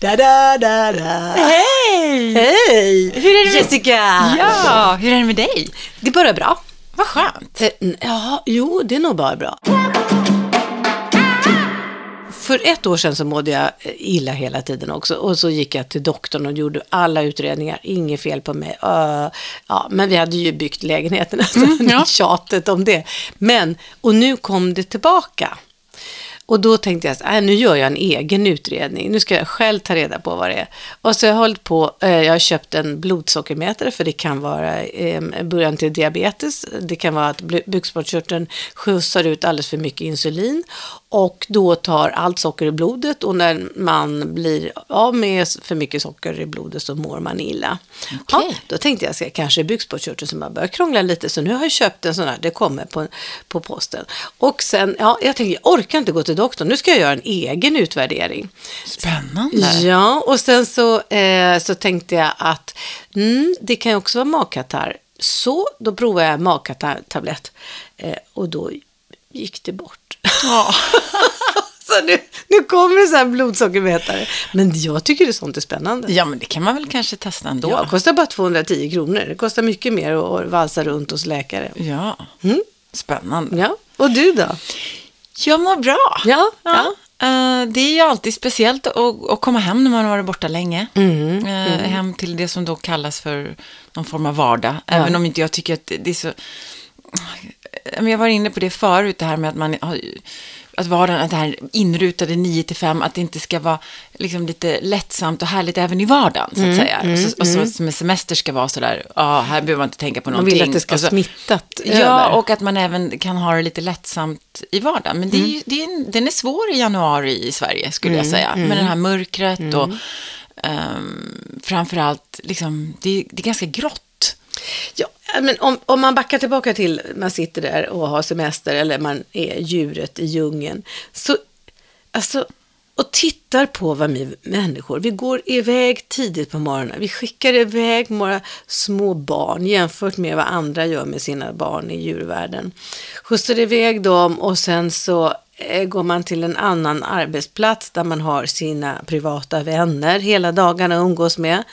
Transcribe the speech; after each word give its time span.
Da, 0.00 0.16
da, 0.16 0.58
da, 0.58 0.92
da. 0.92 1.34
Hej! 1.36 2.34
Hej! 2.34 3.10
Hur 3.14 3.30
är 3.30 3.44
det 3.44 3.52
med- 3.52 3.62
Jessica! 3.62 3.96
Ja, 4.38 4.96
hur 5.00 5.12
är 5.12 5.18
det 5.18 5.24
med 5.24 5.36
dig? 5.36 5.68
Det 6.00 6.10
bara 6.10 6.32
bra. 6.32 6.60
Vad 6.94 7.06
skönt. 7.06 7.60
Eh, 7.60 7.68
Ja, 8.00 8.42
jo, 8.46 8.82
det 8.84 8.94
är 8.94 8.98
nog 8.98 9.16
bara 9.16 9.36
bra. 9.36 9.58
För 12.32 12.60
ett 12.64 12.86
år 12.86 12.96
sedan 12.96 13.16
så 13.16 13.24
mådde 13.24 13.50
jag 13.50 13.62
eh, 13.78 13.92
illa 13.96 14.32
hela 14.32 14.62
tiden 14.62 14.90
också. 14.90 15.14
Och 15.14 15.38
så 15.38 15.50
gick 15.50 15.74
jag 15.74 15.88
till 15.88 16.02
doktorn 16.02 16.46
och 16.46 16.52
gjorde 16.52 16.82
alla 16.88 17.22
utredningar. 17.22 17.78
Inget 17.82 18.20
fel 18.20 18.40
på 18.40 18.54
mig. 18.54 18.78
Uh, 18.84 19.28
ja, 19.68 19.86
men 19.90 20.08
vi 20.08 20.16
hade 20.16 20.36
ju 20.36 20.52
byggt 20.52 20.82
lägenheten. 20.82 21.40
Mm, 21.56 21.88
ja. 21.90 22.04
Tjatet 22.06 22.68
om 22.68 22.84
det. 22.84 23.04
Men, 23.38 23.76
och 24.00 24.14
nu 24.14 24.36
kom 24.36 24.74
det 24.74 24.82
tillbaka. 24.82 25.58
Och 26.50 26.60
då 26.60 26.76
tänkte 26.76 27.08
jag 27.08 27.12
att 27.12 27.34
"Äh, 27.34 27.42
nu 27.42 27.54
gör 27.54 27.76
jag 27.76 27.86
en 27.86 27.96
egen 27.96 28.46
utredning. 28.46 29.12
Nu 29.12 29.20
ska 29.20 29.34
jag 29.34 29.48
själv 29.48 29.78
ta 29.78 29.94
reda 29.94 30.18
på 30.18 30.36
vad 30.36 30.50
det 30.50 30.54
är. 30.54 30.68
Och 31.02 31.16
så 31.16 31.26
har 31.26 31.30
jag 31.32 31.38
hållit 31.38 31.64
på, 31.64 31.96
eh, 32.00 32.10
jag 32.22 32.32
har 32.32 32.38
köpt 32.38 32.74
en 32.74 33.00
blodsockermätare 33.00 33.90
för 33.90 34.04
det 34.04 34.12
kan 34.12 34.40
vara 34.40 34.82
eh, 34.82 35.22
början 35.42 35.76
till 35.76 35.92
diabetes. 35.92 36.66
Det 36.80 36.96
kan 36.96 37.14
vara 37.14 37.28
att 37.28 37.42
bukspottkörteln 37.66 38.46
skjutsar 38.74 39.24
ut 39.24 39.44
alldeles 39.44 39.68
för 39.68 39.76
mycket 39.76 40.00
insulin. 40.00 40.64
Och 41.12 41.46
då 41.48 41.74
tar 41.74 42.08
allt 42.08 42.38
socker 42.38 42.66
i 42.66 42.70
blodet 42.70 43.24
och 43.24 43.36
när 43.36 43.68
man 43.76 44.34
blir 44.34 44.72
av 44.86 45.14
med 45.14 45.48
för 45.62 45.74
mycket 45.74 46.02
socker 46.02 46.40
i 46.40 46.46
blodet 46.46 46.82
så 46.82 46.94
mår 46.94 47.20
man 47.20 47.40
illa. 47.40 47.78
Ja, 48.10 48.38
Okej. 48.38 48.60
då 48.66 48.78
tänkte 48.78 49.06
jag, 49.06 49.14
ska 49.14 49.30
kanske 49.30 49.64
bukspottkörteln 49.64 50.28
som 50.28 50.42
har 50.42 50.50
börjat 50.50 50.70
krångla 50.70 51.02
lite. 51.02 51.28
Så 51.28 51.40
nu 51.40 51.54
har 51.54 51.62
jag 51.62 51.70
köpt 51.70 52.04
en 52.04 52.14
sån 52.14 52.28
här, 52.28 52.38
det 52.40 52.50
kommer 52.50 52.84
på, 52.84 53.06
på 53.48 53.60
posten. 53.60 54.04
Och 54.38 54.62
sen, 54.62 54.96
ja, 54.98 55.18
jag 55.22 55.36
tänkte, 55.36 55.52
jag 55.62 55.72
orkar 55.72 55.98
inte 55.98 56.12
gå 56.12 56.22
till 56.22 56.36
doktorn. 56.36 56.68
Nu 56.68 56.76
ska 56.76 56.90
jag 56.90 57.00
göra 57.00 57.12
en 57.12 57.22
egen 57.24 57.76
utvärdering. 57.76 58.48
Spännande. 58.86 59.80
Ja, 59.80 60.22
och 60.26 60.40
sen 60.40 60.66
så, 60.66 61.00
eh, 61.00 61.58
så 61.58 61.74
tänkte 61.74 62.14
jag 62.14 62.32
att 62.38 62.76
mm, 63.14 63.54
det 63.60 63.76
kan 63.76 63.92
ju 63.92 63.96
också 63.96 64.18
vara 64.18 64.24
magkatarr. 64.24 64.96
Så 65.18 65.68
då 65.78 65.94
provade 65.94 66.26
jag 66.26 66.40
magkatarrtablett 66.40 67.52
eh, 67.96 68.16
och 68.32 68.48
då 68.48 68.70
gick 69.32 69.62
det 69.62 69.72
bort. 69.72 69.99
Ja. 70.44 70.74
så 71.86 72.04
nu, 72.04 72.18
nu 72.48 72.62
kommer 72.62 73.00
det 73.00 73.06
så 73.06 73.16
här 73.16 73.24
blodsockermätare. 73.24 74.26
Men 74.52 74.70
jag 74.80 75.04
tycker 75.04 75.26
det 75.26 75.32
sånt 75.32 75.56
är 75.56 75.60
spännande. 75.60 76.12
ja, 76.12 76.24
men 76.24 76.38
det 76.38 76.46
kan 76.46 76.62
man 76.62 76.74
väl 76.74 76.86
kanske 76.86 77.16
testa 77.16 77.48
ändå. 77.48 77.70
Ja, 77.70 77.82
det 77.82 77.88
kostar 77.88 78.12
bara 78.12 78.26
210 78.26 78.90
kronor. 78.92 79.24
Det 79.28 79.34
kostar 79.34 79.62
mycket 79.62 79.92
mer 79.92 80.12
att 80.12 80.50
valsa 80.50 80.84
runt 80.84 81.10
hos 81.10 81.26
läkare. 81.26 81.72
Ja. 81.76 82.16
Mm. 82.42 82.60
Spännande. 82.92 83.56
Ja, 83.56 83.76
och 83.96 84.10
du 84.10 84.32
då? 84.32 84.46
Jag 85.46 85.60
mår 85.60 85.76
bra. 85.76 85.98
Ja, 86.24 86.50
ja. 86.62 86.94
Eh, 87.22 87.66
det 87.68 87.80
är 87.80 87.94
ju 87.94 88.00
alltid 88.00 88.34
speciellt 88.34 88.86
att, 88.86 88.96
att 89.30 89.40
komma 89.40 89.58
hem 89.58 89.84
när 89.84 89.90
man 89.90 90.04
har 90.04 90.10
varit 90.10 90.24
borta 90.26 90.48
länge. 90.48 90.86
Mm, 90.94 91.46
Eh, 91.46 91.88
Hem 91.90 92.14
till 92.14 92.36
det 92.36 92.48
som 92.48 92.64
då 92.64 92.76
kallas 92.76 93.20
för 93.20 93.56
någon 93.94 94.04
form 94.04 94.26
av 94.26 94.36
vardag. 94.36 94.74
Även 94.86 95.16
om 95.16 95.24
inte 95.26 95.40
jag 95.40 95.50
tycker 95.50 95.74
att 95.74 95.92
det 96.00 96.10
är 96.10 96.14
så... 96.14 96.32
Jag 97.92 98.18
var 98.18 98.26
inne 98.26 98.50
på 98.50 98.60
det 98.60 98.70
förut, 98.70 99.18
det 99.18 99.24
här 99.24 99.36
med 99.36 99.50
att 99.50 99.56
man 99.56 99.76
har 99.80 100.00
att 100.76 100.86
vardagen, 100.86 101.20
att 101.20 101.30
det 101.30 101.36
här 101.36 101.56
inrutade 101.72 102.36
9 102.36 102.62
till 102.62 102.76
5, 102.76 103.02
att 103.02 103.14
det 103.14 103.20
inte 103.20 103.40
ska 103.40 103.58
vara 103.60 103.78
liksom 104.12 104.46
lite 104.46 104.80
lättsamt 104.82 105.42
och 105.42 105.48
härligt 105.48 105.78
även 105.78 106.00
i 106.00 106.04
vardagen, 106.04 106.50
Mm, 106.56 106.76
så 106.76 106.82
att 106.82 106.88
säga. 106.88 107.12
och 107.12 107.18
så, 107.18 107.36
och 107.40 107.46
så 107.46 107.66
som 107.76 107.84
med 107.84 107.94
semester 107.94 108.34
ska 108.34 108.52
vara 108.52 108.68
sådär, 108.68 109.06
ja, 109.16 109.40
här 109.40 109.60
behöver 109.60 109.78
man 109.78 109.86
inte 109.88 109.98
tänka 109.98 110.20
på 110.20 110.30
Man 110.30 110.36
någonting. 110.36 110.58
vill 110.58 110.68
att 110.68 110.72
det 110.72 110.80
ska 110.80 110.98
så- 110.98 111.06
smittat 111.08 111.80
Ja, 111.84 111.92
över. 111.94 112.30
och 112.30 112.50
att 112.50 112.60
man 112.60 112.76
även 112.76 113.18
kan 113.18 113.36
ha 113.36 113.54
det 113.54 113.62
lite 113.62 113.80
lättsamt 113.80 114.62
i 114.72 114.80
vardagen. 114.80 115.20
Men 115.20 115.30
det 115.30 115.36
är, 115.36 115.38
Mm. 115.38 115.50
ju- 115.50 115.62
det 115.66 115.80
är 115.80 115.84
en, 115.84 116.10
den 116.10 116.26
är 116.26 116.30
svår 116.30 116.70
i 116.74 116.78
januari 116.78 117.46
i 117.48 117.52
Sverige, 117.52 117.92
skulle 117.92 118.16
jag 118.16 118.26
säga. 118.26 118.56
Med 118.56 118.76
det 118.78 118.84
här 118.84 118.96
mörkret 118.96 119.58
Mm. 119.60 119.74
och 119.80 119.88
um, 120.64 121.60
framförallt, 121.64 122.40
liksom, 122.44 122.94
det, 123.02 123.24
det 123.30 123.40
är 123.42 123.44
ganska 123.44 123.66
grått. 123.66 124.36
Ja, 124.94 125.06
men 125.42 125.56
om, 125.60 125.78
om 125.86 126.00
man 126.00 126.14
backar 126.14 126.38
tillbaka 126.38 126.74
till 126.74 127.00
man 127.16 127.30
sitter 127.30 127.62
där 127.62 127.88
och 127.88 128.08
har 128.08 128.22
semester 128.22 128.74
eller 128.74 128.98
man 128.98 129.24
är 129.32 129.60
djuret 129.60 130.18
i 130.18 130.24
djungeln. 130.24 130.82
Så, 131.12 131.36
alltså, 132.10 132.46
och 133.00 133.10
tittar 133.10 133.66
på 133.66 133.94
vad 133.94 134.10
vi 134.10 134.36
människor, 134.42 135.00
vi 135.00 135.10
går 135.10 135.42
iväg 135.44 136.08
tidigt 136.08 136.50
på 136.50 136.58
morgonen. 136.58 136.96
Vi 137.00 137.08
skickar 137.08 137.54
iväg 137.54 138.06
våra 138.10 138.40
små 138.66 139.14
barn 139.14 139.66
jämfört 139.66 140.16
med 140.16 140.36
vad 140.36 140.46
andra 140.46 140.86
gör 140.86 141.04
med 141.04 141.22
sina 141.22 141.52
barn 141.52 141.90
i 141.90 142.00
djurvärlden. 142.02 142.72
Skjutsar 143.24 143.58
iväg 143.58 144.02
dem 144.02 144.40
och 144.40 144.58
sen 144.58 144.90
så 144.90 145.34
eh, 145.56 145.84
går 145.84 146.02
man 146.02 146.24
till 146.24 146.44
en 146.44 146.56
annan 146.56 147.02
arbetsplats 147.02 147.90
där 147.90 148.04
man 148.04 148.20
har 148.20 148.46
sina 148.46 149.02
privata 149.06 149.62
vänner 149.62 150.18
hela 150.18 150.52
dagarna 150.52 150.96
umgås 150.96 151.38
med. 151.38 151.64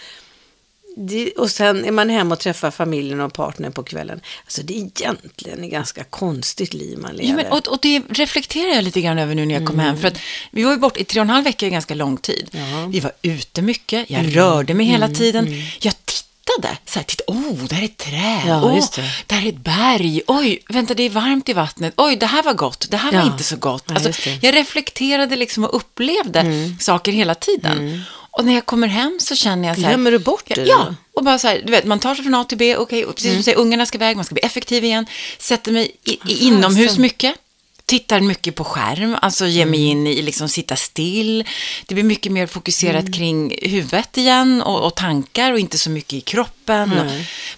Det, 0.99 1.31
och 1.31 1.51
sen 1.51 1.85
är 1.85 1.91
man 1.91 2.09
hemma 2.09 2.33
och 2.35 2.39
träffar 2.39 2.71
familjen 2.71 3.19
och 3.21 3.33
partnern 3.33 3.71
på 3.71 3.83
kvällen. 3.83 4.21
Alltså 4.43 4.61
det 4.63 4.73
är 4.73 4.77
egentligen 4.77 5.63
ett 5.63 5.71
ganska 5.71 6.03
konstigt 6.03 6.73
liv 6.73 6.97
man 6.97 7.11
lever. 7.15 7.29
Ja, 7.29 7.35
men, 7.35 7.45
och, 7.51 7.67
och 7.67 7.77
det 7.81 8.01
reflekterar 8.09 8.75
jag 8.75 8.83
lite 8.83 9.01
grann 9.01 9.19
över 9.19 9.35
nu 9.35 9.45
när 9.45 9.55
jag 9.55 9.67
kom 9.67 9.79
hem. 9.79 9.97
För 9.97 10.07
att 10.07 10.17
vi 10.51 10.63
var 10.63 10.71
ju 10.71 10.77
bort 10.77 10.97
i 10.97 11.03
tre 11.03 11.19
och 11.19 11.23
en 11.25 11.29
halv 11.29 11.43
vecka 11.43 11.67
i 11.67 11.69
ganska 11.69 11.95
lång 11.95 12.17
tid. 12.17 12.49
Vi 12.89 12.99
var 12.99 13.11
ute 13.21 13.61
mycket, 13.61 14.09
jag 14.09 14.35
rörde 14.37 14.73
mig 14.73 14.85
hela 14.85 15.07
tiden. 15.09 15.47
Jag 15.79 15.93
tittade, 16.05 16.77
så 16.85 16.99
här, 16.99 17.03
titta, 17.03 17.23
oh, 17.27 17.63
där 17.63 17.79
är 17.81 17.85
ett 17.85 17.97
träd, 17.97 18.41
Ja, 18.47 18.63
oh, 18.63 18.85
det. 18.95 19.01
där 19.27 19.45
är 19.45 19.49
ett 19.49 19.57
berg, 19.63 20.21
oj, 20.27 20.59
vänta, 20.69 20.93
det 20.93 21.03
är 21.03 21.09
varmt 21.09 21.49
i 21.49 21.53
vattnet, 21.53 21.93
oj, 21.97 22.15
det 22.15 22.25
här 22.25 22.43
var 22.43 22.53
gott, 22.53 22.87
det 22.91 22.97
här 22.97 23.11
var 23.11 23.19
Ja. 23.19 23.25
inte 23.31 23.43
så 23.43 23.55
gott. 23.55 23.83
Ja, 23.87 23.95
Alltså, 23.95 24.29
jag 24.41 24.55
reflekterade 24.55 25.35
liksom 25.35 25.63
och 25.63 25.75
upplevde 25.75 26.71
saker 26.79 27.11
hela 27.11 27.35
tiden. 27.35 28.01
Och 28.37 28.45
när 28.45 28.53
jag 28.53 28.65
kommer 28.65 28.87
hem 28.87 29.17
så 29.21 29.35
känner 29.35 29.67
jag 29.67 29.77
så 29.77 29.81
här... 29.83 29.89
Glömmer 29.89 30.11
du 30.11 30.19
bort 30.19 30.43
det 30.47 30.61
Ja, 30.65 30.95
och 31.13 31.23
bara 31.23 31.39
så 31.39 31.47
här, 31.47 31.61
du 31.65 31.71
vet, 31.71 31.85
man 31.85 31.99
tar 31.99 32.15
sig 32.15 32.23
från 32.23 32.35
A 32.35 32.43
till 32.43 32.57
B, 32.57 32.75
okej, 32.77 33.05
och 33.05 33.15
precis 33.15 33.23
som 33.23 33.29
Mm. 33.31 33.39
du 33.39 33.43
säger, 33.43 33.57
ungarna 33.57 33.85
ska 33.85 33.97
iväg, 33.97 34.15
man 34.15 34.25
ska 34.25 34.33
bli 34.33 34.43
effektiv 34.43 34.83
igen, 34.83 35.05
sätter 35.39 35.71
mig 35.71 35.91
i, 36.03 36.19
i 36.27 36.37
inomhus 36.47 36.97
mycket, 36.97 37.35
tittar 37.85 38.19
mycket 38.19 38.55
på 38.55 38.63
skärm, 38.63 39.15
alltså 39.21 39.45
ger 39.47 39.65
mig 39.65 39.91
Mm. 39.91 40.07
in 40.07 40.07
i 40.07 40.21
liksom 40.21 40.49
sitta 40.49 40.75
still. 40.75 41.45
Det 41.87 41.93
blir 41.95 42.03
mycket 42.03 42.31
mer 42.31 42.47
fokuserat 42.47 43.01
Mm. 43.01 43.13
kring 43.13 43.57
huvudet 43.61 44.17
igen 44.17 44.61
och, 44.61 44.85
och 44.85 44.95
tankar 44.95 45.51
och 45.53 45.59
inte 45.59 45.77
så 45.77 45.89
mycket 45.89 46.13
i 46.13 46.21
kroppen. 46.21 46.91
Och 46.99 47.05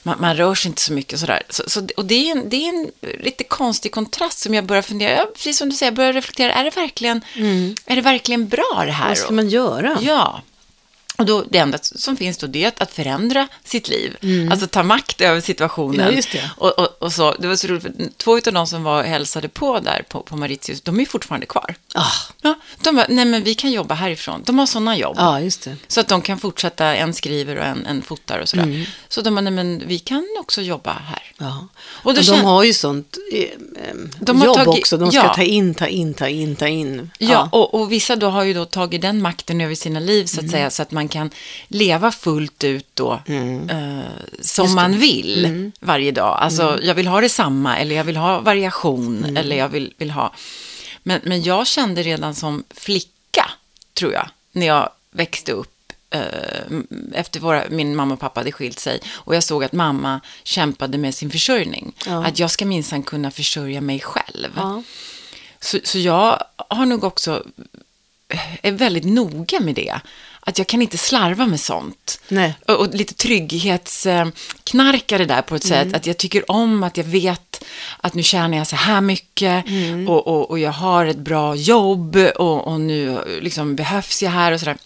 man, 0.04 0.16
man 0.20 0.36
rör 0.38 0.56
sig 0.56 0.70
inte 0.70 0.82
så 0.82 0.94
mycket 0.94 1.14
och 1.14 1.20
sådär. 1.20 1.44
Så, 1.50 1.64
så, 1.68 1.88
och 1.98 2.06
det 2.06 2.16
är, 2.16 2.32
en, 2.32 2.50
det 2.50 2.56
är 2.66 2.70
en 2.70 2.92
lite 3.24 3.44
konstig 3.44 3.92
kontrast 3.92 4.40
som 4.40 4.54
jag 4.54 4.66
börjar 4.66 4.82
fundera, 4.82 5.12
ja, 5.18 5.26
precis 5.36 5.58
som 5.58 5.70
du 5.70 5.76
säger, 5.76 5.92
jag 5.92 5.96
börjar 5.96 6.14
reflektera, 6.14 6.54
är 6.54 6.64
det 6.64 6.76
verkligen, 6.76 7.22
är 7.86 7.96
det 7.96 8.02
verkligen 8.02 8.48
bra 8.48 8.84
det 8.86 8.92
här? 8.92 9.06
Mm. 9.06 9.08
Vad 9.10 9.18
ska 9.18 9.34
man 9.34 9.50
göra? 9.50 9.98
Ja. 10.02 10.42
Och 11.20 11.26
då, 11.26 11.44
det 11.50 11.58
enda 11.58 11.78
som 11.82 12.18
finns 12.18 12.38
då 12.38 12.48
det 12.48 12.64
är 12.64 12.68
att, 12.68 12.82
att 12.82 12.92
förändra 12.92 13.48
sitt 13.64 13.88
liv. 13.90 14.18
Alltså 14.52 14.68
ta 14.68 14.84
makt 14.84 15.22
över 15.22 15.42
situationen. 15.42 16.08
Mm. 16.10 16.22
Ja. 16.34 16.42
Och, 16.58 16.80
och, 16.80 16.88
och 17.02 17.14
så, 17.14 17.32
det 17.40 17.48
var 17.48 17.56
så 17.56 17.68
roligt, 17.68 17.84
för 17.84 17.94
två 18.18 18.36
av 18.38 18.42
de 18.54 18.68
som 18.68 18.84
var 18.84 19.00
och 19.04 19.10
hälsade 19.10 19.50
på 19.50 19.80
där 19.80 20.04
på, 20.10 20.20
på 20.22 20.38
Mauritius, 20.38 20.82
de 20.82 21.00
är 21.00 21.06
fortfarande 21.06 21.46
kvar. 21.46 21.76
Ah, 21.94 22.04
Ja, 22.42 22.56
de 22.84 22.96
bara, 22.96 23.06
nej 23.10 23.26
men 23.26 23.44
vi 23.44 23.56
kan 23.56 23.72
jobba 23.72 23.96
härifrån. 23.96 24.44
De 24.46 24.60
har 24.60 24.66
sådana 24.66 24.98
jobb. 24.98 25.16
ja. 25.20 25.40
Så 25.88 26.00
att 26.00 26.08
de 26.08 26.22
kan 26.22 26.40
fortsätta, 26.40 26.96
en 26.96 27.14
skriver 27.14 27.56
och 27.56 27.66
en, 27.66 27.86
en 27.86 28.02
fotar 28.02 28.40
och 28.40 28.50
sådär. 28.50 28.64
Mm. 28.64 28.86
Så 29.08 29.22
de 29.22 29.36
bara, 29.36 29.42
nej 29.42 29.54
men 29.54 29.84
vi 29.88 30.00
kan 30.00 30.28
också 30.40 30.62
jobba 30.62 30.92
här. 30.94 31.24
Ja. 31.38 31.68
Och 32.04 32.06
Och 32.06 32.14
de 32.26 32.42
har 32.44 32.64
ju 32.64 32.74
sånt 32.74 33.18
eh, 33.34 33.46
De 34.20 34.40
har 34.40 34.46
jobb 34.46 34.56
tagit- 34.58 34.68
också. 34.80 34.98
De 34.98 35.12
ska 35.12 35.22
ja. 35.24 35.34
ta 35.34 35.44
in, 35.44 35.76
ta 35.76 35.88
in, 35.88 36.14
ta 36.14 36.28
in, 36.28 36.56
ta 36.56 36.68
in. 36.68 37.12
Ja, 37.18 37.50
Och, 37.52 37.74
och 37.74 37.92
vissa 37.92 38.16
då 38.16 38.30
har 38.30 38.44
ju 38.44 38.54
då 38.54 38.66
tagit 38.66 39.02
den 39.02 39.22
makten 39.22 39.62
över 39.62 39.76
sina 39.76 40.00
liv 40.00 40.26
så 40.26 40.36
att 40.36 40.40
Mm. 40.40 40.52
säga, 40.52 40.70
så 40.70 40.82
att 40.82 40.92
man 40.92 41.08
kan 41.10 41.30
leva 41.68 42.12
fullt 42.12 42.64
ut 42.64 42.88
då 42.94 43.22
eh, 43.26 44.00
som 44.42 44.76
man 44.76 44.98
vill 45.00 45.46
Mm. 45.46 45.72
varje 45.80 46.12
dag. 46.12 46.38
Alltså, 46.42 46.80
jag 46.84 46.96
vill 46.96 47.08
ha 47.08 47.22
detsamma 47.22 47.78
eller 47.78 47.96
jag 47.96 48.04
vill 48.04 48.18
ha 48.18 48.40
variation 48.40 49.18
Mm. 49.24 49.38
eller 49.38 49.56
jag 49.56 49.70
vill, 49.70 49.94
vill 49.98 50.12
ha... 50.12 50.34
Men, 51.04 51.22
men 51.24 51.44
jag 51.44 51.68
kände 51.68 52.04
redan 52.04 52.36
som 52.36 52.64
flicka, 52.70 53.50
tror 53.94 54.14
jag, 54.14 54.30
när 54.52 54.68
jag 54.68 54.90
växte 55.12 55.52
upp 55.52 55.94
eh, 56.10 56.22
efter 57.14 57.40
våra, 57.40 57.64
min 57.70 57.96
mamma 57.96 58.14
och 58.14 58.20
pappa 58.20 58.40
hade 58.40 58.52
skilt 58.52 58.80
sig 58.80 59.00
och 59.12 59.36
jag 59.36 59.44
såg 59.44 59.64
att 59.64 59.74
mamma 59.74 60.20
kämpade 60.44 60.98
med 60.98 61.16
sin 61.16 61.30
försörjning. 61.32 61.94
Ja. 62.06 62.26
Att 62.26 62.40
jag 62.40 62.52
ska 62.52 62.66
minsann 62.66 63.04
kunna 63.04 63.32
försörja 63.32 63.82
mig 63.82 64.00
själv. 64.00 64.50
Ja. 64.56 64.84
Så, 65.62 65.78
så 65.84 66.00
jag 66.00 66.44
har 66.56 66.86
nog 66.86 67.04
också, 67.04 67.44
är 68.62 68.72
väldigt 68.72 69.06
noga 69.06 69.60
med 69.60 69.76
det. 69.76 70.00
Att 70.50 70.58
jag 70.58 70.68
kan 70.68 70.82
inte 70.82 70.98
slarva 70.98 71.46
med 71.48 71.60
sånt. 71.60 72.20
Och, 72.68 72.76
och 72.76 72.96
lite 72.96 73.14
trygghetsknarkare 73.14 75.26
där 75.26 75.42
på 75.42 75.56
ett 75.56 75.66
Mm. 75.66 75.86
sätt. 75.90 75.96
Att 75.96 76.06
jag 76.06 76.18
tycker 76.18 76.52
om 76.52 76.84
att 76.84 76.98
jag 76.98 77.04
vet 77.04 77.64
att 77.98 78.14
nu 78.14 78.24
tjänar 78.24 78.58
jag 78.58 78.68
så 78.68 78.76
här 78.76 79.02
mycket. 79.02 79.68
Mm. 79.68 80.10
Och, 80.10 80.28
och, 80.28 80.50
och 80.50 80.60
jag 80.60 80.72
har 80.72 81.06
ett 81.06 81.18
bra 81.18 81.56
jobb. 81.56 82.16
Och, 82.16 82.68
och 82.68 82.82
nu 82.82 83.18
liksom 83.42 83.76
behövs 83.76 84.24
jag 84.24 84.32
här 84.32 84.52
och 84.52 84.60
sådär. 84.60 84.78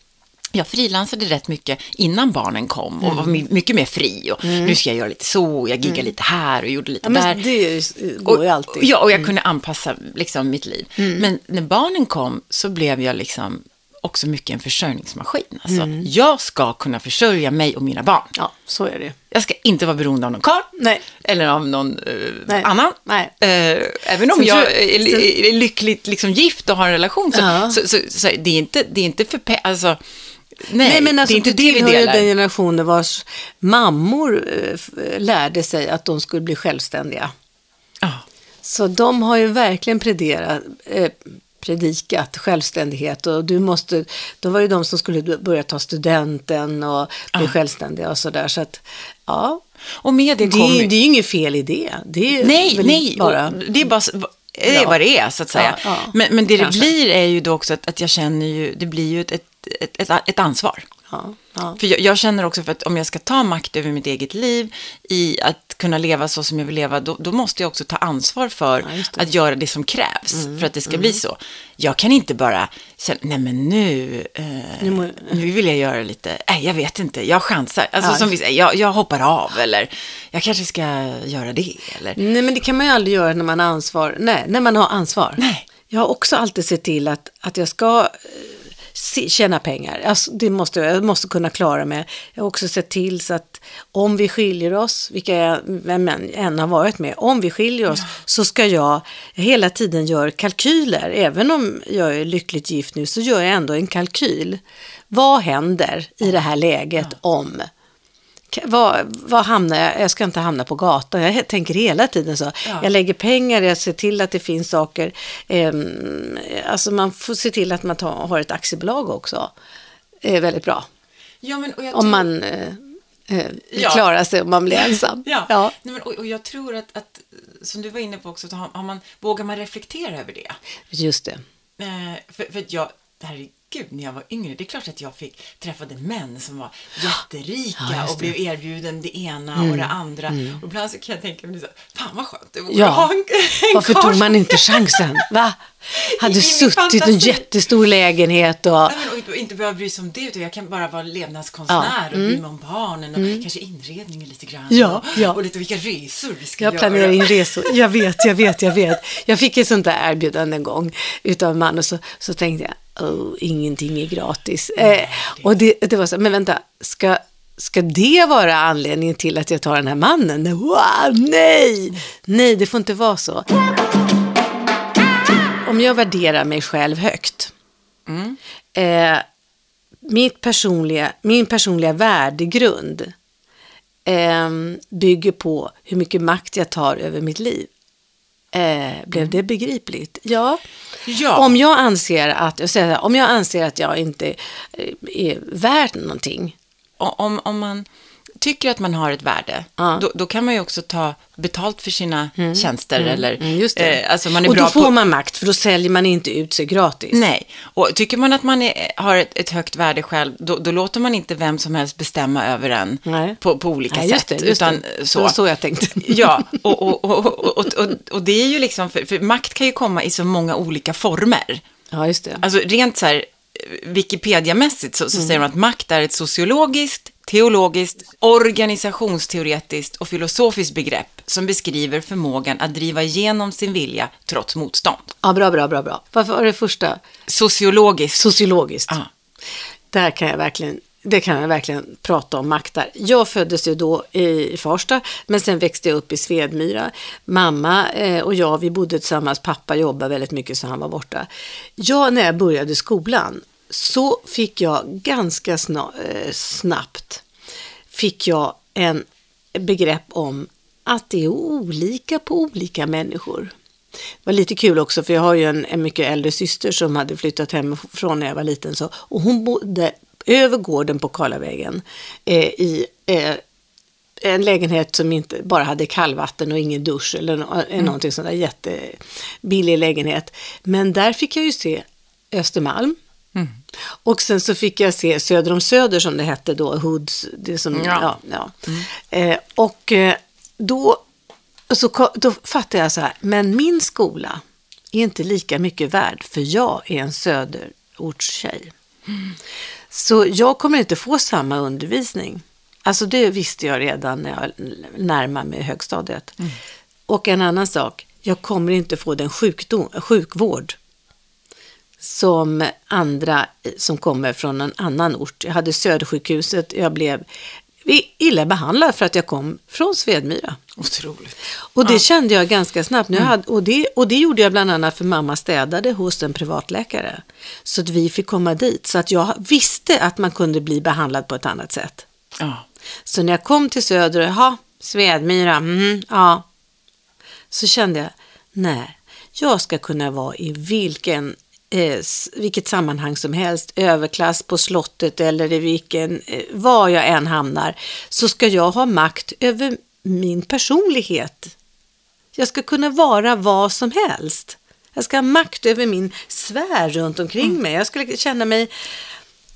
Jag 0.55 0.67
frilansade 0.67 1.25
rätt 1.25 1.47
mycket 1.47 1.79
innan 1.93 2.31
barnen 2.31 2.67
kom 2.67 3.03
och 3.03 3.15
var 3.15 3.25
my- 3.25 3.47
mycket 3.49 3.75
mer 3.75 3.85
fri. 3.85 4.31
Och 4.31 4.43
Nu 4.45 4.75
ska 4.75 4.89
jag 4.89 4.97
göra 4.97 5.07
lite 5.09 5.25
så, 5.25 5.65
jag 5.69 5.79
giggade 5.79 6.01
lite 6.01 6.23
här 6.23 6.63
och 6.63 6.69
gjorde 6.69 6.91
lite 6.91 7.09
Ja, 7.13 7.21
där. 7.21 7.35
det 7.35 7.97
går 8.23 8.43
ju 8.43 8.49
alltid. 8.49 8.75
Mm. 8.75 8.87
Ja, 8.89 8.97
och 8.97 9.11
jag 9.11 9.25
kunde 9.25 9.41
anpassa 9.41 9.95
liksom, 10.15 10.49
mitt 10.49 10.65
liv. 10.65 10.85
Men 10.95 11.39
när 11.47 11.61
barnen 11.61 12.05
kom 12.05 12.41
så 12.49 12.69
blev 12.69 13.01
jag 13.01 13.15
liksom 13.15 13.63
också 14.03 14.27
mycket 14.27 14.53
en 14.53 14.59
försörjningsmaskin. 14.59 15.59
Alltså, 15.63 15.87
Jag 16.03 16.41
ska 16.41 16.73
kunna 16.73 16.99
försörja 16.99 17.51
mig 17.51 17.75
och 17.75 17.81
mina 17.81 18.03
barn. 18.03 18.27
Ja, 18.37 18.51
så 18.65 18.85
är 18.85 18.99
det. 18.99 19.13
Jag 19.29 19.43
ska 19.43 19.53
inte 19.63 19.85
vara 19.85 19.95
beroende 19.95 20.25
av 20.27 20.31
någon 20.31 20.41
karl. 20.41 20.61
Nej. 20.79 21.01
Eller 21.23 21.47
av 21.47 21.67
någon 21.67 21.99
eh, 21.99 22.13
Nej. 22.45 22.63
annan. 22.63 22.93
Nej. 23.03 23.33
Eh, 23.39 23.83
även 24.13 24.31
om 24.31 24.37
Sen 24.37 24.45
jag 24.45 24.57
tror 24.65 24.75
är, 24.75 25.07
är, 25.07 25.45
är 25.45 25.53
lyckligt 25.53 26.07
liksom, 26.07 26.31
gift 26.31 26.69
och 26.69 26.77
har 26.77 26.85
en 26.85 26.91
relation 26.91 27.31
så, 27.31 27.41
Ja. 27.41 27.69
så, 27.69 27.87
så, 27.87 27.97
så, 28.09 28.27
det, 28.39 28.49
är 28.49 28.57
inte, 28.57 28.83
det 28.91 29.01
är 29.01 29.05
inte 29.05 29.25
för 29.25 29.39
alltså, 29.63 29.87
nej, 29.87 29.97
Nej, 30.89 31.01
men 31.01 31.19
alltså, 31.19 31.33
det 31.33 31.35
är 31.35 31.37
inte 31.37 31.51
du 31.51 31.57
tillhör 31.57 31.99
ju 31.99 32.05
den 32.05 32.25
generationen 32.25 32.85
vars 32.85 33.25
mammor 33.59 34.47
eh, 34.47 35.19
lärde 35.19 35.63
sig 35.63 35.89
att 35.89 36.05
de 36.05 36.21
skulle 36.21 36.41
bli 36.41 36.55
självständiga. 36.55 37.31
Ja. 38.01 38.11
Så 38.61 38.87
de 38.87 39.23
har 39.23 39.37
ju 39.37 39.47
verkligen 39.47 39.99
predikat, 39.99 40.61
eh, 40.85 41.11
predikat 41.65 42.37
självständighet 42.37 43.27
och 43.27 43.45
du 43.45 43.59
måste, 43.59 44.05
de 44.39 44.53
var 44.53 44.59
ju 44.59 44.67
de 44.67 44.85
som 44.85 44.99
skulle 44.99 45.37
börja 45.37 45.63
ta 45.63 45.79
studenten 45.79 46.83
och 46.83 47.07
bli 47.37 47.47
självständiga 47.47 48.09
och 48.09 48.17
sådär. 48.17 48.47
Så 48.47 48.61
att, 48.61 48.79
ja, 49.25 49.61
Och 49.91 50.13
med 50.13 50.37
det 50.37 50.45
det, 50.45 50.57
är- 50.57 50.87
det 50.87 50.95
är 50.95 50.99
ju 50.99 51.05
inget 51.05 51.25
fel 51.25 51.55
i 51.55 51.61
det. 51.61 51.89
det 52.05 52.39
är 52.39 52.45
Nej, 52.45 52.79
nej, 52.83 53.15
bara... 53.19 53.51
det 53.51 53.81
är 53.81 53.85
bara 53.85 54.01
det 54.55 54.75
är 54.75 54.85
vad 54.85 54.99
det 55.01 55.17
är, 55.17 55.29
så 55.29 55.43
att 55.43 55.49
säga. 55.49 55.79
Ja, 55.85 55.89
ja. 56.05 56.11
men, 56.13 56.35
men 56.35 56.47
det 56.47 56.57
Kanske. 56.57 56.79
det 56.79 56.85
blir 56.91 57.09
är 57.09 57.25
ju 57.25 57.39
då 57.39 57.51
också 57.51 57.73
att, 57.73 57.87
att 57.87 57.99
jag 57.99 58.09
känner 58.09 58.45
ju, 58.45 58.73
det 58.75 58.85
blir 58.85 59.07
ju 59.11 59.21
ett, 59.21 59.31
ett, 59.31 59.43
ett, 59.99 60.09
ett, 60.27 60.39
ansvar. 60.39 60.83
Ja. 61.11 61.75
För 61.79 61.87
jag, 61.87 61.99
jag 61.99 62.17
känner 62.17 62.45
också 62.45 62.63
för 62.63 62.71
att 62.71 62.83
om 62.83 62.97
jag 62.97 63.05
ska 63.05 63.19
ta 63.19 63.43
makt 63.43 63.75
över 63.75 63.91
mitt 63.91 64.07
eget 64.07 64.33
liv, 64.33 64.73
i 65.09 65.41
att 65.41 65.62
kunna 65.77 65.97
leva 65.97 66.27
så 66.27 66.43
som 66.43 66.59
jag 66.59 66.65
vill 66.65 66.75
leva, 66.75 66.99
då, 66.99 67.15
då 67.19 67.31
måste 67.31 67.63
jag 67.63 67.67
också 67.67 67.83
ta 67.83 67.95
ansvar 67.95 68.49
för 68.49 68.79
Ja. 68.79 68.85
Mm, 68.89 69.03
att 69.17 69.33
göra 69.33 69.55
det 69.55 69.67
som 69.67 69.83
krävs 69.83 70.45
för 70.59 70.65
att 70.65 70.73
det 70.73 70.81
ska 70.81 70.97
bli 70.97 71.13
så. 71.13 71.37
Jag 71.75 71.97
kan 71.97 72.11
inte 72.11 72.33
bara 72.33 72.69
känna, 72.97 73.19
nej 73.21 73.37
men 73.37 73.69
nu, 73.69 74.23
eh, 74.33 74.43
Nu 74.81 74.91
må- 74.91 75.09
nu 75.31 75.51
vill 75.51 75.65
jag 75.67 75.77
göra 75.77 76.03
lite, 76.03 76.37
nej 76.49 76.65
jag 76.65 76.73
vet 76.73 76.99
inte, 76.99 77.27
jag 77.29 77.43
chansar. 77.43 77.87
Alltså 77.91 78.11
Ja. 78.11 78.17
som 78.17 78.29
vi 78.29 78.37
säger, 78.37 78.57
jag, 78.59 78.75
jag 78.75 78.91
hoppar 78.93 79.19
av 79.19 79.51
eller 79.59 79.89
jag 80.31 80.43
kanske 80.43 80.65
ska 80.65 80.81
göra 81.25 81.53
det. 81.53 81.75
Eller, 81.99 82.13
Nej, 82.17 82.41
men 82.41 82.53
det 82.53 82.59
kan 82.59 82.77
man 82.77 82.85
ju 82.85 82.91
aldrig 82.91 83.15
göra 83.15 83.33
när 83.33 83.43
man 83.45 83.59
har 83.59 83.67
ansvar. 83.67 84.15
Nej, 84.19 84.43
när 84.47 84.61
man 84.61 84.75
har 84.75 84.87
ansvar. 84.87 85.35
Nej. 85.37 85.65
Jag 85.87 85.99
har 85.99 86.07
också 86.07 86.35
alltid 86.35 86.65
sett 86.65 86.83
till 86.83 87.07
att, 87.07 87.29
att 87.41 87.57
jag 87.57 87.67
ska 87.67 87.99
eh, 87.99 88.09
tjäna 89.27 89.59
pengar. 89.59 90.01
Alltså, 90.05 90.31
det 90.31 90.49
måste, 90.49 90.79
jag 90.79 91.03
måste 91.03 91.27
kunna 91.27 91.49
klara 91.49 91.85
mig. 91.85 92.05
Jag 92.33 92.43
har 92.43 92.47
också 92.47 92.67
sett 92.67 92.89
till 92.89 93.19
så 93.21 93.33
att 93.33 93.61
om 93.91 94.17
vi 94.17 94.29
skiljer 94.29 94.73
oss, 94.73 95.09
vilka 95.13 95.35
jag 95.35 95.59
vem 95.65 96.09
än 96.33 96.59
har 96.59 96.67
varit 96.67 96.99
med, 96.99 97.13
om 97.17 97.41
vi 97.41 97.51
skiljer 97.51 97.89
oss 97.89 97.99
så 98.25 98.45
ska 98.45 98.65
jag 98.65 99.01
hela 99.33 99.69
tiden 99.69 100.05
göra 100.05 100.31
kalkyler. 100.31 101.09
Även 101.09 101.51
om 101.51 101.81
jag 101.87 102.17
är 102.17 102.25
lyckligt 102.25 102.71
gift 102.71 102.95
nu 102.95 103.05
så 103.05 103.21
gör 103.21 103.41
jag 103.41 103.53
ändå 103.53 103.73
en 103.73 103.87
kalkyl. 103.87 104.57
Vad 105.07 105.41
händer 105.41 106.07
i 106.17 106.31
det 106.31 106.39
här 106.39 106.55
läget 106.55 107.07
om 107.21 107.61
Vad, 108.63 109.17
vad 109.25 109.45
hamnar 109.45 109.77
jag? 109.77 109.99
Jag 110.01 110.11
ska 110.11 110.23
inte 110.23 110.39
hamna 110.39 110.63
på 110.63 110.75
gatan. 110.75 111.21
Jag 111.21 111.47
tänker 111.47 111.73
hela 111.73 112.07
tiden 112.07 112.37
så. 112.37 112.51
Ja. 112.67 112.79
Jag 112.83 112.91
lägger 112.91 113.13
pengar, 113.13 113.61
jag 113.61 113.77
ser 113.77 113.93
till 113.93 114.21
att 114.21 114.31
det 114.31 114.39
finns 114.39 114.69
saker. 114.69 115.11
Ehm, 115.47 116.37
alltså 116.65 116.91
man 116.91 117.11
får 117.11 117.33
se 117.35 117.49
till 117.51 117.71
att 117.71 117.83
man 117.83 117.95
tar, 117.95 118.11
har 118.11 118.39
ett 118.39 118.51
aktiebolag 118.51 119.09
också. 119.09 119.51
Det 120.21 120.35
är 120.35 120.41
väldigt 120.41 120.65
bra. 120.65 120.83
Ja, 121.39 121.57
men, 121.57 121.73
och 121.73 121.83
jag 121.83 121.95
Om 121.95 122.01
tror- 122.01 122.09
man 122.11 122.43
eh, 122.43 122.67
eh, 123.27 123.45
Ja. 123.71 124.25
sig 124.25 124.41
om 124.41 124.49
man 124.49 124.65
blir 124.65 124.77
ensam. 124.87 125.23
Ja, 125.25 125.45
ja. 125.49 125.71
Nej, 125.83 125.93
men, 125.93 126.01
och, 126.01 126.13
och 126.13 126.25
jag 126.25 126.43
tror 126.43 126.75
att, 126.75 126.97
att, 126.97 127.19
som 127.61 127.81
du 127.81 127.89
var 127.89 127.99
inne 127.99 128.17
på 128.17 128.29
också, 128.29 128.55
har, 128.55 128.69
har 128.73 128.83
man, 128.83 128.99
vågar 129.19 129.45
man 129.45 129.57
reflektera 129.57 130.19
över 130.19 130.33
det? 130.33 130.51
just 130.89 131.25
det. 131.25 131.39
Eh, 131.77 132.13
för, 132.29 132.51
för 132.51 132.63
jag, 132.67 132.89
herregud, 133.73 133.91
när 133.91 134.03
jag 134.03 134.13
var 134.13 134.23
yngre, 134.29 134.55
det 134.57 134.63
är 134.63 134.65
klart 134.65 134.87
att 134.87 135.01
jag 135.01 135.15
fick 135.15 135.41
träffade 135.59 135.95
män 135.95 136.39
som 136.39 136.57
var 136.57 136.69
jätterika 137.03 137.77
Ja, 137.91 138.03
och. 138.03 138.09
Mm. 138.09 138.17
blev 138.17 138.35
erbjuden 138.37 139.01
det 139.01 139.17
ena 139.17 139.61
och 139.71 139.77
det 139.77 139.85
andra. 139.85 140.27
Och 140.61 140.67
ibland 140.67 140.91
så 140.91 140.97
kan 140.97 141.15
jag 141.15 141.21
tänka 141.21 141.47
mig 141.47 141.59
så, 141.59 141.67
fan 141.95 142.09
vad 142.13 142.25
skönt 142.25 142.53
det 142.53 142.61
vore 142.61 142.73
Ja. 142.77 142.87
att 142.87 142.95
ha 142.95 143.03
en, 143.11 143.17
en 143.17 143.73
Varför 143.73 143.93
tog 143.93 144.15
man 144.17 144.35
inte 144.35 144.57
chansen? 144.57 145.17
Va? 145.31 145.53
Hade 146.21 146.39
I 146.39 146.41
suttit 146.41 147.07
i 147.07 147.11
en 147.11 147.19
jättestor 147.19 147.87
lägenhet 147.87 148.65
och... 148.65 148.71
Nej, 148.71 148.91
men, 149.15 149.23
och 149.27 149.35
inte 149.35 149.55
behöva 149.55 149.77
bry 149.77 149.89
sig 149.89 150.01
om 150.01 150.11
det, 150.11 150.21
utan 150.21 150.41
jag 150.41 150.53
kan 150.53 150.69
bara 150.69 150.87
vara 150.87 151.03
levnadskonstnär 151.03 152.09
och 152.11 152.17
bry 152.17 152.37
mig 152.37 152.49
om 152.49 152.57
barnen 152.71 153.11
och 153.15 153.41
kanske 153.43 153.59
inredningen 153.59 154.29
lite 154.29 154.45
grann. 154.45 154.65
Mm. 154.65 154.77
Ja, 154.77 154.97
och, 154.97 155.17
ja. 155.17 155.33
och 155.33 155.43
lite 155.43 155.57
vilka 155.59 155.75
resor 155.75 156.35
vi 156.39 156.45
ska 156.45 156.63
Jag 156.63 156.73
göra. 156.73 156.79
planerar 156.79 157.11
in 157.11 157.25
resor. 157.25 157.63
Jag 157.73 157.89
vet, 157.89 158.15
jag 158.25 158.35
vet, 158.35 158.61
jag 158.61 158.73
vet. 158.73 159.05
Jag 159.25 159.39
fick 159.39 159.57
ett 159.57 159.67
sånt 159.67 159.85
där 159.85 160.11
erbjudande 160.11 160.57
en 160.57 160.63
gång 160.63 160.95
utav 161.23 161.51
en 161.51 161.57
man 161.57 161.77
och 161.77 161.85
så, 161.85 161.97
så 162.19 162.33
tänkte 162.33 162.63
jag, 162.63 162.73
oh, 162.99 163.33
ingenting 163.37 164.01
är 164.01 164.05
gratis. 164.05 164.69
Eh, 164.69 165.09
och 165.43 165.57
det, 165.57 165.73
det 165.81 165.95
var 165.95 166.05
så, 166.05 166.17
men 166.17 166.31
vänta, 166.31 166.59
ska, 166.81 167.17
ska 167.57 167.81
det 167.81 168.25
vara 168.29 168.55
anledningen 168.55 169.15
till 169.15 169.37
att 169.37 169.51
jag 169.51 169.61
tar 169.61 169.75
den 169.75 169.87
här 169.87 169.95
mannen? 169.95 170.57
Wow, 170.57 171.19
nej! 171.29 171.93
Nej, 172.25 172.55
det 172.55 172.65
får 172.65 172.77
inte 172.77 172.93
vara 172.93 173.17
så. 173.17 173.43
Om 175.67 175.81
jag 175.81 175.93
värderar 175.93 176.45
mig 176.45 176.61
själv 176.61 176.97
högt, 176.97 177.53
eh, 178.73 179.17
mitt 179.99 180.41
personliga, 180.41 181.13
min 181.21 181.45
personliga 181.45 181.93
värdegrund 181.93 183.13
eh, 184.05 184.49
bygger 184.89 185.31
på 185.31 185.71
hur 185.83 185.97
mycket 185.97 186.21
makt 186.21 186.57
jag 186.57 186.69
tar 186.69 186.95
över 186.95 187.21
mitt 187.21 187.39
liv. 187.39 187.67
Eh, 188.55 188.93
blev 189.05 189.29
det 189.29 189.43
begripligt? 189.43 190.17
Ja. 190.23 190.57
Ja. 191.05 191.37
Om 191.37 191.55
jag 191.55 191.79
anser 191.79 192.29
att, 192.29 192.59
jag 192.59 192.69
säger 192.69 193.03
om 193.03 193.15
jag 193.15 193.29
anser 193.29 193.65
att 193.65 193.79
jag 193.79 193.97
inte 193.97 194.33
eh, 194.71 194.93
är 195.01 195.39
värd 195.51 195.95
någonting. 195.95 196.57
Om, 196.97 197.39
om 197.43 197.59
man 197.59 197.85
tycker 198.43 198.69
att 198.71 198.79
man 198.79 198.93
har 198.93 199.11
ett 199.11 199.21
värde, 199.21 199.65
Ja. 199.75 199.97
då, 200.01 200.11
då 200.15 200.25
kan 200.25 200.45
man 200.45 200.53
ju 200.53 200.59
också 200.59 200.81
ta 200.81 201.15
betalt 201.35 201.81
för 201.81 201.91
sina 201.91 202.29
tjänster. 202.61 202.99
Eller, 203.01 203.33
Mm, 203.35 203.57
just 203.59 203.77
det. 203.77 204.01
Eh, 204.01 204.11
alltså 204.11 204.29
man 204.29 204.45
är 204.45 204.49
och 204.49 204.55
bra 204.55 204.63
då 204.63 204.69
får 204.69 204.83
på... 204.83 204.91
man 204.91 205.09
makt, 205.09 205.37
för 205.37 205.45
då 205.45 205.53
säljer 205.53 205.89
man 205.89 206.05
inte 206.05 206.31
ut 206.39 206.53
sig 206.53 206.65
gratis. 206.65 207.09
Nej, 207.13 207.47
och 207.63 207.89
tycker 207.95 208.17
man 208.17 208.33
att 208.33 208.43
man 208.43 208.61
är, 208.61 208.91
har 208.97 209.15
ett, 209.15 209.37
ett 209.37 209.49
högt 209.49 209.75
värde 209.75 210.03
själv, 210.03 210.33
då, 210.39 210.57
då 210.57 210.71
låter 210.71 210.99
man 210.99 211.15
inte 211.15 211.35
vem 211.35 211.57
som 211.57 211.75
helst 211.75 211.97
bestämma 211.97 212.45
över 212.45 212.69
en 212.69 212.97
Nej. 213.03 213.35
på, 213.39 213.57
på 213.57 213.69
olika 213.69 213.99
Nej, 213.99 214.09
just 214.09 214.29
sätt. 214.29 214.39
det, 214.39 214.45
just 214.45 214.61
utan 214.61 214.83
det. 214.99 215.05
så. 215.07 215.19
Det 215.19 215.23
var 215.23 215.29
så 215.31 215.47
jag 215.47 215.59
tänkte. 215.59 215.87
Ja, 216.07 216.43
och, 216.61 216.81
och, 216.81 217.05
och, 217.05 217.25
och, 217.25 217.57
och, 217.57 217.65
och, 217.73 217.89
och 218.11 218.21
det 218.23 218.41
är 218.43 218.47
ju 218.47 218.59
liksom, 218.59 218.89
för, 218.89 219.05
för 219.05 219.19
makt 219.19 219.53
kan 219.53 219.67
ju 219.67 219.73
komma 219.73 220.03
i 220.03 220.09
så 220.09 220.23
många 220.23 220.55
olika 220.55 220.93
former. 220.93 221.61
Ja, 221.89 222.07
just 222.07 222.23
det. 222.23 222.37
Alltså 222.41 222.59
rent 222.65 222.97
så 222.97 223.05
här 223.05 223.15
eh, 223.15 223.89
Wikipedia-mässigt 223.89 224.95
så, 224.95 225.09
så 225.09 225.17
Mm. 225.17 225.27
säger 225.27 225.39
de 225.39 225.45
att 225.45 225.55
makt 225.55 225.91
är 225.91 226.01
ett 226.01 226.13
sociologiskt, 226.13 227.09
teologiskt, 227.25 228.03
organisationsteoretiskt 228.19 229.95
och 229.95 230.07
filosofiskt 230.07 230.75
begrepp 230.75 231.21
som 231.25 231.45
beskriver 231.45 232.01
förmågan 232.01 232.57
att 232.59 232.73
driva 232.73 233.03
igenom 233.03 233.51
sin 233.51 233.73
vilja 233.73 234.09
trots 234.25 234.55
motstånd. 234.55 234.97
Ja, 235.21 235.33
bra, 235.33 235.51
bra, 235.51 235.67
bra, 235.67 235.81
bra. 235.83 236.03
Varför 236.11 236.33
var 236.33 236.43
det 236.43 236.53
första? 236.53 236.99
Sociologiskt. 237.27 238.17
Sociologiskt. 238.21 238.91
Ja. 238.91 239.01
Där 239.89 240.11
kan 240.11 240.27
jag 240.27 240.37
verkligen, 240.37 240.79
det 241.01 241.21
kan 241.21 241.41
jag 241.41 241.47
verkligen 241.47 241.97
prata 242.01 242.37
om 242.37 242.49
makt 242.49 242.73
där. 242.73 242.91
Jag 242.93 243.27
föddes 243.27 243.67
ju 243.67 243.75
då 243.75 244.03
i 244.11 244.57
Farsta, 244.57 245.01
men 245.27 245.39
sen 245.39 245.59
växte 245.59 245.89
jag 245.89 245.95
upp 245.95 246.11
i 246.11 246.17
Svedmyra. 246.17 246.91
Mamma 247.25 247.89
eh, 247.89 248.23
och 248.23 248.33
jag, 248.33 248.57
vi 248.57 248.69
bodde 248.69 248.99
tillsammans. 248.99 249.39
Pappa 249.39 249.75
jobbade 249.75 250.09
väldigt 250.09 250.31
mycket 250.31 250.57
så 250.57 250.67
han 250.67 250.79
var 250.79 250.89
borta. 250.89 251.27
Jag, 251.75 252.13
när 252.13 252.25
jag 252.25 252.37
började 252.37 252.75
skolan, 252.75 253.41
så 253.69 254.21
fick 254.25 254.61
jag 254.61 254.83
ganska 254.87 255.51
eh, 255.51 256.31
snabbt 256.31 257.23
fick 257.93 258.27
jag 258.27 258.55
en 258.73 259.05
begrepp 259.53 260.03
om 260.09 260.47
att 260.83 261.09
det 261.09 261.23
är 261.23 261.27
olika 261.27 262.19
på 262.19 262.35
olika 262.35 262.87
människor. 262.87 263.53
Det 263.91 263.97
var 264.23 264.33
lite 264.33 264.55
kul 264.55 264.79
också 264.79 265.03
för 265.03 265.13
jag 265.13 265.21
har 265.21 265.33
ju 265.33 265.45
en, 265.45 265.65
en 265.65 265.81
mycket 265.81 266.11
äldre 266.11 266.31
syster 266.31 266.71
som 266.71 266.95
hade 266.95 267.17
flyttat 267.17 267.51
hemifrån 267.51 268.19
när 268.19 268.27
jag 268.27 268.35
var 268.35 268.43
liten. 268.43 268.75
Så, 268.75 268.89
och 268.93 269.21
hon 269.21 269.43
bodde 269.43 269.91
över 270.25 270.57
gården 270.57 270.99
på 270.99 271.09
Karlavägen 271.09 271.81
eh, 272.25 272.45
i 272.45 272.85
eh, 273.05 273.35
en 274.21 274.41
lägenhet 274.41 274.95
som 274.95 275.13
inte 275.13 275.43
bara 275.43 275.63
hade 275.63 275.85
kallvatten 275.85 276.51
och 276.51 276.59
ingen 276.59 276.83
dusch 276.83 277.15
eller 277.15 277.37
no, 277.37 277.63
mm. 277.69 277.85
någonting 277.85 278.11
sånt 278.11 278.27
där 278.27 278.35
jättebillig 278.35 279.77
lägenhet. 279.77 280.35
Men 280.63 280.93
där 280.93 281.13
fick 281.13 281.35
jag 281.35 281.45
ju 281.45 281.51
se 281.51 281.83
Östermalm. 282.31 282.95
Och 283.79 284.21
sen 284.21 284.41
så 284.41 284.55
fick 284.55 284.79
jag 284.79 284.93
se 284.93 285.19
Söder 285.19 285.53
om 285.53 285.61
Söder 285.61 285.99
som 285.99 286.17
det 286.17 286.23
hette 286.23 286.53
då, 286.53 286.75
Hoods, 286.75 287.25
det 287.37 287.57
som, 287.57 287.83
ja. 287.83 288.19
Ja. 288.29 288.51
ja, 288.65 288.71
Eh, 289.09 289.37
och 289.55 289.91
eh, 289.91 290.15
då, 290.57 290.97
så, 291.69 292.11
då 292.15 292.31
fattade 292.43 292.83
jag 292.83 292.91
så 292.91 293.01
här, 293.01 293.13
men 293.19 293.55
min 293.55 293.81
skola 293.81 294.41
är 294.91 294.99
inte 294.99 295.23
lika 295.23 295.59
mycket 295.59 295.93
värd 295.93 296.23
för 296.23 296.55
jag 296.55 296.81
är 296.85 297.01
en 297.01 297.13
söderortstjej. 297.13 298.71
Så 299.89 300.25
jag 300.27 300.57
kommer 300.57 300.77
inte 300.77 300.95
få 300.95 301.19
samma 301.19 301.57
undervisning. 301.57 302.41
Alltså 302.81 303.05
det 303.05 303.29
visste 303.29 303.65
jag 303.65 303.79
redan 303.79 304.19
när 304.19 304.29
jag 304.29 304.67
närmade 304.97 305.49
mig 305.49 305.61
högstadiet. 305.61 306.33
Och 307.05 307.27
en 307.27 307.41
annan 307.41 307.67
sak, 307.67 308.07
jag 308.21 308.41
kommer 308.41 308.71
inte 308.71 308.97
få 308.97 309.15
den 309.15 309.29
sjukdom, 309.29 309.89
sjukvård 310.01 310.73
som 312.03 312.63
andra 312.87 313.45
som 313.77 313.97
kommer 313.97 314.33
från 314.33 314.61
en 314.61 314.73
annan 314.77 315.15
ort. 315.15 315.43
Jag 315.43 315.51
hade 315.51 315.73
Södersjukhuset, 315.73 316.73
jag 316.73 316.93
blev 316.93 317.23
illa 318.17 318.45
behandlad 318.45 318.95
för 318.95 319.05
att 319.05 319.15
jag 319.15 319.25
kom 319.25 319.59
från 319.67 319.95
Svedmyra. 319.95 320.55
Otroligt. 320.77 321.35
Och 321.73 321.85
det 321.85 321.99
kände 321.99 322.33
jag 322.33 322.47
ganska 322.47 322.83
snabbt. 322.83 323.09
Nu 323.09 323.19
hade, 323.19 323.43
och, 323.43 323.63
det, 323.63 323.87
och 323.95 324.07
det 324.07 324.15
gjorde 324.15 324.41
jag 324.41 324.51
bland 324.51 324.71
annat 324.71 324.97
för 324.97 325.05
mamma 325.05 325.35
städade 325.35 325.91
hos 325.91 326.23
en 326.23 326.33
privatläkare. 326.33 327.21
Så 327.63 327.81
att 327.81 327.89
vi 327.89 328.09
fick 328.09 328.25
komma 328.25 328.55
dit. 328.55 328.87
Så 328.87 328.97
att 328.97 329.11
jag 329.11 329.33
visste 329.49 329.99
att 329.99 330.17
man 330.17 330.31
kunde 330.31 330.61
bli 330.61 330.81
behandlad 330.81 331.27
på 331.27 331.35
ett 331.35 331.45
annat 331.45 331.71
sätt. 331.71 332.05
Ja. 332.39 332.65
Så 333.03 333.23
när 333.23 333.33
jag 333.33 333.43
kom 333.43 333.69
till 333.69 333.83
Söder, 333.83 334.21
jaha, 334.21 334.57
Svedmyra, 334.79 335.55
mm, 335.55 336.01
ja. 336.09 336.43
Så 337.49 337.67
kände 337.67 337.99
jag, 337.99 338.09
nej, 338.51 338.99
jag 339.31 339.61
ska 339.61 339.77
kunna 339.77 340.11
vara 340.11 340.35
i 340.35 340.51
vilken, 340.51 341.35
eh, 341.73 341.99
vilket 342.35 342.67
sammanhang 342.67 343.15
som 343.17 343.33
helst, 343.33 343.73
överklass 343.75 344.43
på 344.43 344.57
slottet 344.57 345.19
eller 345.19 345.53
i 345.53 345.59
vilken, 345.59 346.21
eh, 346.25 346.41
var 346.51 346.89
jag 346.89 347.07
än 347.07 347.27
hamnar, 347.27 347.75
så 348.09 348.29
ska 348.29 348.47
jag 348.47 348.71
ha 348.71 348.85
makt 348.85 349.33
över 349.39 349.77
min 350.03 350.41
personlighet. 350.41 351.57
Jag 352.35 352.47
ska 352.47 352.61
kunna 352.61 352.89
vara 352.89 353.35
vad 353.35 353.71
som 353.71 353.91
helst. 353.91 354.57
Jag 354.93 355.03
ska 355.03 355.17
ha 355.17 355.21
makt 355.21 355.65
över 355.65 355.85
min 355.85 356.11
sfär 356.27 356.89
runt 356.89 357.19
omkring 357.19 357.61
mig. 357.61 357.73
Jag 357.73 357.87
skulle 357.87 358.17
känna 358.17 358.45
mig 358.45 358.67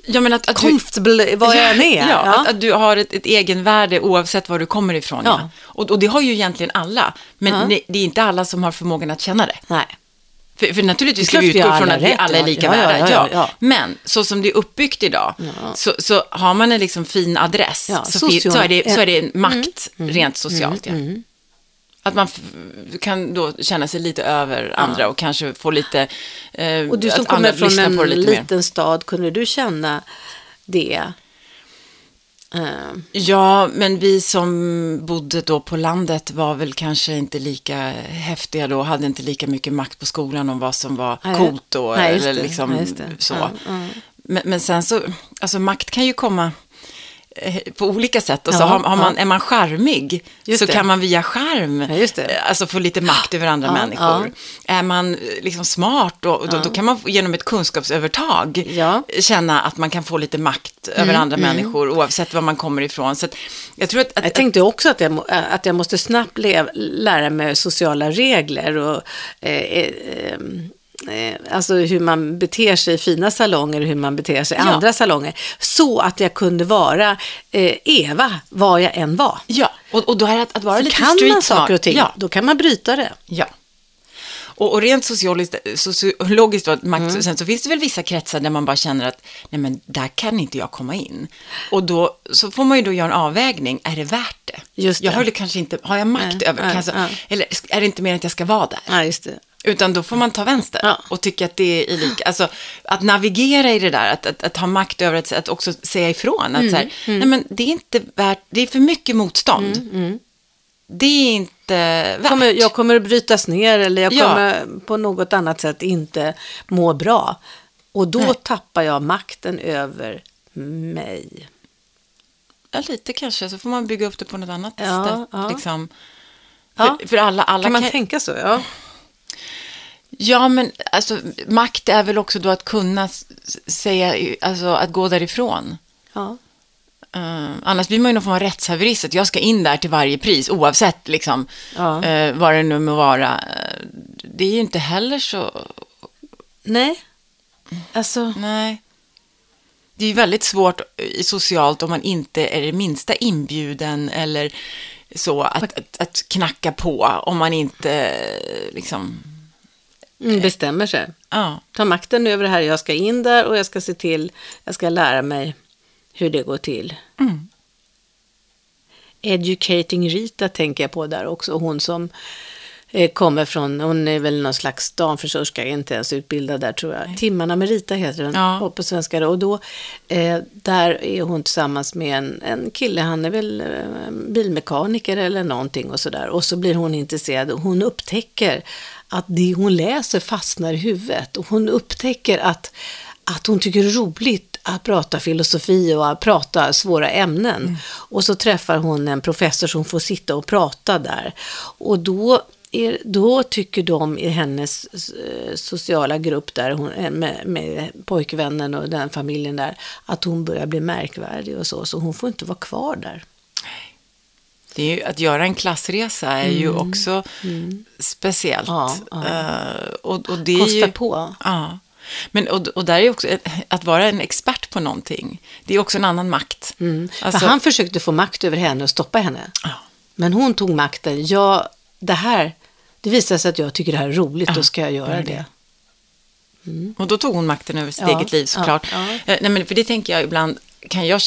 Ja, 0.09 0.21
men 0.21 0.33
att, 0.33 0.49
att 0.49 0.55
du, 0.55 0.61
comfortable 0.69 1.35
var 1.35 1.55
jag 1.55 1.71
än 1.71 1.81
är. 1.81 2.09
Ja, 2.09 2.15
Att, 2.17 2.47
att 2.47 2.61
du 2.61 2.73
har 2.73 2.97
ett, 2.97 3.13
ett 3.13 3.25
egenvärde 3.25 3.99
oavsett 3.99 4.49
var 4.49 4.59
du 4.59 4.65
kommer 4.65 4.93
ifrån. 4.93 5.21
Ja. 5.25 5.39
Ja. 5.41 5.49
Och, 5.61 5.91
och 5.91 5.99
det 5.99 6.07
har 6.07 6.21
ju 6.21 6.33
egentligen 6.33 6.71
alla, 6.73 7.13
men 7.37 7.71
Ja. 7.71 7.79
det 7.87 7.99
är 7.99 8.03
inte 8.03 8.23
alla 8.23 8.45
som 8.45 8.63
har 8.63 8.71
förmågan 8.71 9.11
att 9.11 9.21
känna 9.21 9.45
det. 9.45 9.59
Nej. 9.67 9.85
För, 10.57 10.73
för 10.73 10.83
naturligtvis 10.83 11.27
ska 11.27 11.39
vi 11.39 11.47
utgå 11.57 11.77
från 11.77 11.91
att 11.91 12.01
vi 12.01 12.15
alla 12.17 12.37
är 12.37 12.43
lika 12.45 12.65
Ja, 12.65 12.71
värda. 12.71 12.99
ja, 12.99 13.07
Ja, 13.09 13.29
ja. 13.31 13.49
Men 13.59 13.97
så 14.05 14.23
som 14.23 14.41
det 14.41 14.49
är 14.49 14.57
uppbyggt 14.57 15.03
idag, 15.03 15.33
så, 15.75 15.93
så 15.99 16.23
har 16.29 16.53
man 16.53 16.71
en 16.71 16.79
liksom 16.79 17.05
fin 17.05 17.37
adress, 17.37 17.85
så, 18.05 18.19
social- 18.19 18.51
så, 18.51 18.57
är 18.59 18.67
det, 18.67 18.91
så 18.93 18.99
är 19.01 19.05
det 19.05 19.17
en 19.19 19.25
Mm. 19.29 19.41
makt 19.41 19.89
rent 19.97 20.37
socialt. 20.37 20.85
ja. 20.85 20.93
Att 22.03 22.13
man 22.15 22.27
kan 23.01 23.33
då 23.33 23.53
känna 23.59 23.87
sig 23.87 23.99
lite 23.99 24.23
över 24.23 24.73
andra 24.79 25.07
och 25.07 25.17
kanske 25.17 25.53
få 25.53 25.71
lite... 25.71 26.07
Eh, 26.53 26.89
Och 26.89 26.99
du 26.99 27.09
som 27.09 27.25
kommer 27.25 27.51
från 27.51 27.79
en 27.79 27.97
på 27.97 28.03
det 28.03 28.15
lite 28.15 28.31
mer. 28.31 28.41
liten 28.41 28.63
stad, 28.63 29.05
kunde 29.05 29.31
du 29.31 29.45
känna 29.45 30.01
det? 30.65 31.01
Eh, 32.57 32.99
Ja, 33.11 33.69
men 33.73 33.99
vi 33.99 34.21
som 34.21 34.99
bodde 35.05 35.41
då 35.41 35.59
på 35.59 35.77
landet 35.77 36.31
var 36.31 36.55
väl 36.55 36.73
kanske 36.73 37.13
inte 37.17 37.39
lika 37.39 37.75
häftiga 38.07 38.67
då, 38.67 38.81
hade 38.83 39.05
inte 39.05 39.23
lika 39.23 39.47
mycket 39.47 39.73
makt 39.73 39.99
på 39.99 40.05
skolan 40.05 40.49
om 40.49 40.59
vad 40.59 40.75
som 40.75 40.95
var 40.95 41.19
Nej. 41.23 41.37
coolt 41.37 41.63
då. 41.69 41.95
Nej, 41.97 42.15
eller 42.15 42.33
liksom 42.33 42.85
så. 43.19 43.33
Ja, 43.33 43.51
ja. 43.67 43.79
Men, 44.23 44.41
men 44.45 44.59
sen 44.59 44.83
så, 44.83 45.01
alltså 45.41 45.59
makt 45.59 45.91
kan 45.91 46.05
ju 46.05 46.13
komma 46.13 46.51
på 47.75 47.85
olika 47.85 48.21
sätt. 48.21 48.47
Och 48.47 48.53
så 48.53 48.61
Ja, 48.61 48.65
har, 48.65 48.79
har 48.79 48.95
man, 48.95 49.13
ja. 49.15 49.21
är 49.21 49.25
man 49.25 49.39
charmig 49.39 50.23
Just 50.45 50.59
så 50.59 50.65
det. 50.65 50.71
kan 50.73 50.85
man 50.87 50.99
via 50.99 51.23
charm 51.23 51.81
Ja, 51.81 52.23
eh, 52.23 52.49
alltså 52.49 52.67
få 52.67 52.79
lite 52.79 53.01
makt 53.01 53.33
över 53.33 53.47
andra 53.47 53.71
människor. 53.71 54.31
Är 54.65 54.83
man 54.83 55.13
eh, 55.15 55.19
liksom 55.41 55.65
smart 55.65 56.15
då, 56.19 56.45
då, 56.51 56.59
då 56.63 56.69
kan 56.69 56.85
man 56.85 56.99
genom 57.05 57.33
ett 57.33 57.43
kunskapsövertag 57.45 58.63
känna 59.19 59.61
att 59.61 59.77
man 59.77 59.89
kan 59.89 60.03
få 60.03 60.17
lite 60.17 60.37
makt 60.37 60.87
över 60.87 61.13
andra 61.13 61.37
människor 61.37 61.89
oavsett 61.89 62.33
var 62.33 62.41
man 62.41 62.55
kommer 62.55 62.81
ifrån. 62.81 63.15
Så 63.15 63.27
jag 63.75 63.89
tror 63.89 64.01
att, 64.01 64.17
att 64.17 64.23
Jag 64.23 64.33
tänkte 64.33 64.61
också 64.61 64.89
att 64.89 64.99
jag, 65.01 65.19
att 65.27 65.65
jag 65.65 65.75
måste 65.75 65.97
snabbt 65.97 66.37
lev, 66.37 66.69
lära 66.73 67.29
mig 67.29 67.55
sociala 67.55 68.11
regler 68.11 68.77
och 68.77 69.01
eh, 69.41 69.51
eh, 69.51 69.87
eh, 70.07 70.37
alltså 71.51 71.73
hur 71.75 71.99
man 71.99 72.39
beter 72.39 72.75
sig 72.75 72.93
i 72.93 72.97
fina 72.97 73.31
salonger 73.31 73.81
och 73.81 73.87
hur 73.87 73.95
man 73.95 74.15
beter 74.15 74.43
sig 74.43 74.57
i 74.57 74.61
Ja. 74.61 74.69
andra 74.69 74.93
salonger. 74.93 75.33
Så 75.59 75.99
att 75.99 76.19
jag 76.19 76.33
kunde 76.33 76.65
vara 76.65 77.17
eh, 77.51 77.75
Eva, 77.85 78.39
var 78.49 78.79
jag 78.79 78.97
än 78.97 79.15
var. 79.15 79.39
Ja, 79.47 79.71
och, 79.91 80.09
och 80.09 80.17
då 80.17 80.25
är 80.25 80.35
det 80.35 80.41
att, 80.41 80.57
att 80.57 80.63
vara 80.63 80.75
För 80.77 80.83
lite 80.83 80.95
kan 80.95 81.07
man 81.07 81.17
street 81.17 81.43
saker 81.43 81.73
och 81.73 81.81
ting, 81.81 81.97
Ja, 81.97 82.13
då 82.15 82.29
kan 82.29 82.45
man 82.45 82.57
bryta 82.57 82.95
det. 82.95 83.13
ja. 83.25 83.45
Och, 84.59 84.73
och 84.73 84.81
rent 84.81 85.05
sociologiskt, 85.05 86.65
då, 86.65 86.77
makt, 86.81 87.01
Mm. 87.01 87.21
sen 87.23 87.37
så 87.37 87.45
finns 87.45 87.61
det 87.63 87.69
väl 87.69 87.79
vissa 87.79 88.03
kretsar 88.03 88.39
där 88.39 88.49
man 88.49 88.65
bara 88.65 88.75
känner 88.75 89.07
att 89.07 89.21
nej 89.49 89.59
men 89.61 89.79
där 89.85 90.07
kan 90.15 90.39
inte 90.39 90.57
jag 90.57 90.71
komma 90.71 90.95
in. 90.95 91.27
Och 91.71 91.83
då 91.83 92.17
så 92.31 92.51
får 92.51 92.63
man 92.63 92.77
ju 92.77 92.83
då 92.83 92.93
göra 92.93 93.07
en 93.07 93.13
avvägning, 93.13 93.79
är 93.83 93.95
det 93.95 94.03
värt 94.03 94.37
det? 94.45 94.59
Just 94.81 95.01
Jag 95.01 95.13
det. 95.13 95.17
har 95.17 95.25
det 95.25 95.31
kanske 95.31 95.59
inte, 95.59 95.77
har 95.83 95.97
jag 95.97 96.07
makt 96.07 96.25
Nej, 96.39 96.47
över, 96.47 96.63
nej, 96.65 96.83
jag, 96.85 96.95
nej. 96.95 97.17
eller 97.29 97.47
är 97.69 97.79
det 97.79 97.85
inte 97.85 98.01
mer 98.01 98.15
att 98.15 98.23
jag 98.23 98.31
ska 98.31 98.45
vara 98.45 98.65
där? 98.67 98.79
Ja, 98.85 99.03
just 99.03 99.23
det. 99.23 99.39
Utan 99.67 99.93
då 99.93 100.03
får 100.03 100.15
man 100.15 100.31
ta 100.31 100.43
vänster 100.43 100.79
Ja. 100.83 101.01
och 101.09 101.21
tycka 101.21 101.45
att 101.45 101.55
det 101.55 101.93
är 101.93 101.97
lika, 101.97 102.23
alltså 102.23 102.47
att 102.83 103.01
navigera 103.01 103.71
i 103.71 103.79
det 103.79 103.89
där, 103.89 104.13
att, 104.13 104.25
att, 104.25 104.43
att 104.43 104.57
ha 104.57 104.67
makt 104.67 105.01
över 105.01 105.17
att, 105.17 105.31
att 105.31 105.49
också 105.49 105.73
säga 105.73 106.09
ifrån, 106.09 106.55
att 106.55 106.69
så 106.69 106.75
här, 106.75 106.93
nej 107.07 107.25
men 107.25 107.43
det 107.49 107.63
är 107.63 107.67
inte 107.67 108.01
värt, 108.15 108.39
det 108.49 108.61
är 108.61 108.67
för 108.67 108.79
mycket 108.79 109.15
motstånd. 109.15 109.89
Det 110.87 111.05
är 111.05 111.31
inte 111.33 111.75
värt. 112.17 112.29
Kommer, 112.29 112.45
jag 112.53 112.73
kommer 112.73 112.95
att 112.95 113.03
brytas 113.03 113.47
ner 113.47 113.79
eller 113.79 114.01
jag 114.01 114.13
Ja. 114.13 114.27
kommer 114.29 114.65
på 114.85 114.97
något 114.97 115.33
annat 115.33 115.61
sätt 115.61 115.81
inte 115.81 116.33
må 116.67 116.93
bra. 116.93 117.35
Och 117.91 118.07
då 118.07 118.19
Nej. 118.19 118.33
tappar 118.43 118.81
jag 118.81 119.01
makten 119.01 119.59
över 119.59 120.23
mig. 120.93 121.49
Ja, 122.71 122.83
lite 122.87 123.13
kanske, 123.13 123.49
så 123.49 123.57
får 123.57 123.69
man 123.69 123.87
bygga 123.87 124.07
upp 124.07 124.17
det 124.17 124.25
på 124.25 124.37
något 124.37 124.49
annat 124.49 124.73
Ja, 124.77 125.05
sätt. 125.05 125.27
ja. 125.31 125.49
Liksom. 125.49 125.87
Ja. 126.75 126.97
För, 127.01 127.07
för 127.07 127.17
alla, 127.17 127.43
alla 127.43 127.63
Kan 127.63 127.71
man 127.71 127.89
tänka 127.91 128.19
så? 128.19 128.31
Ja. 128.31 128.61
Ja, 130.17 130.47
men 130.47 130.71
alltså, 130.91 131.19
makt 131.47 131.89
är 131.89 132.03
väl 132.03 132.17
också 132.17 132.39
då 132.39 132.49
att 132.49 132.65
kunna 132.65 133.09
säga, 133.67 134.35
alltså 134.41 134.65
att 134.65 134.91
gå 134.91 135.07
därifrån. 135.07 135.77
ja. 136.13 136.37
Eh, 137.11 137.49
annars 137.63 137.87
blir 137.87 137.99
man 137.99 138.09
ju 138.09 138.13
någon 138.13 138.23
form 138.23 138.33
av 138.33 138.39
rättshaverist, 138.39 139.05
att 139.05 139.13
jag 139.13 139.27
ska 139.27 139.39
in 139.39 139.63
där 139.63 139.77
till 139.77 139.89
varje 139.89 140.17
pris, 140.17 140.49
oavsett 140.49 141.07
liksom, 141.07 141.47
Ja. 141.75 142.03
eh, 142.03 142.33
vad 142.35 142.53
det 142.53 142.63
nu 142.63 142.79
må 142.79 142.95
vara. 142.95 143.37
Eh, 143.37 143.85
det 144.23 144.45
är 144.45 144.51
ju 144.51 144.59
inte 144.59 144.79
heller 144.79 145.19
så, 145.19 145.67
Nej. 146.63 147.03
Alltså, 147.93 148.33
nej. 148.37 148.81
Det 149.95 150.05
är 150.05 150.09
ju 150.09 150.13
väldigt 150.13 150.43
svårt 150.43 150.81
socialt 151.23 151.83
om 151.83 151.89
man 151.89 152.01
inte 152.01 152.47
är 152.47 152.61
det 152.61 152.71
minsta 152.71 153.15
inbjuden 153.15 154.09
eller 154.09 154.53
så, 155.15 155.41
att, 155.41 155.63
att, 155.63 155.97
att 156.01 156.25
knacka 156.27 156.71
på 156.71 156.99
om 157.23 157.37
man 157.37 157.53
inte 157.53 158.13
liksom, 158.73 159.17
mm, 160.21 160.39
bestämmer 160.41 160.85
sig. 160.85 161.07
ja. 161.29 161.61
Ta 161.71 161.85
makten 161.85 162.27
över 162.27 162.43
det 162.43 162.49
här. 162.49 162.61
Jag 162.61 162.79
ska 162.79 162.93
in 162.93 163.23
där 163.23 163.45
och 163.45 163.57
jag 163.57 163.65
ska 163.65 163.81
se 163.81 163.93
till, 163.93 164.31
jag 164.63 164.75
ska 164.75 164.89
lära 164.89 165.21
mig 165.21 165.55
hur 166.13 166.29
det 166.29 166.43
går 166.43 166.57
till. 166.57 166.95
Mm. 167.19 167.47
Educating 169.21 170.09
Rita 170.09 170.49
tänker 170.49 170.83
jag 170.83 170.91
på 170.91 171.07
där 171.07 171.25
också. 171.25 171.53
Hon 171.57 171.79
som 171.79 172.09
eh, 172.91 173.11
kommer 173.11 173.45
från, 173.45 173.79
hon 173.81 174.07
är 174.07 174.19
väl 174.19 174.41
någon 174.41 174.53
slags 174.53 174.91
damfrisörska, 174.91 175.65
inte 175.65 175.93
ens 175.93 176.13
utbildad 176.13 176.61
där 176.61 176.73
tror 176.73 176.93
jag. 176.93 177.17
Timmarna 177.17 177.55
med 177.55 177.69
Rita 177.69 177.95
heter 177.95 178.23
den 178.23 178.33
Ja. 178.33 178.71
på 178.75 178.83
svenska. 178.83 179.27
Och 179.27 179.39
då, 179.39 179.59
eh, 180.07 180.37
där 180.53 181.03
är 181.03 181.21
hon 181.21 181.43
tillsammans 181.43 181.95
med 181.95 182.17
en, 182.17 182.41
en 182.41 182.71
kille, 182.71 183.01
han 183.01 183.25
är 183.25 183.29
väl 183.29 183.61
eh, 183.61 184.11
bilmekaniker 184.11 185.17
eller 185.17 185.43
någonting 185.43 185.91
och 185.91 185.99
sådär. 185.99 186.29
Och 186.29 186.43
så 186.43 186.57
blir 186.57 186.75
hon 186.75 186.95
intresserad 186.95 187.51
och 187.51 187.59
hon 187.61 187.81
upptäcker 187.81 188.63
att 189.09 189.25
det 189.27 189.53
hon 189.53 189.75
läser 189.75 190.19
fastnar 190.19 190.73
i 190.73 190.77
huvudet. 190.77 191.37
Och 191.37 191.47
hon 191.49 191.69
upptäcker 191.69 192.37
att, 192.37 192.71
att 193.23 193.47
hon 193.47 193.59
tycker 193.59 193.83
det 193.83 193.89
är 193.89 193.93
roligt 193.93 194.57
att 194.63 194.83
prata 194.83 195.19
filosofi 195.19 195.93
och 195.93 196.09
att 196.09 196.19
prata 196.19 196.73
svåra 196.73 197.09
ämnen. 197.09 197.77
Och 197.87 198.23
så 198.23 198.35
träffar 198.35 198.77
hon 198.77 199.07
en 199.07 199.21
professor 199.21 199.67
som 199.67 199.85
får 199.85 199.99
sitta 199.99 200.35
och 200.35 200.45
prata 200.45 200.99
där. 200.99 201.33
Och 201.77 201.99
då, 201.99 202.41
är, 202.71 202.97
då 203.05 203.43
tycker 203.43 203.83
de 203.83 204.17
i 204.17 204.27
hennes 204.27 204.85
eh, 204.85 205.55
sociala 205.55 206.17
grupp 206.17 206.53
där, 206.53 206.71
hon, 206.71 206.91
eh, 206.91 207.11
med, 207.11 207.41
med 207.45 207.91
pojkvännen 208.05 208.75
och 208.75 208.89
den 208.89 209.09
familjen 209.09 209.55
där, 209.55 209.77
att 210.05 210.23
hon 210.23 210.45
börjar 210.45 210.65
bli 210.65 210.79
märkvärdig 210.79 211.57
och 211.57 211.67
så. 211.67 211.85
Så 211.85 211.99
hon 211.99 212.13
får 212.13 212.27
inte 212.27 212.45
vara 212.45 212.57
kvar 212.57 212.95
där. 212.95 213.23
Det 214.77 214.83
är 214.91 214.95
ju, 214.95 215.03
att 215.03 215.19
göra 215.19 215.43
en 215.43 215.55
klassresa 215.55 216.31
är 216.31 216.49
ju 216.49 216.69
också 216.69 217.23
speciellt. 217.99 218.67
Mm. 218.69 218.79
Ja, 218.79 218.95
ja. 219.11 219.25
Eh, 219.25 219.89
och, 220.03 220.29
och 220.29 220.37
det 220.39 220.53
är 220.53 220.59
Kostar 220.59 220.87
ju, 220.87 220.91
på. 220.91 221.35
Ja. 221.43 221.79
Men, 222.31 222.47
och, 222.47 222.67
och 222.67 222.85
där 222.85 222.99
är 222.99 223.09
också, 223.09 223.27
att 223.67 223.83
vara 223.83 224.05
en 224.09 224.21
expert 224.21 224.69
på 224.69 224.79
någonting, 224.79 225.41
det 225.65 225.75
är 225.75 225.79
också 225.79 225.97
en 225.97 226.05
annan 226.05 226.29
makt. 226.29 226.75
Mm. 226.79 227.09
Alltså, 227.21 227.39
För 227.39 227.47
han 227.47 227.59
försökte 227.59 227.99
få 227.99 228.11
makt 228.11 228.43
över 228.43 228.57
henne 228.57 228.83
och 228.83 228.89
stoppa 228.89 229.19
henne. 229.19 229.51
Ja. 229.63 229.69
Men 230.15 230.33
hon 230.33 230.53
tog 230.53 230.69
makten. 230.69 231.25
Ja, 231.25 231.69
det 231.99 232.13
här, 232.13 232.55
det 233.01 233.09
visar 233.09 233.37
sig 233.37 233.49
att 233.49 233.59
jag 233.59 233.73
tycker 233.73 233.91
det 233.91 233.97
här 233.97 234.09
är 234.09 234.13
roligt, 234.13 234.49
då 234.55 234.63
ska 234.63 234.81
jag 234.81 234.91
göra 234.91 235.15
gör 235.15 235.23
det. 235.23 235.45
det. 236.63 236.93
Och 236.97 237.07
då 237.07 237.17
tog 237.17 237.35
hon 237.35 237.45
makten 237.45 237.77
över 237.77 237.91
sitt 237.91 238.01
Ja, 238.07 238.17
eget 238.19 238.31
liv 238.31 238.45
såklart. 238.45 238.87
ja, 238.91 239.11
Eh, 239.25 239.37
Nej, 239.41 239.51
men 239.51 239.65
för 239.65 239.75
det 239.75 239.83
tänker 239.83 240.13
jag 240.13 240.23
ibland, 240.23 240.57
kan 240.89 241.07
jag, 241.07 241.21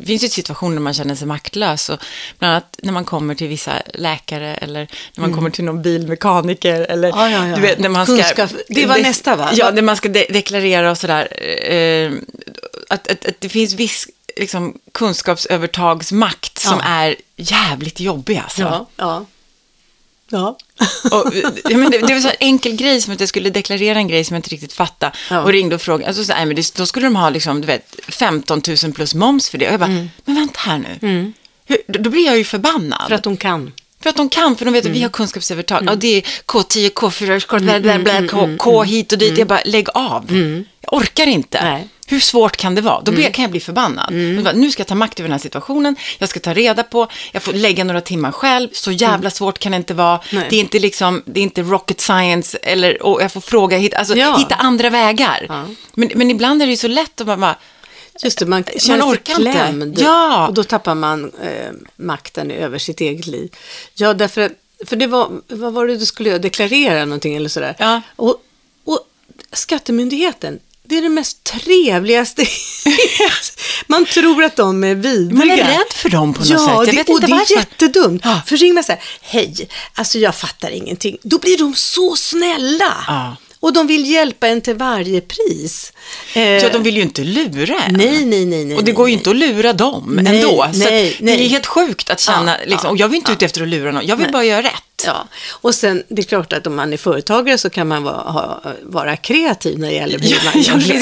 det 0.00 0.06
finns 0.06 0.24
ju 0.24 0.28
situationer 0.28 0.74
när 0.74 0.80
man 0.82 0.94
känner 0.94 1.14
sig 1.14 1.26
maktlös. 1.26 1.88
Och 1.88 1.98
bland 2.38 2.52
annat 2.52 2.78
när 2.82 2.92
man 2.92 3.04
kommer 3.04 3.34
till 3.34 3.48
vissa 3.48 3.72
läkare 3.94 4.54
eller 4.54 4.88
när 5.16 5.20
man 5.26 5.34
kommer 5.34 5.50
till 5.50 5.64
någon 5.64 5.82
bilmekaniker. 5.82 6.80
Eller, 6.80 7.08
Mm. 7.08 7.20
Ja, 7.20 7.30
ja, 7.30 7.48
ja. 7.48 7.56
Du 7.56 7.62
vet, 7.62 7.78
när 7.78 7.88
man 7.88 8.06
ska, 8.06 8.14
Kunskap- 8.16 8.60
det 8.68 8.86
var 8.86 8.98
nästa, 8.98 9.36
va? 9.36 9.50
Ja, 9.54 9.70
när 9.70 9.82
man 9.82 9.96
ska 9.96 10.08
de- 10.08 10.26
deklarera 10.30 10.90
och 10.90 10.98
sådär. 10.98 11.28
Eh, 11.72 12.12
att, 12.88 13.08
att, 13.10 13.26
att 13.26 13.40
det 13.40 13.48
finns 13.48 13.74
viss 13.74 14.08
liksom, 14.36 14.78
kunskapsövertagsmakt 14.92 16.58
som 16.58 16.80
är 16.80 17.16
jävligt 17.36 18.00
jobbig 18.00 18.36
alltså. 18.38 18.60
Ja, 18.62 18.86
ja. 18.96 19.26
Ja. 20.30 20.58
Och, 21.10 21.32
ja, 21.64 21.76
men 21.76 21.90
det, 21.90 21.98
det 21.98 22.14
var 22.14 22.20
så 22.20 22.28
här 22.28 22.36
enkel 22.40 22.76
grej 22.76 23.00
som 23.00 23.12
att 23.12 23.20
jag 23.20 23.28
skulle 23.28 23.50
deklarera 23.50 23.98
en 23.98 24.08
grej 24.08 24.24
som 24.24 24.34
jag 24.34 24.38
inte 24.38 24.48
riktigt 24.50 24.72
fattade. 24.72 25.12
Ja. 25.30 25.40
Och 25.42 25.48
ringde 25.52 25.74
och 25.74 25.80
frågade. 25.82 26.08
Alltså, 26.08 26.24
så, 26.24 26.32
nej, 26.32 26.46
men 26.46 26.56
det, 26.56 26.74
då 26.74 26.86
skulle 26.86 27.06
de 27.06 27.16
ha 27.16 27.30
liksom, 27.30 27.60
du 27.60 27.66
vet, 27.66 27.96
15 28.08 28.62
000 28.84 28.92
plus 28.92 29.14
moms 29.14 29.48
för 29.50 29.58
det. 29.58 29.66
Och 29.66 29.72
jag 29.72 29.80
bara, 29.80 29.90
Mm. 29.90 30.10
men 30.24 30.34
vänta 30.34 30.60
här 30.60 30.78
nu. 31.00 31.32
Hur, 31.66 31.78
då, 31.88 32.10
blir 32.10 32.26
jag 32.26 32.38
ju 32.38 32.44
förbannad. 32.44 33.08
För 33.08 33.14
att 33.14 33.22
de 33.22 33.36
kan. 33.36 33.72
För 34.00 34.10
att 34.10 34.16
de 34.16 34.28
kan, 34.28 34.56
för 34.56 34.64
de 34.64 34.70
vet 34.74 34.84
att 34.84 34.90
vi 34.90 34.96
Mm. 34.98 35.02
har 35.02 35.10
kunskapsövertag. 35.10 35.84
Ja, 35.86 35.94
det 35.94 36.08
är 36.16 36.20
K10, 36.46 36.92
K4, 36.92 37.40
K, 37.46 37.58
bla, 37.58 37.80
bla, 37.80 37.98
bla, 37.98 38.12
mm, 38.12 38.28
K, 38.28 38.48
K 38.58 38.82
hit 38.82 39.12
och 39.12 39.18
dit. 39.18 39.38
Jag 39.38 39.48
bara, 39.48 39.60
lägg 39.64 39.88
av. 39.94 40.24
Jag 40.80 40.92
orkar 40.92 41.26
inte. 41.26 41.64
Nej. 41.64 41.88
Hur 42.08 42.20
svårt 42.20 42.56
kan 42.56 42.74
det 42.74 42.80
vara? 42.80 43.00
Då 43.00 43.12
Mm. 43.12 43.32
kan 43.32 43.42
jag 43.42 43.50
bli 43.50 43.60
förbannad. 43.60 44.14
Bara, 44.44 44.52
Nu 44.54 44.70
ska 44.70 44.80
jag 44.80 44.86
ta 44.86 44.94
makt 44.94 45.20
över 45.20 45.28
den 45.28 45.32
här 45.32 45.38
situationen. 45.42 45.96
Jag 46.18 46.28
ska 46.28 46.40
ta 46.40 46.54
reda 46.54 46.82
på. 46.82 47.08
Jag 47.32 47.42
får 47.42 47.52
lägga 47.52 47.84
några 47.84 48.00
timmar 48.00 48.32
själv. 48.32 48.68
Så 48.72 48.92
jävla 48.92 49.30
svårt 49.30 49.58
kan 49.58 49.72
det 49.72 49.76
inte 49.76 49.94
vara. 49.94 50.10
Mm. 50.14 50.22
Nej. 50.40 50.46
Det 50.50 50.56
är 50.56 50.60
inte 50.60 50.78
liksom, 50.78 51.22
det 51.26 51.40
är 51.40 51.42
inte 51.42 51.62
rocket 51.62 52.00
science. 52.00 52.58
Eller, 52.62 53.02
och 53.02 53.22
jag 53.22 53.32
får 53.32 53.40
fråga, 53.40 53.76
hitta, 53.78 53.96
alltså, 53.96 54.16
Ja. 54.16 54.36
hitta 54.36 54.54
andra 54.54 54.90
vägar. 54.90 55.46
Ja. 55.48 55.64
Men, 55.94 56.10
men 56.14 56.30
ibland 56.30 56.62
är 56.62 56.66
det 56.66 56.70
ju 56.70 56.76
så 56.76 56.88
lätt 56.88 57.20
att 57.20 57.26
man 57.26 57.40
bara, 57.40 57.56
Just 58.22 58.38
det, 58.38 58.46
man 58.46 58.64
känner 58.64 59.02
sig 59.02 59.10
orkar 59.12 59.38
inte. 59.40 59.52
klämd. 59.52 59.98
Ja. 59.98 60.48
Och 60.48 60.54
då 60.54 60.64
tappar 60.64 60.94
man 60.94 61.32
eh, 61.42 61.70
makten 61.96 62.50
över 62.50 62.78
sitt 62.78 63.00
eget 63.00 63.26
liv. 63.26 63.54
Ja, 63.94 64.14
därför 64.14 64.40
att, 64.40 64.52
för 64.86 64.96
det 64.96 65.06
var, 65.06 65.30
vad 65.48 65.72
var 65.72 65.86
det 65.86 65.96
du 65.96 66.06
skulle 66.06 66.28
göra? 66.28 66.38
Deklarera 66.38 67.04
någonting 67.04 67.34
eller 67.36 67.48
sådär. 67.48 67.74
Ja. 67.78 68.00
Och, 68.16 68.36
och 68.84 69.00
Skattemyndigheten, 69.52 70.58
det 70.88 70.98
är 70.98 71.02
det 71.02 71.08
mest 71.08 71.44
trevligaste. 71.44 72.46
man 73.86 74.06
tror 74.06 74.44
att 74.44 74.56
de 74.56 74.84
är 74.84 74.94
vidriga. 74.94 75.38
man 75.38 75.50
är 75.50 75.56
rädd 75.56 75.92
för 75.94 76.08
dem 76.08 76.34
på 76.34 76.40
något 76.40 76.48
ja, 76.50 76.58
sätt. 76.58 76.68
Jag 76.68 76.86
det, 76.86 76.92
vet 76.92 77.08
och 77.08 77.14
inte 77.14 77.26
det 77.26 77.54
är 77.54 77.56
jättedumt. 77.56 78.22
Ja. 78.24 78.40
För 78.46 78.56
ringer 78.56 78.74
man 78.74 78.84
så 78.84 78.92
här, 78.92 79.00
hej, 79.20 79.68
alltså 79.94 80.18
jag 80.18 80.34
fattar 80.34 80.70
ingenting. 80.70 81.16
Då 81.22 81.38
blir 81.38 81.58
de 81.58 81.74
så 81.74 82.16
snälla. 82.16 82.96
Ja. 83.06 83.36
Och 83.60 83.72
de 83.72 83.86
vill 83.86 84.10
hjälpa 84.10 84.48
en 84.48 84.60
till 84.60 84.74
varje 84.74 85.20
pris. 85.20 85.92
Eh, 86.34 86.62
så 86.62 86.68
de 86.68 86.82
vill 86.82 86.96
ju 86.96 87.02
inte 87.02 87.24
lura 87.24 87.82
en. 87.86 87.94
Nej, 87.94 88.24
nej, 88.24 88.46
nej, 88.46 88.64
nej. 88.64 88.76
Och 88.76 88.84
det 88.84 88.92
nej, 88.92 88.94
går 88.94 89.08
ju 89.08 89.14
nej. 89.14 89.18
inte 89.18 89.30
att 89.30 89.36
lura 89.36 89.72
dem 89.72 90.18
Nej, 90.22 90.36
ändå. 90.36 90.68
Så 90.72 90.78
nej, 90.78 91.12
att 91.12 91.18
det 91.18 91.24
nej. 91.24 91.44
är 91.44 91.48
helt 91.48 91.66
sjukt 91.66 92.10
att 92.10 92.20
känna, 92.20 92.58
Ja, 92.58 92.64
liksom, 92.66 92.86
ja, 92.86 92.90
och 92.90 92.96
jag 92.96 93.08
vill 93.08 93.16
inte 93.16 93.30
ja. 93.30 93.34
ute 93.34 93.44
efter 93.44 93.62
att 93.62 93.68
lura 93.68 93.92
någon, 93.92 94.06
jag 94.06 94.16
vill 94.16 94.26
Nej. 94.26 94.32
bara 94.32 94.44
göra 94.44 94.62
rätt. 94.62 94.82
Ja, 95.04 95.28
och 95.50 95.74
sen 95.74 96.02
det 96.08 96.22
är 96.22 96.26
klart 96.26 96.52
att 96.52 96.66
om 96.66 96.76
man 96.76 96.92
är 96.92 96.96
företagare 96.96 97.58
så 97.58 97.70
kan 97.70 97.88
man 97.88 98.02
vara, 98.02 98.16
ha, 98.16 98.62
vara 98.82 99.16
kreativ 99.16 99.78
när 99.78 99.88
det 99.88 99.94
gäller 99.94 100.18
hur 100.18 100.44
man 100.44 100.52
ja, 100.54 100.94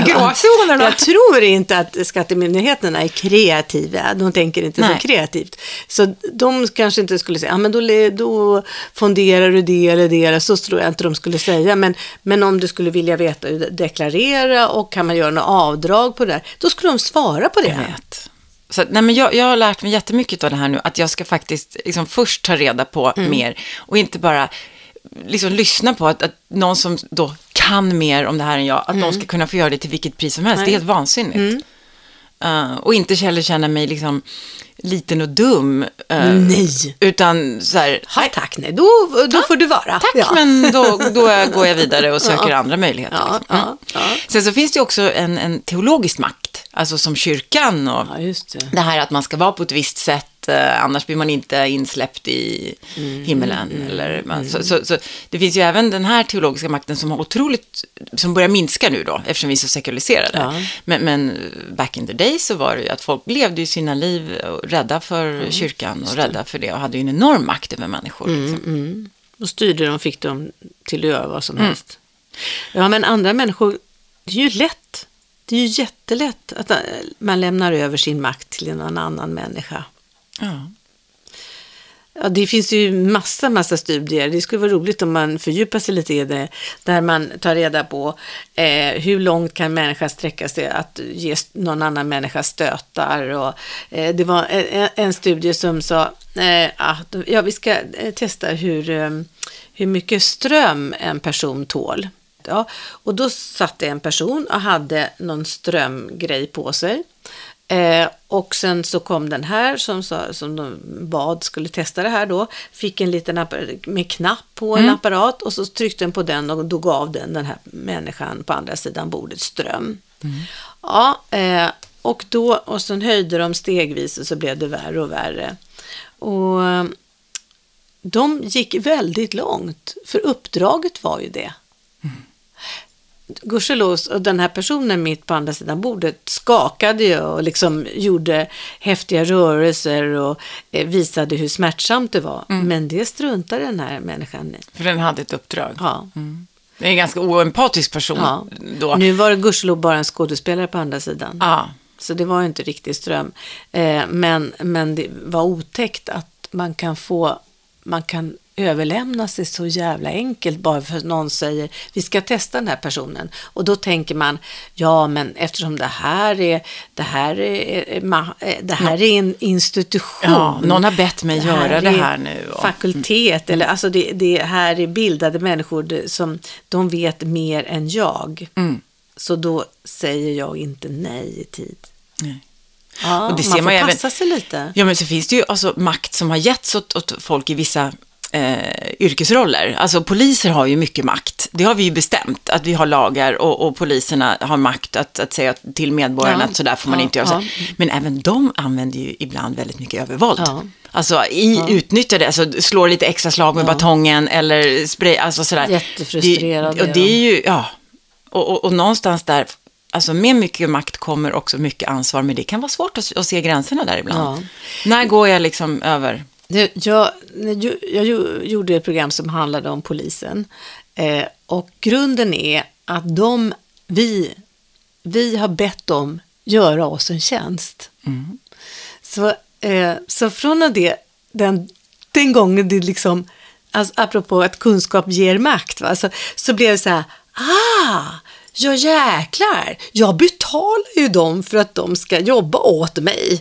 gör. 0.78 0.80
Jag 0.80 0.98
tror 0.98 1.42
inte 1.42 1.78
att 1.78 2.06
skattemyndigheterna 2.06 3.02
är 3.02 3.08
kreativa, 3.08 4.14
de 4.14 4.32
tänker 4.32 4.62
inte 4.62 4.80
Nej. 4.80 4.98
så 5.00 5.08
kreativt. 5.08 5.60
Så 5.88 6.14
de 6.32 6.68
kanske 6.68 7.00
inte 7.00 7.18
skulle 7.18 7.38
säga, 7.38 7.52
ja 7.52 7.58
men 7.58 7.72
då, 7.72 7.80
då 8.12 8.62
fonderar 8.94 9.50
du 9.50 9.62
det 9.62 9.88
eller 9.88 10.08
det, 10.08 10.40
så 10.40 10.56
tror 10.56 10.80
jag 10.80 10.88
inte 10.88 11.04
de 11.04 11.14
skulle 11.14 11.38
säga. 11.38 11.76
Men, 11.76 11.94
men 12.22 12.42
om 12.42 12.60
du 12.60 12.68
skulle 12.68 12.90
vilja 12.90 13.16
veta 13.16 13.48
hur 13.48 13.70
deklarera 13.70 14.68
och 14.68 14.92
kan 14.92 15.06
man 15.06 15.16
göra 15.16 15.30
några 15.30 15.48
avdrag 15.48 16.16
på 16.16 16.24
det 16.24 16.32
där, 16.32 16.42
då 16.58 16.70
skulle 16.70 16.92
de 16.92 16.98
svara 16.98 17.48
på 17.48 17.60
det. 17.60 17.94
Så, 18.70 18.82
att, 18.82 18.90
nej, 18.90 19.02
men 19.02 19.14
jag, 19.14 19.34
jag 19.34 19.44
har 19.44 19.56
lärt 19.56 19.82
mig 19.82 19.92
jättemycket 19.92 20.44
av 20.44 20.50
det 20.50 20.56
här 20.56 20.68
nu, 20.68 20.80
att 20.84 20.98
jag 20.98 21.10
ska 21.10 21.24
faktiskt 21.24 21.76
liksom, 21.84 22.06
först 22.06 22.44
ta 22.44 22.56
reda 22.56 22.84
på 22.84 23.12
Mm. 23.16 23.30
mer 23.30 23.58
och 23.76 23.98
inte 23.98 24.18
bara 24.18 24.48
liksom, 25.26 25.52
lyssna 25.52 25.94
på 25.94 26.08
att, 26.08 26.22
att 26.22 26.34
någon 26.48 26.76
som 26.76 26.98
då 27.10 27.34
kan 27.52 27.98
mer 27.98 28.26
om 28.26 28.38
det 28.38 28.44
här 28.44 28.58
än 28.58 28.66
jag, 28.66 28.84
att 28.86 28.96
någon 28.96 29.12
ska 29.14 29.24
kunna 29.24 29.46
få 29.46 29.56
göra 29.56 29.70
det 29.70 29.78
till 29.78 29.90
vilket 29.90 30.16
pris 30.16 30.34
som 30.34 30.44
helst. 30.44 30.58
Mm. 30.58 30.64
Nej. 30.66 30.74
Mm. 30.74 30.86
Det 30.86 30.92
är 30.92 30.94
helt 30.94 30.98
vansinnigt. 30.98 31.64
Eh, 32.44 32.74
och 32.76 32.94
inte 32.94 33.14
heller 33.14 33.42
känna 33.42 33.68
mig 33.68 33.86
liksom 33.86 34.22
liten 34.76 35.20
och 35.20 35.28
dum. 35.28 35.82
eh, 36.08 36.24
Nej. 36.32 36.96
Utan 37.00 37.60
så 37.60 37.78
här, 37.78 38.00
Ja, 38.16 38.28
tack, 38.32 38.54
nej, 38.58 38.72
då, 38.72 38.88
då 39.30 39.42
får 39.42 39.56
du 39.56 39.66
vara. 39.66 40.00
Tack, 40.00 40.10
Ja. 40.14 40.32
men 40.34 40.72
då, 40.72 41.00
då 41.14 41.20
går 41.54 41.66
jag 41.66 41.74
vidare 41.74 42.12
och 42.12 42.22
söker 42.22 42.48
Ja. 42.48 42.56
andra 42.56 42.76
möjligheter. 42.76 43.16
Ja, 43.20 43.38
liksom. 43.38 43.56
ja, 43.56 43.76
ja. 43.94 44.00
Sen 44.28 44.42
så 44.42 44.52
finns 44.52 44.72
det 44.72 44.80
också 44.80 45.12
en, 45.12 45.38
en 45.38 45.60
teologisk 45.62 46.18
makt, 46.18 46.63
alltså 46.74 46.98
som 46.98 47.16
kyrkan 47.16 47.88
och 47.88 48.06
Ja, 48.18 48.34
det. 48.52 48.58
det 48.72 48.80
här 48.80 48.98
att 48.98 49.10
man 49.10 49.22
ska 49.22 49.36
vara 49.36 49.52
på 49.52 49.62
ett 49.62 49.72
visst 49.72 49.96
sätt, 49.98 50.48
eh, 50.48 50.84
annars 50.84 51.06
blir 51.06 51.16
man 51.16 51.30
inte 51.30 51.56
insläppt 51.56 52.28
i 52.28 52.74
Mm, 52.96 53.24
himmelen. 53.24 53.86
Eller, 53.90 54.22
man, 54.24 54.48
så, 54.48 54.62
så, 54.62 54.84
så 54.84 54.98
det 55.28 55.38
finns 55.38 55.56
ju 55.56 55.60
även 55.60 55.90
den 55.90 56.04
här 56.04 56.22
teologiska 56.24 56.68
makten 56.68 56.96
som 56.96 57.10
har 57.10 57.20
otroligt, 57.20 57.84
som 58.16 58.34
börjar 58.34 58.48
minska 58.48 58.90
nu 58.90 59.04
då, 59.04 59.22
eftersom 59.26 59.48
vi 59.48 59.54
är 59.54 59.56
så 59.56 59.68
sekulariserade. 59.68 60.38
Ja. 60.38 60.54
Men, 60.84 61.00
men 61.04 61.38
back 61.76 61.96
in 61.96 62.06
the 62.06 62.12
day 62.12 62.38
så 62.38 62.54
var 62.54 62.76
det 62.76 62.82
ju 62.82 62.88
att 62.88 63.00
folk 63.00 63.22
levde 63.26 63.60
ju 63.60 63.66
sina 63.66 63.94
liv 63.94 64.30
rädda 64.64 65.00
för 65.00 65.50
kyrkan 65.50 66.02
och 66.02 66.16
rädda 66.16 66.44
för 66.44 66.58
det 66.58 66.72
och 66.72 66.78
hade 66.78 66.96
ju 66.98 67.00
en 67.00 67.08
enorm 67.08 67.46
makt 67.46 67.72
över 67.72 67.86
människor. 67.88 68.28
Mm, 68.28 68.52
Liksom. 68.54 69.10
Och 69.38 69.48
styrde 69.48 69.86
dem, 69.86 69.98
fick 69.98 70.20
dem 70.20 70.52
till 70.84 71.00
att 71.00 71.10
göra 71.10 71.26
vad 71.26 71.44
som 71.44 71.56
Mm. 71.56 71.66
helst. 71.68 71.98
Ja, 72.72 72.88
men 72.88 73.04
andra 73.04 73.32
människor, 73.32 73.78
det 74.24 74.32
är 74.32 74.42
ju 74.50 74.50
lätt. 74.50 75.06
Det 75.44 75.56
är 75.56 75.60
ju 75.60 75.82
jättelätt 75.82 76.52
att 76.52 76.70
äh, 76.70 76.76
man 77.18 77.40
lämnar 77.40 77.72
över 77.72 77.96
sin 77.96 78.20
makt 78.20 78.50
till 78.50 78.68
en 78.68 78.80
annan 78.80 79.34
människa. 79.34 79.84
Ja. 80.40 80.70
Ja, 82.22 82.28
det 82.28 82.46
finns 82.46 82.72
ju 82.72 82.92
massa, 82.92 83.50
massa 83.50 83.76
studier. 83.76 84.28
Det 84.28 84.40
skulle 84.40 84.60
vara 84.60 84.70
roligt 84.70 85.02
om 85.02 85.12
man 85.12 85.38
fördjupar 85.38 85.78
sig 85.78 85.94
lite 85.94 86.14
i 86.14 86.24
det. 86.24 86.48
Där 86.82 87.00
man 87.00 87.32
tar 87.40 87.54
reda 87.54 87.84
på 87.84 88.18
eh, 88.54 89.00
hur 89.02 89.20
långt 89.20 89.54
kan 89.54 89.74
människan 89.74 90.10
sträcka 90.10 90.48
sig 90.48 90.66
att 90.66 91.00
ge 91.12 91.34
någon 91.52 91.82
annan 91.82 92.08
människa 92.08 92.42
stötar. 92.42 93.28
Och, 93.28 93.54
eh, 93.90 94.14
det 94.14 94.24
var 94.24 94.46
en, 94.50 94.88
en 94.94 95.12
studie 95.12 95.54
som 95.54 95.82
sa 95.82 96.12
eh, 96.34 96.70
att 96.76 97.14
ja, 97.26 97.42
vi 97.42 97.52
ska 97.52 97.70
eh, 97.70 98.14
testa 98.14 98.48
hur, 98.48 98.90
eh, 98.90 99.10
hur 99.74 99.86
mycket 99.86 100.22
ström 100.22 100.94
en 100.98 101.20
person 101.20 101.66
tål. 101.66 102.08
Ja, 102.46 102.68
och 102.86 103.14
då 103.14 103.30
satt 103.30 103.78
det 103.78 103.86
en 103.86 104.00
person 104.00 104.46
och 104.50 104.60
hade 104.60 105.10
någon 105.18 105.44
strömgrej 105.44 106.46
på 106.46 106.72
sig. 106.72 107.02
Eh, 107.68 108.08
och 108.26 108.54
sen 108.54 108.84
så 108.84 109.00
kom 109.00 109.28
den 109.28 109.44
här 109.44 109.76
som, 109.76 110.02
sa, 110.02 110.32
som 110.32 110.56
de 110.56 110.78
bad 111.00 111.44
skulle 111.44 111.68
testa 111.68 112.02
det 112.02 112.08
här 112.08 112.26
då. 112.26 112.46
Fick 112.72 113.00
en 113.00 113.10
liten 113.10 113.46
med 113.86 114.10
knapp 114.10 114.44
på 114.54 114.76
en 114.76 114.88
apparat 114.88 115.42
och 115.42 115.52
så 115.52 115.66
tryckte 115.66 116.04
den 116.04 116.12
på 116.12 116.22
den 116.22 116.50
och 116.50 116.64
då 116.64 116.78
gav 116.78 117.12
den 117.12 117.32
den 117.32 117.44
här 117.44 117.58
människan 117.64 118.44
på 118.44 118.52
andra 118.52 118.76
sidan 118.76 119.10
bordet 119.10 119.40
ström. 119.40 119.98
Ja, 120.82 121.22
eh, 121.30 121.70
och 122.02 122.24
då 122.28 122.54
och 122.54 122.82
sen 122.82 123.02
höjde 123.02 123.38
de 123.38 123.54
stegvis 123.54 124.18
och 124.18 124.26
så 124.26 124.36
blev 124.36 124.58
det 124.58 124.66
värre 124.66 125.00
och 125.00 125.12
värre. 125.12 125.56
Och 126.18 126.64
eh, 126.64 126.84
de 128.02 128.40
gick 128.44 128.74
väldigt 128.74 129.34
långt, 129.34 129.94
för 130.06 130.26
uppdraget 130.26 131.02
var 131.02 131.20
ju 131.20 131.28
det. 131.28 131.52
Gudskelov, 133.26 133.98
och 134.10 134.20
den 134.22 134.40
här 134.40 134.48
personen 134.48 135.02
mitt 135.02 135.26
på 135.26 135.34
andra 135.34 135.52
sidan 135.52 135.80
bordet 135.80 136.20
skakade 136.28 137.04
ju 137.04 137.20
och 137.20 137.42
liksom 137.42 137.86
gjorde 137.94 138.46
häftiga 138.80 139.24
rörelser 139.24 140.04
och 140.04 140.38
eh, 140.70 140.86
visade 140.86 141.36
hur 141.36 141.48
smärtsamt 141.48 142.12
det 142.12 142.20
var. 142.20 142.44
Men 142.48 142.88
det 142.88 143.06
struntade 143.06 143.64
den 143.64 143.80
här 143.80 144.00
människan 144.00 144.54
i. 144.54 144.76
För 144.76 144.84
den 144.84 144.98
hade 144.98 145.22
ett 145.22 145.32
uppdrag. 145.32 145.76
Ja. 145.80 146.08
Det 146.78 146.86
är 146.86 146.90
en 146.90 146.96
ganska 146.96 147.20
oempatisk 147.20 147.92
person 147.92 148.18
Ja. 148.20 148.46
då. 148.80 148.94
Nu 148.96 149.12
var 149.12 149.30
det 149.30 149.36
gudskelov 149.36 149.78
bara 149.78 149.96
en 149.98 150.04
skådespelare 150.04 150.66
på 150.66 150.78
andra 150.78 151.00
sidan. 151.00 151.36
Ja. 151.40 151.68
Så 151.98 152.14
det 152.14 152.24
var 152.24 152.40
ju 152.40 152.46
inte 152.46 152.62
riktigt 152.62 152.96
ström. 152.96 153.32
Eh, 153.72 154.02
men, 154.08 154.52
men 154.58 154.94
det 154.94 155.08
var 155.26 155.42
otäckt 155.42 156.08
att 156.08 156.48
man 156.50 156.74
kan 156.74 156.96
få, 156.96 157.40
man 157.82 158.02
kan 158.02 158.36
överlämna 158.56 159.28
sig 159.28 159.44
så 159.44 159.66
jävla 159.66 160.08
enkelt 160.08 160.58
bara 160.58 160.80
för 160.82 160.96
att 160.96 161.04
någon 161.04 161.30
säger 161.30 161.68
vi 161.92 162.02
ska 162.02 162.20
testa 162.20 162.58
den 162.58 162.68
här 162.68 162.76
personen. 162.76 163.28
Och 163.42 163.64
då 163.64 163.76
tänker 163.76 164.14
man, 164.14 164.38
ja 164.74 165.06
men 165.06 165.36
eftersom 165.36 165.78
det 165.78 165.84
här 165.86 166.40
är, 166.40 166.60
det 166.94 167.02
här 167.02 167.40
är, 167.40 168.00
ma- 168.00 168.34
eh, 168.40 168.54
det 168.62 168.74
här 168.74 169.02
är 169.02 169.18
en 169.18 169.34
institution. 169.38 170.30
Ja, 170.32 170.60
någon 170.64 170.84
har 170.84 170.90
bett 170.92 171.22
mig 171.22 171.40
Det 171.40 171.46
göra 171.46 171.80
det 171.80 171.88
är 171.88 171.92
här 171.92 172.16
nu. 172.18 172.50
Och, 172.54 172.62
Fakultet, 172.62 173.50
eller 173.50 173.66
alltså 173.66 173.88
det, 173.90 174.12
det 174.12 174.42
här 174.42 174.80
är 174.80 174.86
bildade 174.86 175.38
människor 175.38 176.06
som 176.08 176.38
de 176.68 176.88
vet 176.88 177.22
mer 177.22 177.64
än 177.68 177.88
jag. 177.88 178.48
Mm. 178.54 178.80
Så 179.16 179.36
då 179.36 179.64
säger 179.84 180.32
jag 180.38 180.56
inte 180.56 180.88
nej 180.88 181.40
i 181.40 181.44
tid. 181.44 181.76
Nej. 182.22 182.38
Ja, 183.02 183.28
Och 183.30 183.36
det 183.36 183.42
ser 183.42 183.50
man 183.50 183.56
man 183.58 183.64
får 183.64 183.72
ju 183.72 183.78
även- 183.78 183.90
passa 183.90 184.10
sig 184.10 184.26
lite. 184.26 184.72
Ja, 184.74 184.84
men 184.84 184.96
så 184.96 185.06
finns 185.06 185.26
det 185.26 185.36
ju 185.36 185.42
alltså 185.48 185.74
makt 185.76 186.14
som 186.14 186.30
har 186.30 186.36
getts 186.36 186.74
åt, 186.74 186.96
åt 186.96 187.12
folk 187.22 187.50
i 187.50 187.54
vissa 187.54 187.92
eh, 188.34 188.58
yrkesroller. 189.00 189.76
Alltså 189.78 190.02
poliser 190.02 190.50
har 190.50 190.66
ju 190.66 190.76
mycket 190.76 191.04
makt. 191.04 191.48
Det 191.52 191.64
har 191.64 191.74
vi 191.74 191.82
ju 191.82 191.90
bestämt, 191.90 192.48
att 192.48 192.66
vi 192.66 192.72
har 192.74 192.86
lagar 192.86 193.42
och, 193.42 193.66
och 193.66 193.76
poliserna 193.76 194.36
har 194.40 194.56
makt 194.56 194.96
att, 194.96 195.18
att 195.20 195.32
säga 195.32 195.54
till 195.74 195.92
medborgarna 195.92 196.38
Ja. 196.44 196.44
att 196.50 196.56
sådär 196.56 196.76
får 196.76 196.90
man 196.90 196.98
Ja, 196.98 197.02
inte 197.02 197.18
göra. 197.18 197.28
ja. 197.30 197.42
Men 197.76 197.90
även 197.90 198.20
de 198.20 198.52
använder 198.56 198.98
ju 198.98 199.14
ibland 199.18 199.56
väldigt 199.56 199.78
mycket 199.80 200.02
övervåld. 200.02 200.40
Ja. 200.46 200.62
Alltså 200.90 201.24
i, 201.26 201.62
utnyttjar 201.68 202.18
det, 202.18 202.26
alltså 202.26 202.52
slår 202.62 202.88
lite 202.88 203.06
extra 203.06 203.30
slag 203.30 203.56
med 203.56 203.66
batongen 203.66 204.28
eller 204.28 204.86
spray, 204.86 205.16
alltså 205.16 205.44
sådär. 205.44 205.68
Jättefrustrerade 205.68 206.74
Det, 206.74 206.80
och 206.80 206.86
det 206.86 206.92
de. 206.92 207.00
är 207.00 207.32
ju, 207.32 207.42
ja, 207.44 207.66
och, 208.30 208.48
och, 208.50 208.64
och 208.64 208.72
någonstans 208.72 209.22
där, 209.22 209.46
alltså 209.92 210.14
med 210.14 210.36
mycket 210.36 210.70
makt 210.70 210.96
kommer 210.96 211.32
också 211.32 211.58
mycket 211.58 211.88
ansvar, 211.88 212.22
men 212.22 212.36
det 212.36 212.42
kan 212.44 212.60
vara 212.60 212.68
svårt 212.68 212.98
att, 212.98 213.12
att 213.16 213.26
se 213.26 213.40
gränserna 213.40 213.84
där 213.84 213.98
ibland. 213.98 214.38
Ja. 214.38 214.42
När 214.90 215.04
går 215.04 215.28
jag 215.28 215.42
liksom 215.42 215.82
över? 215.82 216.24
Det- 216.48 216.86
Jag, 216.86 217.10
jag, 217.92 218.06
gjorde 218.46 218.74
ett 218.74 218.84
program 218.84 219.10
som 219.10 219.28
handlade 219.28 219.70
om 219.70 219.82
polisen. 219.82 220.44
Eh, 220.94 221.24
och 221.46 221.68
grunden 221.80 222.34
är 222.34 222.64
att 222.84 223.16
de, 223.16 223.54
vi, 223.86 224.34
vi 225.02 225.36
har 225.36 225.48
bett 225.48 225.86
dem 225.86 226.20
göra 226.44 226.86
oss 226.86 227.10
en 227.10 227.20
tjänst. 227.20 227.90
Så, 229.02 229.32
eh, 229.60 229.94
så 230.08 230.30
från 230.30 230.62
och 230.62 230.72
det, 230.72 230.96
den, 231.32 231.68
den 232.12 232.32
gången 232.32 232.68
det 232.68 232.80
liksom, 232.80 233.28
alltså, 233.70 233.94
apropå 233.96 234.42
att 234.42 234.58
kunskap 234.58 235.04
ger 235.08 235.38
makt, 235.38 235.80
va? 235.80 235.96
Så, 235.96 236.08
så 236.36 236.52
blev 236.54 236.70
det 236.70 236.78
så 236.78 236.88
här, 236.90 237.04
ah, 237.32 238.04
ja 238.54 238.74
jäklar, 238.74 239.76
jag 239.92 240.16
betalar 240.16 240.96
ju 241.00 241.08
dem 241.08 241.42
för 241.42 241.56
att 241.56 241.74
de 241.74 241.96
ska 241.96 242.20
jobba 242.20 242.58
åt 242.58 242.98
mig. 242.98 243.38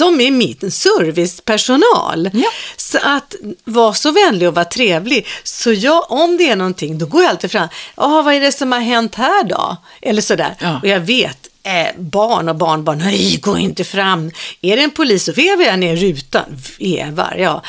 De 0.00 0.20
är 0.20 0.30
min 0.30 0.70
servicepersonal. 0.70 2.30
Ja. 2.32 2.50
Så 2.76 2.98
att 3.02 3.34
vara 3.64 3.94
så 3.94 4.10
vänlig 4.10 4.48
och 4.48 4.54
vara 4.54 4.64
trevlig. 4.64 5.26
Så 5.44 5.72
jag, 5.72 6.12
om 6.12 6.36
det 6.36 6.48
är 6.48 6.56
någonting, 6.56 6.98
då 6.98 7.06
går 7.06 7.22
jag 7.22 7.30
alltid 7.30 7.50
fram. 7.50 7.68
Ja, 7.96 8.22
vad 8.22 8.34
är 8.34 8.40
det 8.40 8.52
som 8.52 8.72
har 8.72 8.80
hänt 8.80 9.14
här 9.14 9.44
då? 9.44 9.76
Eller 10.02 10.22
sådär. 10.22 10.56
Ja. 10.60 10.78
Och 10.82 10.88
jag 10.88 11.00
vet, 11.00 11.49
eh, 11.62 12.00
barn 12.00 12.48
och 12.48 12.56
barnbarn, 12.56 12.98
nej, 12.98 13.36
gå 13.36 13.58
inte 13.58 13.84
fram. 13.84 14.30
Är 14.60 14.76
det 14.76 14.82
en 14.82 14.90
polis 14.90 15.24
så 15.24 15.32
vevar 15.32 15.64
jag 15.64 15.78
ner 15.78 15.96
rutan. 15.96 16.58
Vevar, 16.78 17.36
ja. 17.38 17.62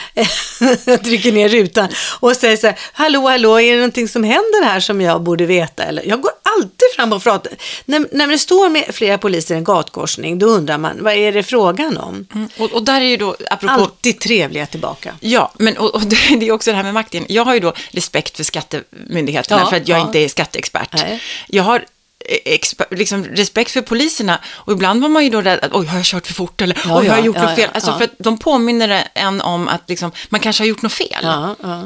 jag 0.85 1.03
trycker 1.03 1.31
ner 1.31 1.49
rutan 1.49 1.87
och 2.19 2.35
säger 2.35 2.57
så 2.57 2.67
här, 2.67 2.79
hallå, 2.93 3.27
hallå, 3.27 3.59
är 3.59 3.71
det 3.71 3.77
någonting 3.77 4.07
som 4.07 4.23
händer 4.23 4.63
här 4.63 4.79
som 4.79 5.01
jag 5.01 5.21
borde 5.21 5.45
veta? 5.45 5.83
Eller, 5.83 6.03
jag 6.05 6.21
går 6.21 6.31
alltid 6.57 6.87
fram 6.95 7.13
och 7.13 7.23
pratar. 7.23 7.53
När, 7.85 8.07
när 8.11 8.27
det 8.27 8.39
står 8.39 8.69
med 8.69 8.85
flera 8.89 9.17
poliser 9.17 9.55
i 9.55 9.57
en 9.57 9.63
gatkorsning, 9.63 10.39
då 10.39 10.45
undrar 10.45 10.77
man, 10.77 11.03
vad 11.03 11.13
är 11.13 11.31
det 11.31 11.43
frågan 11.43 11.97
om? 11.97 12.27
Och, 12.57 12.71
och 12.71 12.83
där 12.83 13.01
är 13.01 13.05
ju 13.05 13.17
då, 13.17 13.35
apropå 13.49 13.73
Alltid 13.73 14.19
trevliga 14.19 14.65
tillbaka. 14.65 15.15
Ja, 15.19 15.51
men 15.57 15.77
och, 15.77 15.95
och 15.95 16.01
det, 16.05 16.35
det 16.39 16.47
är 16.47 16.51
också 16.51 16.71
det 16.71 16.77
här 16.77 16.83
med 16.83 16.93
makten. 16.93 17.25
Jag 17.29 17.45
har 17.45 17.53
ju 17.53 17.59
då 17.59 17.73
respekt 17.91 18.37
för 18.37 18.43
skattemyndigheterna 18.43 19.61
Ja, 19.61 19.69
för 19.69 19.77
att 19.77 19.87
jag 19.87 19.99
ja. 19.99 20.05
inte 20.05 20.19
är 20.19 20.29
skatteexpert. 20.29 20.89
Nej. 20.93 21.21
Jag 21.47 21.63
har 21.63 21.85
liksom, 22.89 23.25
respekt 23.25 23.71
för 23.71 23.81
poliserna 23.81 24.39
och 24.47 24.73
ibland 24.73 25.01
var 25.01 25.09
man 25.09 25.23
ju 25.23 25.29
då 25.29 25.41
rädd 25.41 25.59
att 25.61 25.73
oj, 25.73 25.85
har 25.85 25.97
jag 25.97 26.05
kört 26.05 26.27
för 26.27 26.33
fort 26.33 26.61
eller 26.61 26.77
Ja, 26.85 26.99
oj, 26.99 27.07
har 27.07 27.15
jag 27.15 27.19
ja, 27.19 27.25
gjort 27.25 27.35
ja, 27.35 27.41
något 27.41 27.55
fel? 27.55 27.63
ja, 27.67 27.71
Alltså 27.73 27.91
ja. 27.91 27.97
för 27.97 28.03
att 28.03 28.11
de 28.17 28.37
påminner 28.37 29.07
en 29.13 29.41
om 29.41 29.67
att 29.67 29.81
liksom, 29.89 30.11
man 30.29 30.39
kanske 30.39 30.63
har 30.63 30.67
gjort 30.67 30.81
något 30.81 30.93
fel. 30.93 31.25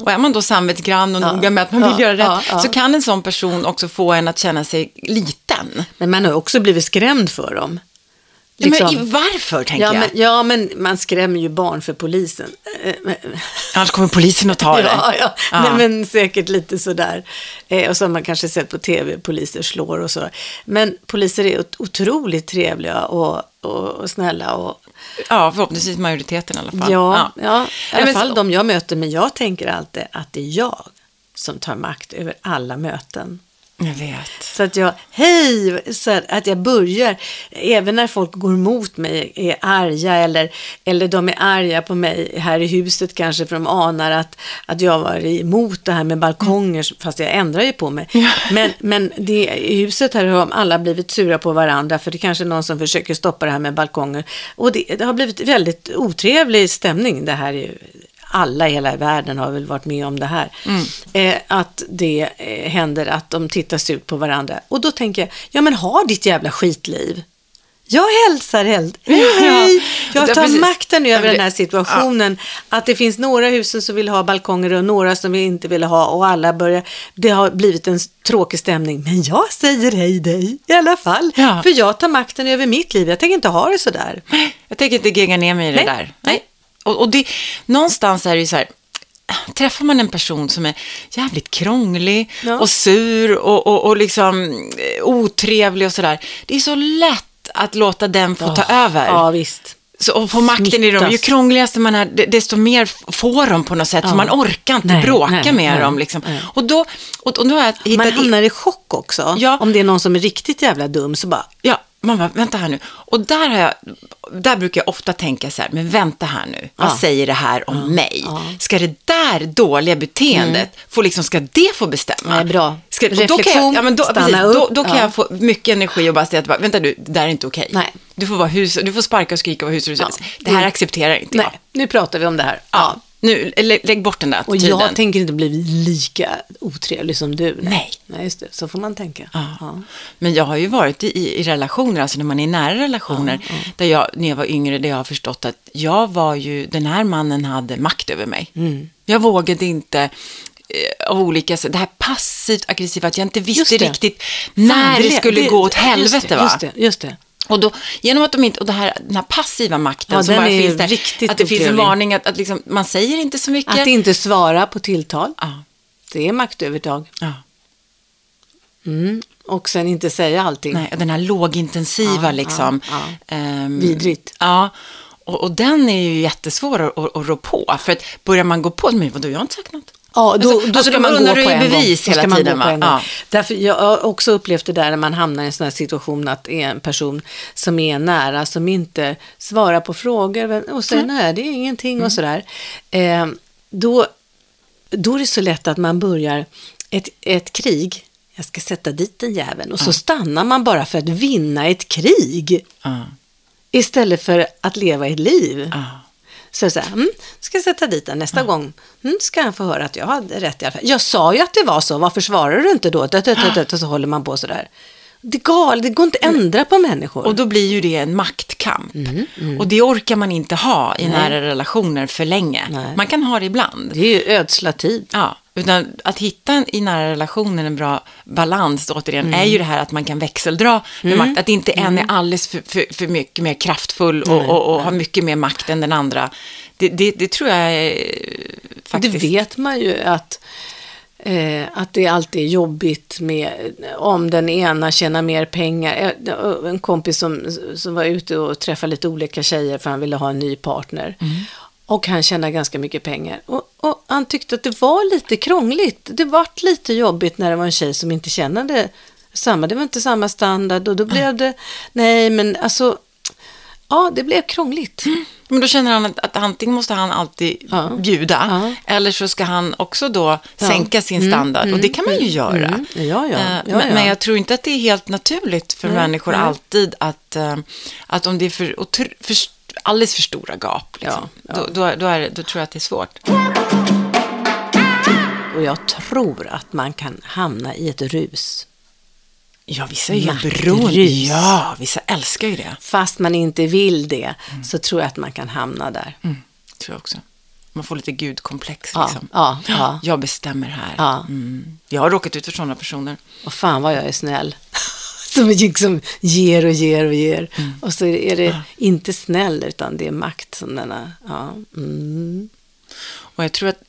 Och 0.01 0.11
är 0.11 0.17
man 0.17 0.31
då 0.31 0.41
samvetsgrann 0.41 1.15
och 1.15 1.21
Ja, 1.21 1.31
noga 1.31 1.49
med 1.49 1.63
att 1.63 1.71
man 1.71 1.89
vill 1.91 1.99
göra 1.99 2.37
rätt 2.37 2.61
så 2.61 2.69
kan 2.69 2.95
en 2.95 3.01
sån 3.01 3.21
person 3.21 3.65
också 3.65 3.87
få 3.87 4.13
en 4.13 4.27
att 4.27 4.39
känna 4.39 4.63
sig 4.63 4.91
liten. 4.95 5.83
Men 5.97 6.09
man 6.11 6.25
har 6.25 6.33
också 6.33 6.59
blivit 6.59 6.83
skrämd 6.85 7.29
för 7.29 7.55
dem. 7.55 7.79
Ja, 8.57 8.67
men 8.69 8.79
Liksom. 8.79 9.07
i- 9.07 9.11
varför, 9.11 9.63
tänker 9.63 9.85
Ja 9.85 9.93
jag? 9.93 9.99
men, 9.99 10.09
ja, 10.13 10.43
men 10.43 10.69
man 10.75 10.97
skrämmer 10.97 11.39
ju 11.39 11.49
barn 11.49 11.81
för 11.81 11.93
polisen. 11.93 12.49
Eh, 12.83 12.93
Annars 13.75 13.91
kommer 13.91 14.07
polisen 14.07 14.49
att 14.49 14.57
ta 14.59 14.75
det. 14.81 14.81
Ja, 14.83 15.13
ja. 15.19 15.35
Ja. 15.51 15.61
Nej, 15.61 15.71
men 15.89 16.05
säkert 16.05 16.49
lite 16.49 16.79
sådär. 16.79 17.23
Eh, 17.67 17.89
och 17.89 17.97
så 17.97 18.03
har 18.05 18.09
man 18.09 18.23
kanske 18.23 18.49
sett 18.49 18.69
på 18.69 18.77
tv, 18.77 19.17
poliser 19.17 19.61
slår 19.61 19.99
och 19.99 20.11
så. 20.11 20.29
Men 20.65 20.97
poliser 21.05 21.45
är 21.45 21.59
ot- 21.59 21.75
otroligt 21.79 22.47
trevliga 22.47 23.05
och, 23.05 23.41
och, 23.61 23.89
och 23.89 24.09
snälla. 24.11 24.53
Och, 24.53 24.81
ja, 25.29 25.51
förhoppningsvis 25.51 25.97
majoriteten 25.97 26.55
i 26.57 26.59
alla 26.59 26.71
fall. 26.83 26.91
ja, 26.91 27.31
ja. 27.43 27.63
i 27.63 27.67
Nej, 27.93 28.01
alla 28.03 28.13
fall 28.13 28.29
så- 28.29 28.35
de 28.35 28.51
jag 28.51 28.65
möter. 28.65 28.95
Men 28.95 29.11
jag 29.11 29.33
tänker 29.33 29.67
alltid 29.67 30.03
att 30.11 30.33
det 30.33 30.39
är 30.39 30.57
jag 30.57 30.85
som 31.35 31.59
tar 31.59 31.75
makt 31.75 32.13
över 32.13 32.33
alla 32.41 32.77
möten. 32.77 33.39
Jag 33.77 33.93
vet. 33.93 34.43
Så 34.43 34.63
att 34.63 34.75
jag, 34.75 34.93
hej, 35.11 35.81
så 35.93 36.11
att- 36.11 36.47
jag 36.47 36.57
börjar, 36.57 37.15
även 37.51 37.95
när 37.95 38.07
folk 38.07 38.31
går 38.33 38.53
emot 38.53 38.97
mig, 38.97 39.31
är 39.35 39.55
arga 39.61 40.13
eller, 40.15 40.49
eller 40.85 41.07
de 41.07 41.29
är 41.29 41.35
arga 41.37 41.81
på 41.81 41.95
mig 41.95 42.33
här 42.37 42.59
i 42.59 42.67
huset 42.67 43.15
kanske 43.15 43.45
för 43.45 43.55
de 43.55 43.67
anar 43.67 44.11
att, 44.11 44.37
att 44.65 44.81
jag 44.81 44.99
var 44.99 45.25
emot 45.25 45.85
det 45.85 45.91
här 45.91 46.03
med 46.03 46.17
balkonger, 46.19 47.03
fast 47.03 47.19
jag 47.19 47.31
ändrar 47.35 47.61
ju 47.61 47.73
på 47.73 47.89
mig. 47.89 48.07
Men, 48.51 48.71
men 48.79 49.11
det, 49.17 49.43
i 49.57 49.75
huset 49.85 50.13
här 50.13 50.25
har 50.25 50.47
alla 50.51 50.79
blivit 50.79 51.11
sura 51.11 51.37
på 51.37 51.53
varandra 51.53 51.99
för 51.99 52.11
det 52.11 52.17
är 52.17 52.19
kanske 52.19 52.43
är 52.43 52.45
någon 52.45 52.63
som 52.63 52.79
försöker 52.79 53.13
stoppa 53.13 53.45
det 53.45 53.51
här 53.51 53.59
med 53.59 53.73
balkonger. 53.73 54.23
Och 54.55 54.71
det, 54.71 54.95
det 54.97 55.05
har 55.05 55.13
blivit 55.13 55.39
väldigt 55.39 55.89
otrevlig 55.95 56.69
stämning, 56.69 57.25
det 57.25 57.31
här 57.31 57.71
alla 58.35 58.69
i 58.69 58.71
hela 58.73 58.95
världen 58.95 59.37
har 59.37 59.51
väl 59.51 59.65
varit 59.65 59.85
med 59.85 60.07
om 60.07 60.19
det 60.19 60.25
här. 60.25 60.49
Eh, 61.13 61.33
att 61.47 61.83
det 61.89 62.29
eh, 62.37 62.69
händer 62.71 63.05
att 63.05 63.29
de 63.29 63.49
tittar 63.49 63.77
surt 63.77 64.07
på 64.07 64.15
varandra. 64.17 64.59
Och 64.67 64.81
då 64.81 64.91
tänker 64.91 65.21
jag, 65.21 65.29
ja 65.51 65.61
men 65.61 65.73
ha 65.73 66.03
ditt 66.07 66.25
jävla 66.25 66.51
skitliv. 66.51 67.23
Jag 67.87 68.03
hälsar 68.29 68.65
helt. 68.65 68.97
Hej, 69.03 69.19
Ja, 69.41 69.49
hej. 69.49 69.83
ja, 70.13 70.21
Jag 70.27 70.33
tar 70.35 70.41
precis. 70.43 70.61
makten 70.61 71.05
Ja, 71.05 71.17
över 71.17 71.27
den 71.31 71.39
här 71.39 71.49
situationen. 71.49 72.37
Att 72.69 72.85
det 72.85 72.95
finns 72.95 73.17
några 73.17 73.47
husen 73.49 73.81
som 73.81 73.95
vill 73.95 74.09
ha 74.09 74.23
balkonger 74.23 74.73
och 74.73 74.85
några 74.85 75.15
som 75.15 75.35
inte 75.35 75.67
vill 75.67 75.83
ha 75.83 76.05
och 76.07 76.27
alla 76.27 76.53
börjar. 76.53 76.83
Det 77.15 77.29
har 77.29 77.51
blivit 77.51 77.87
en 77.87 77.99
tråkig 78.27 78.59
stämning. 78.59 79.03
Men 79.03 79.23
jag 79.23 79.53
säger 79.53 79.91
hej 79.91 80.19
dig 80.19 80.57
i 80.67 80.73
alla 80.73 80.97
fall. 80.97 81.31
Ja. 81.35 81.59
För 81.63 81.69
jag 81.69 81.97
tar 81.99 82.07
makten 82.07 82.47
över 82.47 82.65
mitt 82.65 82.93
liv. 82.93 83.09
Jag 83.09 83.19
tänker 83.19 83.35
inte 83.35 83.47
ha 83.49 83.69
det 83.69 83.79
sådär. 83.79 84.21
Jag 84.67 84.77
tänker 84.77 84.95
inte 84.95 85.19
gegga 85.19 85.37
ner 85.37 85.53
mig 85.53 85.67
i 85.69 85.71
det 85.71 85.75
Nej, 85.77 85.85
där. 85.85 86.13
nej. 86.21 86.43
Och, 86.85 86.99
och 86.99 87.09
det, 87.09 87.27
någonstans 87.65 88.25
är 88.25 88.35
det 88.35 88.41
ju 88.41 88.47
så 88.47 88.55
här, 88.55 88.67
träffar 89.53 89.85
man 89.85 89.99
en 89.99 90.07
person 90.09 90.49
som 90.49 90.65
är 90.65 90.73
jävligt 91.11 91.51
krånglig 91.51 92.31
Ja. 92.43 92.59
och 92.59 92.69
sur 92.69 93.35
och, 93.37 93.67
och, 93.67 93.83
och 93.85 93.97
liksom 93.97 94.43
eh, 94.77 95.03
otrevlig 95.03 95.85
och 95.85 95.93
sådär. 95.93 96.19
Det 96.45 96.55
är 96.55 96.59
så 96.59 96.75
lätt 96.75 97.49
att 97.53 97.75
låta 97.75 98.07
den 98.07 98.35
få 98.35 98.55
ta 98.55 98.63
över. 98.63 99.05
Ja, 99.07 99.29
visst. 99.29 99.75
Så, 99.99 100.13
och 100.13 100.31
få 100.31 100.41
makten 100.41 100.83
i 100.83 100.91
dem. 100.91 101.03
Ju 101.03 101.07
Smittas. 101.09 101.25
krångligast 101.25 101.75
man 101.75 101.95
är, 101.95 102.05
de- 102.05 102.25
desto 102.25 102.55
mer 102.57 103.11
får 103.11 103.47
de 103.47 103.63
på 103.63 103.75
något 103.75 103.87
sätt. 103.87 103.99
Ja. 104.03 104.09
För 104.09 104.15
man 104.17 104.29
orkar 104.29 104.75
inte 104.75 104.87
Nej, 104.87 105.01
bråka 105.01 105.29
nej, 105.31 105.53
med 105.53 105.71
nej, 105.73 105.81
dem. 105.81 105.99
Liksom. 105.99 106.21
Och, 106.53 106.63
då, 106.63 106.85
och, 107.19 107.37
och 107.39 107.47
då 107.47 107.55
har 107.55 107.65
jag 107.65 107.73
hittat... 107.83 108.05
Man 108.05 108.11
hamnar 108.13 108.41
i 108.41 108.49
chock 108.49 108.93
också. 108.93 109.35
Ja. 109.37 109.57
Om 109.61 109.73
det 109.73 109.79
är 109.79 109.83
någon 109.83 109.99
som 109.99 110.15
är 110.15 110.19
riktigt 110.19 110.61
jävla 110.61 110.87
dum 110.87 111.15
så 111.15 111.27
bara, 111.27 111.45
Ja, 111.61 111.81
man 112.05 112.17
bara, 112.17 112.29
vänta 112.33 112.57
här 112.57 112.69
nu. 112.69 112.79
Och 112.85 113.19
där, 113.19 113.49
har 113.49 113.57
jag, 113.59 113.73
där 114.31 114.55
brukar 114.55 114.81
jag 114.81 114.89
ofta 114.89 115.13
tänka 115.13 115.51
så 115.51 115.61
här, 115.61 115.69
men 115.73 115.89
vänta 115.89 116.25
här 116.25 116.45
nu. 116.45 116.69
Vad 116.75 116.87
Ja. 116.87 116.97
säger 117.01 117.27
det 117.27 117.33
här 117.33 117.69
om 117.69 117.95
mig? 117.95 118.21
ja. 118.25 118.39
Mm. 118.41 118.59
Ska 118.59 118.79
det 118.79 118.95
där 119.05 119.39
dåliga 119.45 119.95
beteendet, 119.95 120.69
få 120.89 121.01
liksom, 121.01 121.23
ska 121.23 121.39
det 121.39 121.75
få 121.75 121.87
bestämma? 121.87 122.35
Nej, 122.35 122.45
bra. 122.45 122.77
Ska, 122.89 123.05
och 123.05 123.11
då 123.11 123.17
kan 123.17 123.27
jag, 123.27 123.39
Reflektion, 123.39 123.73
ja, 123.73 123.81
men 123.81 123.95
då, 123.95 124.03
stanna 124.03 124.25
precis, 124.25 124.41
då, 124.41 124.63
upp, 124.65 124.75
då 124.75 124.83
kan 124.83 124.95
ja. 124.95 125.01
jag 125.01 125.13
få 125.13 125.27
mycket 125.29 125.73
energi 125.75 126.09
och 126.09 126.13
bara 126.13 126.25
säga 126.25 126.43
att, 126.47 126.61
vänta 126.61 126.79
du, 126.79 126.95
det 126.97 127.11
där 127.11 127.23
är 127.23 127.27
inte 127.27 127.47
okej. 127.47 127.67
Nej. 127.71 127.93
Du 128.15 128.27
får, 128.27 128.35
vara 128.35 128.47
hus, 128.47 128.77
du 128.83 128.93
får 128.93 129.01
sparka 129.01 129.35
och 129.35 129.39
skrika 129.39 129.65
och 129.65 129.71
vara. 129.71 129.81
Ja. 129.97 130.09
Det 130.39 130.49
här 130.49 130.57
Mm. 130.57 130.67
accepterar 130.67 131.15
inte 131.15 131.37
jag. 131.37 131.43
nej, 131.45 131.59
nu 131.71 131.87
pratar 131.87 132.19
vi 132.19 132.25
om 132.25 132.37
det 132.37 132.43
här. 132.43 132.61
Ja. 132.71 132.95
Nu, 133.19 133.51
lä, 133.57 133.79
lägg 133.83 134.01
bort 134.01 134.19
den 134.19 134.29
där 134.29 134.43
Och 134.47 134.57
jag 134.57 134.95
tänker 134.95 135.19
inte 135.19 135.33
bli 135.33 135.49
lika 135.85 136.29
otrevlig 136.59 137.17
som 137.17 137.35
du. 137.35 137.57
Nej. 137.61 137.91
Nej, 138.05 138.23
just 138.23 138.39
det. 138.39 138.47
Så 138.51 138.67
får 138.67 138.79
man 138.79 138.95
tänka. 138.95 139.29
Ja. 139.33 139.81
Men 140.19 140.33
jag 140.33 140.43
har 140.43 140.55
ju 140.55 140.67
varit 140.67 141.03
i, 141.03 141.07
i, 141.19 141.39
i 141.39 141.43
relationer, 141.43 142.01
alltså 142.01 142.17
när 142.17 142.25
man 142.25 142.39
är 142.39 142.43
i 142.43 142.47
nära 142.47 142.75
relationer, 142.75 143.39
där 143.75 143.85
jag, 143.85 144.07
när 144.13 144.29
jag 144.29 144.35
var 144.35 144.45
yngre, 144.45 144.77
där 144.77 144.89
jag 144.89 144.95
har 144.95 145.03
förstått 145.03 145.45
att 145.45 145.69
jag 145.73 146.13
var 146.13 146.35
ju, 146.35 146.65
den 146.65 146.85
här 146.85 147.03
mannen 147.03 147.45
hade 147.45 147.77
makt 147.77 148.09
över 148.09 148.25
mig. 148.25 148.47
Mm. 148.55 148.89
Jag 149.05 149.19
vågade 149.21 149.65
inte 149.65 149.99
eh, 150.69 151.07
av 151.09 151.19
olika 151.19 151.57
sätt, 151.57 151.71
det 151.71 151.77
här 151.77 151.89
passivt 151.97 152.65
aggressiva, 152.67 153.07
att 153.07 153.17
jag 153.17 153.25
inte 153.25 153.39
visste 153.39 153.75
Just 153.75 153.85
riktigt 153.87 154.23
när 154.53 154.97
det, 154.97 155.09
det- 155.09 155.15
skulle 155.15 155.41
det- 155.41 155.47
gå 155.49 155.61
åt 155.61 155.73
just 155.73 155.77
helvete. 155.85 156.27
det, 156.27 156.35
va? 156.35 156.43
Just 156.43 156.59
det, 156.59 156.71
just 156.75 156.99
det. 157.01 157.17
Och 157.47 157.59
då, 157.59 157.71
genom 158.01 158.23
att 158.23 158.31
de 158.31 158.43
inte, 158.43 158.59
och 158.59 158.65
det 158.65 158.71
här, 158.73 158.97
den 159.07 159.15
här 159.15 159.23
passiva 159.23 159.77
makten 159.77 160.15
Ja, 160.15 160.23
som 160.23 160.35
bara 160.35 160.45
finns 160.45 160.77
där, 160.77 160.83
att 161.29 161.37
det 161.37 161.45
finns 161.45 161.61
en 161.61 161.67
otrevlig. 161.67 161.83
varning 161.83 162.13
att, 162.13 162.27
att 162.27 162.37
liksom, 162.37 162.61
man 162.65 162.85
säger 162.85 163.17
inte 163.17 163.39
så 163.39 163.51
mycket. 163.51 163.79
Att 163.81 163.87
inte 163.87 164.13
svara 164.13 164.67
på 164.67 164.79
tilltal, 164.79 165.33
ja, 165.41 165.63
det 166.13 166.27
är 166.27 166.33
maktövertag. 166.33 167.09
ja. 167.21 167.33
Mm. 168.85 169.21
Och 169.47 169.69
sen 169.69 169.87
inte 169.87 170.09
säga 170.09 170.43
allting. 170.43 170.73
Nej, 170.73 170.93
den 170.97 171.09
här 171.09 171.17
lågintensiva 171.17 172.23
Ja, 172.23 172.31
liksom. 172.31 172.81
ja, 172.89 173.01
ehm, 173.27 173.79
Vidrigt. 173.79 174.33
Ja, 174.39 174.69
och, 175.25 175.41
och 175.43 175.51
den 175.51 175.89
är 175.89 176.01
ju 176.01 176.21
jättesvår 176.21 176.79
att, 176.81 176.97
att, 176.97 177.15
att 177.17 177.27
rå 177.27 177.35
på. 177.37 177.75
För 177.79 177.91
att 177.91 178.03
börjar 178.23 178.43
man 178.43 178.61
gå 178.61 178.71
på, 178.71 178.89
men 178.93 179.09
vadå, 179.09 179.29
jag 179.29 179.37
har 179.37 179.41
inte 179.41 179.55
sagt 179.55 179.71
något. 179.71 179.93
Ja, 180.15 180.37
då, 180.41 180.49
Alltså- 180.51 180.59
då 180.59 180.65
alltså, 180.65 180.83
ska 180.83 180.91
då 180.91 180.99
man 180.99 181.25
gå 181.25 181.33
på 181.33 181.39
en 181.39 181.59
bevis 181.59 182.05
gång. 182.05 182.13
Hela 182.15 182.27
man 182.27 182.37
tiden, 182.37 182.59
gång. 182.59 182.79
Ja. 182.81 183.01
Därför, 183.29 183.53
jag 183.53 183.75
har 183.75 184.05
också 184.05 184.31
upplevt 184.31 184.65
det 184.65 184.73
där 184.73 184.89
när 184.89 184.97
man 184.97 185.13
hamnar 185.13 185.43
i 185.43 185.45
en 185.45 185.53
sån 185.53 185.63
här 185.65 185.71
situation 185.71 186.27
att 186.27 186.43
det 186.43 186.61
är 186.63 186.69
en 186.69 186.79
person 186.79 187.21
som 187.53 187.79
är 187.79 187.99
nära, 187.99 188.45
som 188.45 188.67
inte 188.67 189.15
svarar 189.37 189.81
på 189.81 189.93
frågor 189.93 190.73
och 190.73 190.83
säger 190.83 191.05
nej, 191.05 191.33
det 191.33 191.41
är 191.41 191.51
ingenting 191.51 191.93
Mm. 191.93 192.05
och 192.05 192.11
sådär. 192.11 192.43
Eh, 192.91 193.25
då 193.69 194.07
då 194.89 195.15
är 195.15 195.19
det 195.19 195.27
så 195.27 195.41
lätt 195.41 195.67
att 195.67 195.77
man 195.77 195.99
börjar 195.99 196.45
ett, 196.89 197.09
ett 197.21 197.53
krig. 197.53 198.05
Jag 198.35 198.45
ska 198.45 198.61
sätta 198.61 198.91
dit 198.91 199.19
den 199.19 199.33
jäveln. 199.33 199.71
Och 199.71 199.79
så 199.79 199.93
stannar 199.93 200.43
man 200.43 200.63
bara 200.63 200.85
för 200.85 200.97
att 200.97 201.09
vinna 201.09 201.67
ett 201.67 201.87
krig. 201.87 202.65
Istället 203.71 204.23
för 204.23 204.47
att 204.61 204.75
leva 204.77 205.07
ett 205.07 205.19
liv. 205.19 205.71
Så 206.55 206.79
här, 206.79 206.87
mm, 206.93 207.09
ska 207.39 207.57
jag 207.57 207.63
sätta 207.63 207.87
dit 207.87 208.05
den 208.05 208.19
nästa 208.19 208.43
gång. 208.43 208.73
Mm, 209.03 209.17
ska 209.21 209.41
han 209.41 209.53
få 209.53 209.63
höra 209.63 209.85
att 209.85 209.95
jag 209.95 210.05
hade 210.05 210.39
rätt 210.39 210.61
i 210.61 210.65
alla 210.65 210.71
fall. 210.71 210.81
Jag 210.83 211.01
sa 211.01 211.33
ju 211.33 211.39
att 211.41 211.53
det 211.53 211.63
var 211.63 211.81
så, 211.81 211.97
varför 211.97 212.21
svarar 212.21 212.59
du 212.59 212.71
inte 212.71 212.89
då? 212.89 212.99
Dött, 213.07 213.25
dött, 213.25 213.37
dött, 213.41 213.55
dött, 213.55 213.73
Och 213.73 213.79
så 213.79 213.85
håller 213.85 214.07
man 214.07 214.23
på 214.23 214.37
sådär. 214.37 214.69
Det, 215.21 215.37
är 215.37 215.41
gal, 215.41 215.81
det 215.81 215.89
går 215.89 216.03
inte 216.05 216.17
att 216.21 216.35
ändra 216.35 216.65
på 216.65 216.77
människor. 216.77 217.25
Och 217.25 217.35
då 217.35 217.45
blir 217.45 217.67
ju 217.67 217.81
det 217.81 217.95
en 217.95 218.15
maktkamp. 218.15 218.95
Mm, 218.95 219.59
Och 219.59 219.67
det 219.67 219.81
orkar 219.81 220.15
man 220.15 220.31
inte 220.31 220.55
ha 220.55 220.95
i 220.97 221.07
nära 221.07 221.41
relationer 221.41 222.07
för 222.07 222.25
länge. 222.25 222.63
Nej. 222.69 222.93
Man 222.95 223.07
kan 223.07 223.23
ha 223.23 223.39
det 223.39 223.45
ibland. 223.45 223.91
det 223.93 223.99
är 223.99 224.27
ju 224.27 224.33
ödsla 224.35 224.71
tid. 224.71 225.07
Ja, 225.11 225.37
utan 225.55 225.87
att 226.03 226.19
hitta 226.19 226.65
i 226.67 226.81
nära 226.81 227.11
relationer 227.11 227.65
en 227.65 227.75
bra 227.75 228.03
balans, 228.23 228.89
återigen, 228.95 229.25
Mm. 229.27 229.39
är 229.39 229.45
ju 229.45 229.57
det 229.57 229.63
här 229.63 229.79
att 229.79 229.91
man 229.91 230.03
kan 230.03 230.19
växeldra 230.19 230.81
med 231.01 231.17
makt. 231.17 231.39
Att 231.39 231.49
inte 231.49 231.71
en 231.71 231.97
är 231.99 232.05
alldeles 232.07 232.47
för, 232.47 232.61
för, 232.65 232.93
för 232.93 233.07
mycket 233.07 233.43
mer 233.43 233.53
kraftfull 233.53 234.23
och, 234.23 234.49
och, 234.49 234.73
och 234.75 234.81
har 234.81 234.91
mycket 234.91 235.23
mer 235.23 235.35
makt 235.35 235.69
än 235.69 235.81
den 235.81 235.91
andra. 235.91 236.29
Det, 236.77 236.89
det, 236.89 237.11
det 237.11 237.31
tror 237.31 237.49
jag 237.49 237.57
är 237.73 238.11
faktiskt... 238.85 239.13
Det 239.13 239.19
vet 239.27 239.57
man 239.57 239.79
ju 239.79 240.01
att, 240.01 240.39
eh, 241.17 241.63
att 241.73 241.93
det 241.93 242.07
alltid 242.07 242.41
är 242.41 242.47
jobbigt 242.47 243.19
med 243.19 243.51
om 243.97 244.29
den 244.29 244.49
ena 244.49 244.91
tjänar 244.91 245.21
mer 245.21 245.45
pengar. 245.45 246.13
Eh, 246.27 246.69
En 246.69 246.79
kompis 246.79 247.17
som, 247.17 247.45
som 247.75 247.95
var 247.95 248.03
ute 248.05 248.37
och 248.37 248.59
träffade 248.59 248.91
lite 248.91 249.07
olika 249.07 249.43
tjejer 249.43 249.77
för 249.77 249.89
han 249.89 249.99
ville 249.99 250.15
ha 250.15 250.29
en 250.29 250.39
ny 250.39 250.55
partner. 250.55 251.15
Och 251.85 252.07
han 252.07 252.23
tjänar 252.23 252.49
ganska 252.49 252.79
mycket 252.79 253.03
pengar. 253.03 253.41
Och, 253.45 253.69
och 253.77 254.03
han 254.07 254.25
tyckte 254.25 254.55
att 254.55 254.63
det 254.63 254.81
var 254.81 255.13
lite 255.15 255.35
krångligt. 255.35 256.09
Det 256.13 256.25
vart 256.25 256.63
lite 256.63 256.93
jobbigt 256.93 257.37
när 257.37 257.49
det 257.49 257.55
var 257.55 257.65
en 257.65 257.71
tjej 257.71 257.93
som 257.93 258.11
inte 258.11 258.29
tjänade 258.29 258.89
samma. 259.33 259.67
Det 259.67 259.75
var 259.75 259.83
inte 259.83 260.01
samma 260.01 260.29
standard 260.29 260.87
och 260.87 260.95
då 260.95 261.05
blev 261.05 261.35
det, 261.35 261.53
nej 261.93 262.29
men 262.29 262.55
alltså, 262.61 262.97
ja 263.89 264.11
det 264.15 264.23
blev 264.23 264.41
krångligt. 264.41 265.03
Men 265.47 265.59
då 265.59 265.67
känner 265.67 265.91
han 265.91 266.05
att, 266.05 266.19
att 266.19 266.37
antingen 266.37 266.75
måste 266.75 266.93
han 266.93 267.11
alltid 267.11 267.57
Ja. 267.71 267.89
bjuda, 267.99 268.45
Ja. 268.49 268.93
eller 268.93 269.11
så 269.11 269.27
ska 269.27 269.43
han 269.43 269.75
också 269.77 270.09
då 270.09 270.39
Ja. 270.57 270.67
sänka 270.67 271.01
sin 271.01 271.31
standard. 271.31 271.73
och 271.73 271.79
det 271.79 271.89
kan 271.89 272.05
man 272.05 272.15
ju 272.19 272.27
göra. 272.27 272.65
Mm. 272.67 272.85
Ja, 272.93 273.27
ja, 273.27 273.37
Eh, 273.37 273.61
men, 273.65 273.93
men 273.93 274.05
jag 274.05 274.19
tror 274.19 274.37
inte 274.37 274.53
att 274.53 274.63
det 274.63 274.71
är 274.71 274.77
helt 274.79 275.07
naturligt 275.07 275.73
för 275.73 275.89
människor 275.89 276.33
alltid 276.33 276.95
att, 276.99 277.35
eh, 277.35 277.55
att 278.07 278.25
om 278.27 278.37
det 278.37 278.45
är 278.45 278.49
för, 278.49 278.75
för, 279.21 279.35
alldeles 279.83 280.15
för 280.15 280.21
stora 280.21 280.55
gap, 280.55 280.97
liksom, 281.01 281.29
Ja, 281.43 281.53
ja. 281.55 281.55
Då, 281.55 281.67
då, 281.73 281.95
då, 281.95 282.05
är, 282.05 282.29
då 282.29 282.43
tror 282.43 282.59
jag 282.59 282.63
att 282.63 282.71
det 282.71 282.77
är 282.77 282.79
svårt. 282.79 283.19
Och 285.55 285.63
jag 285.63 285.87
tror 285.87 286.47
att 286.47 286.73
man 286.73 286.93
kan 286.93 287.21
hamna 287.23 287.75
i 287.75 287.89
ett 287.89 288.01
rus. 288.01 288.67
Ja, 289.65 289.85
vissa 289.85 290.13
är 290.13 290.17
ju 290.17 290.49
beroende. 290.49 291.03
Ja, 291.03 291.75
vissa 291.79 291.99
älskar 291.99 292.47
ju 292.47 292.55
det. 292.55 292.75
Fast 292.79 293.19
man 293.19 293.35
inte 293.35 293.67
vill 293.67 294.07
det, 294.07 294.35
så 294.63 294.77
tror 294.77 295.01
jag 295.01 295.07
att 295.07 295.17
man 295.17 295.31
kan 295.31 295.49
hamna 295.49 295.91
där. 295.91 296.17
Mm, 296.21 296.37
tror 296.77 296.93
jag 296.93 296.97
också. 296.99 297.17
Man 297.73 297.83
får 297.83 297.95
lite 297.95 298.11
gudkomplex 298.11 298.91
Ja, 298.93 299.05
liksom. 299.05 299.27
ja, 299.33 299.59
ja. 299.67 299.99
Jag 300.03 300.19
bestämmer 300.19 300.67
här. 300.67 300.93
Ja. 300.97 301.25
Mm. 301.27 301.79
Jag 301.89 302.01
har 302.01 302.09
råkat 302.09 302.35
ut 302.35 302.45
för 302.45 302.51
sådana 302.51 302.75
personer. 302.75 303.17
Och 303.45 303.53
fan 303.53 303.81
vad 303.81 303.93
jag 303.93 304.03
är 304.05 304.11
snäll. 304.11 304.55
Som 305.35 305.47
liksom 305.49 306.01
ger 306.21 306.65
och 306.65 306.71
ger 306.71 307.05
och 307.05 307.13
ger. 307.13 307.49
Mm. 307.55 307.73
Och 307.81 307.93
så 307.93 308.05
är 308.05 308.35
det 308.35 308.61
inte 308.77 309.13
snäll, 309.13 309.63
utan 309.67 309.97
det 309.97 310.07
är 310.07 310.11
makt 310.11 310.55
som 310.55 310.75
denna. 310.75 311.11
Ja. 311.27 311.53
Mm. 311.77 312.49
Och 313.07 313.43
jag 313.43 313.51
tror 313.51 313.69
att 313.69 313.83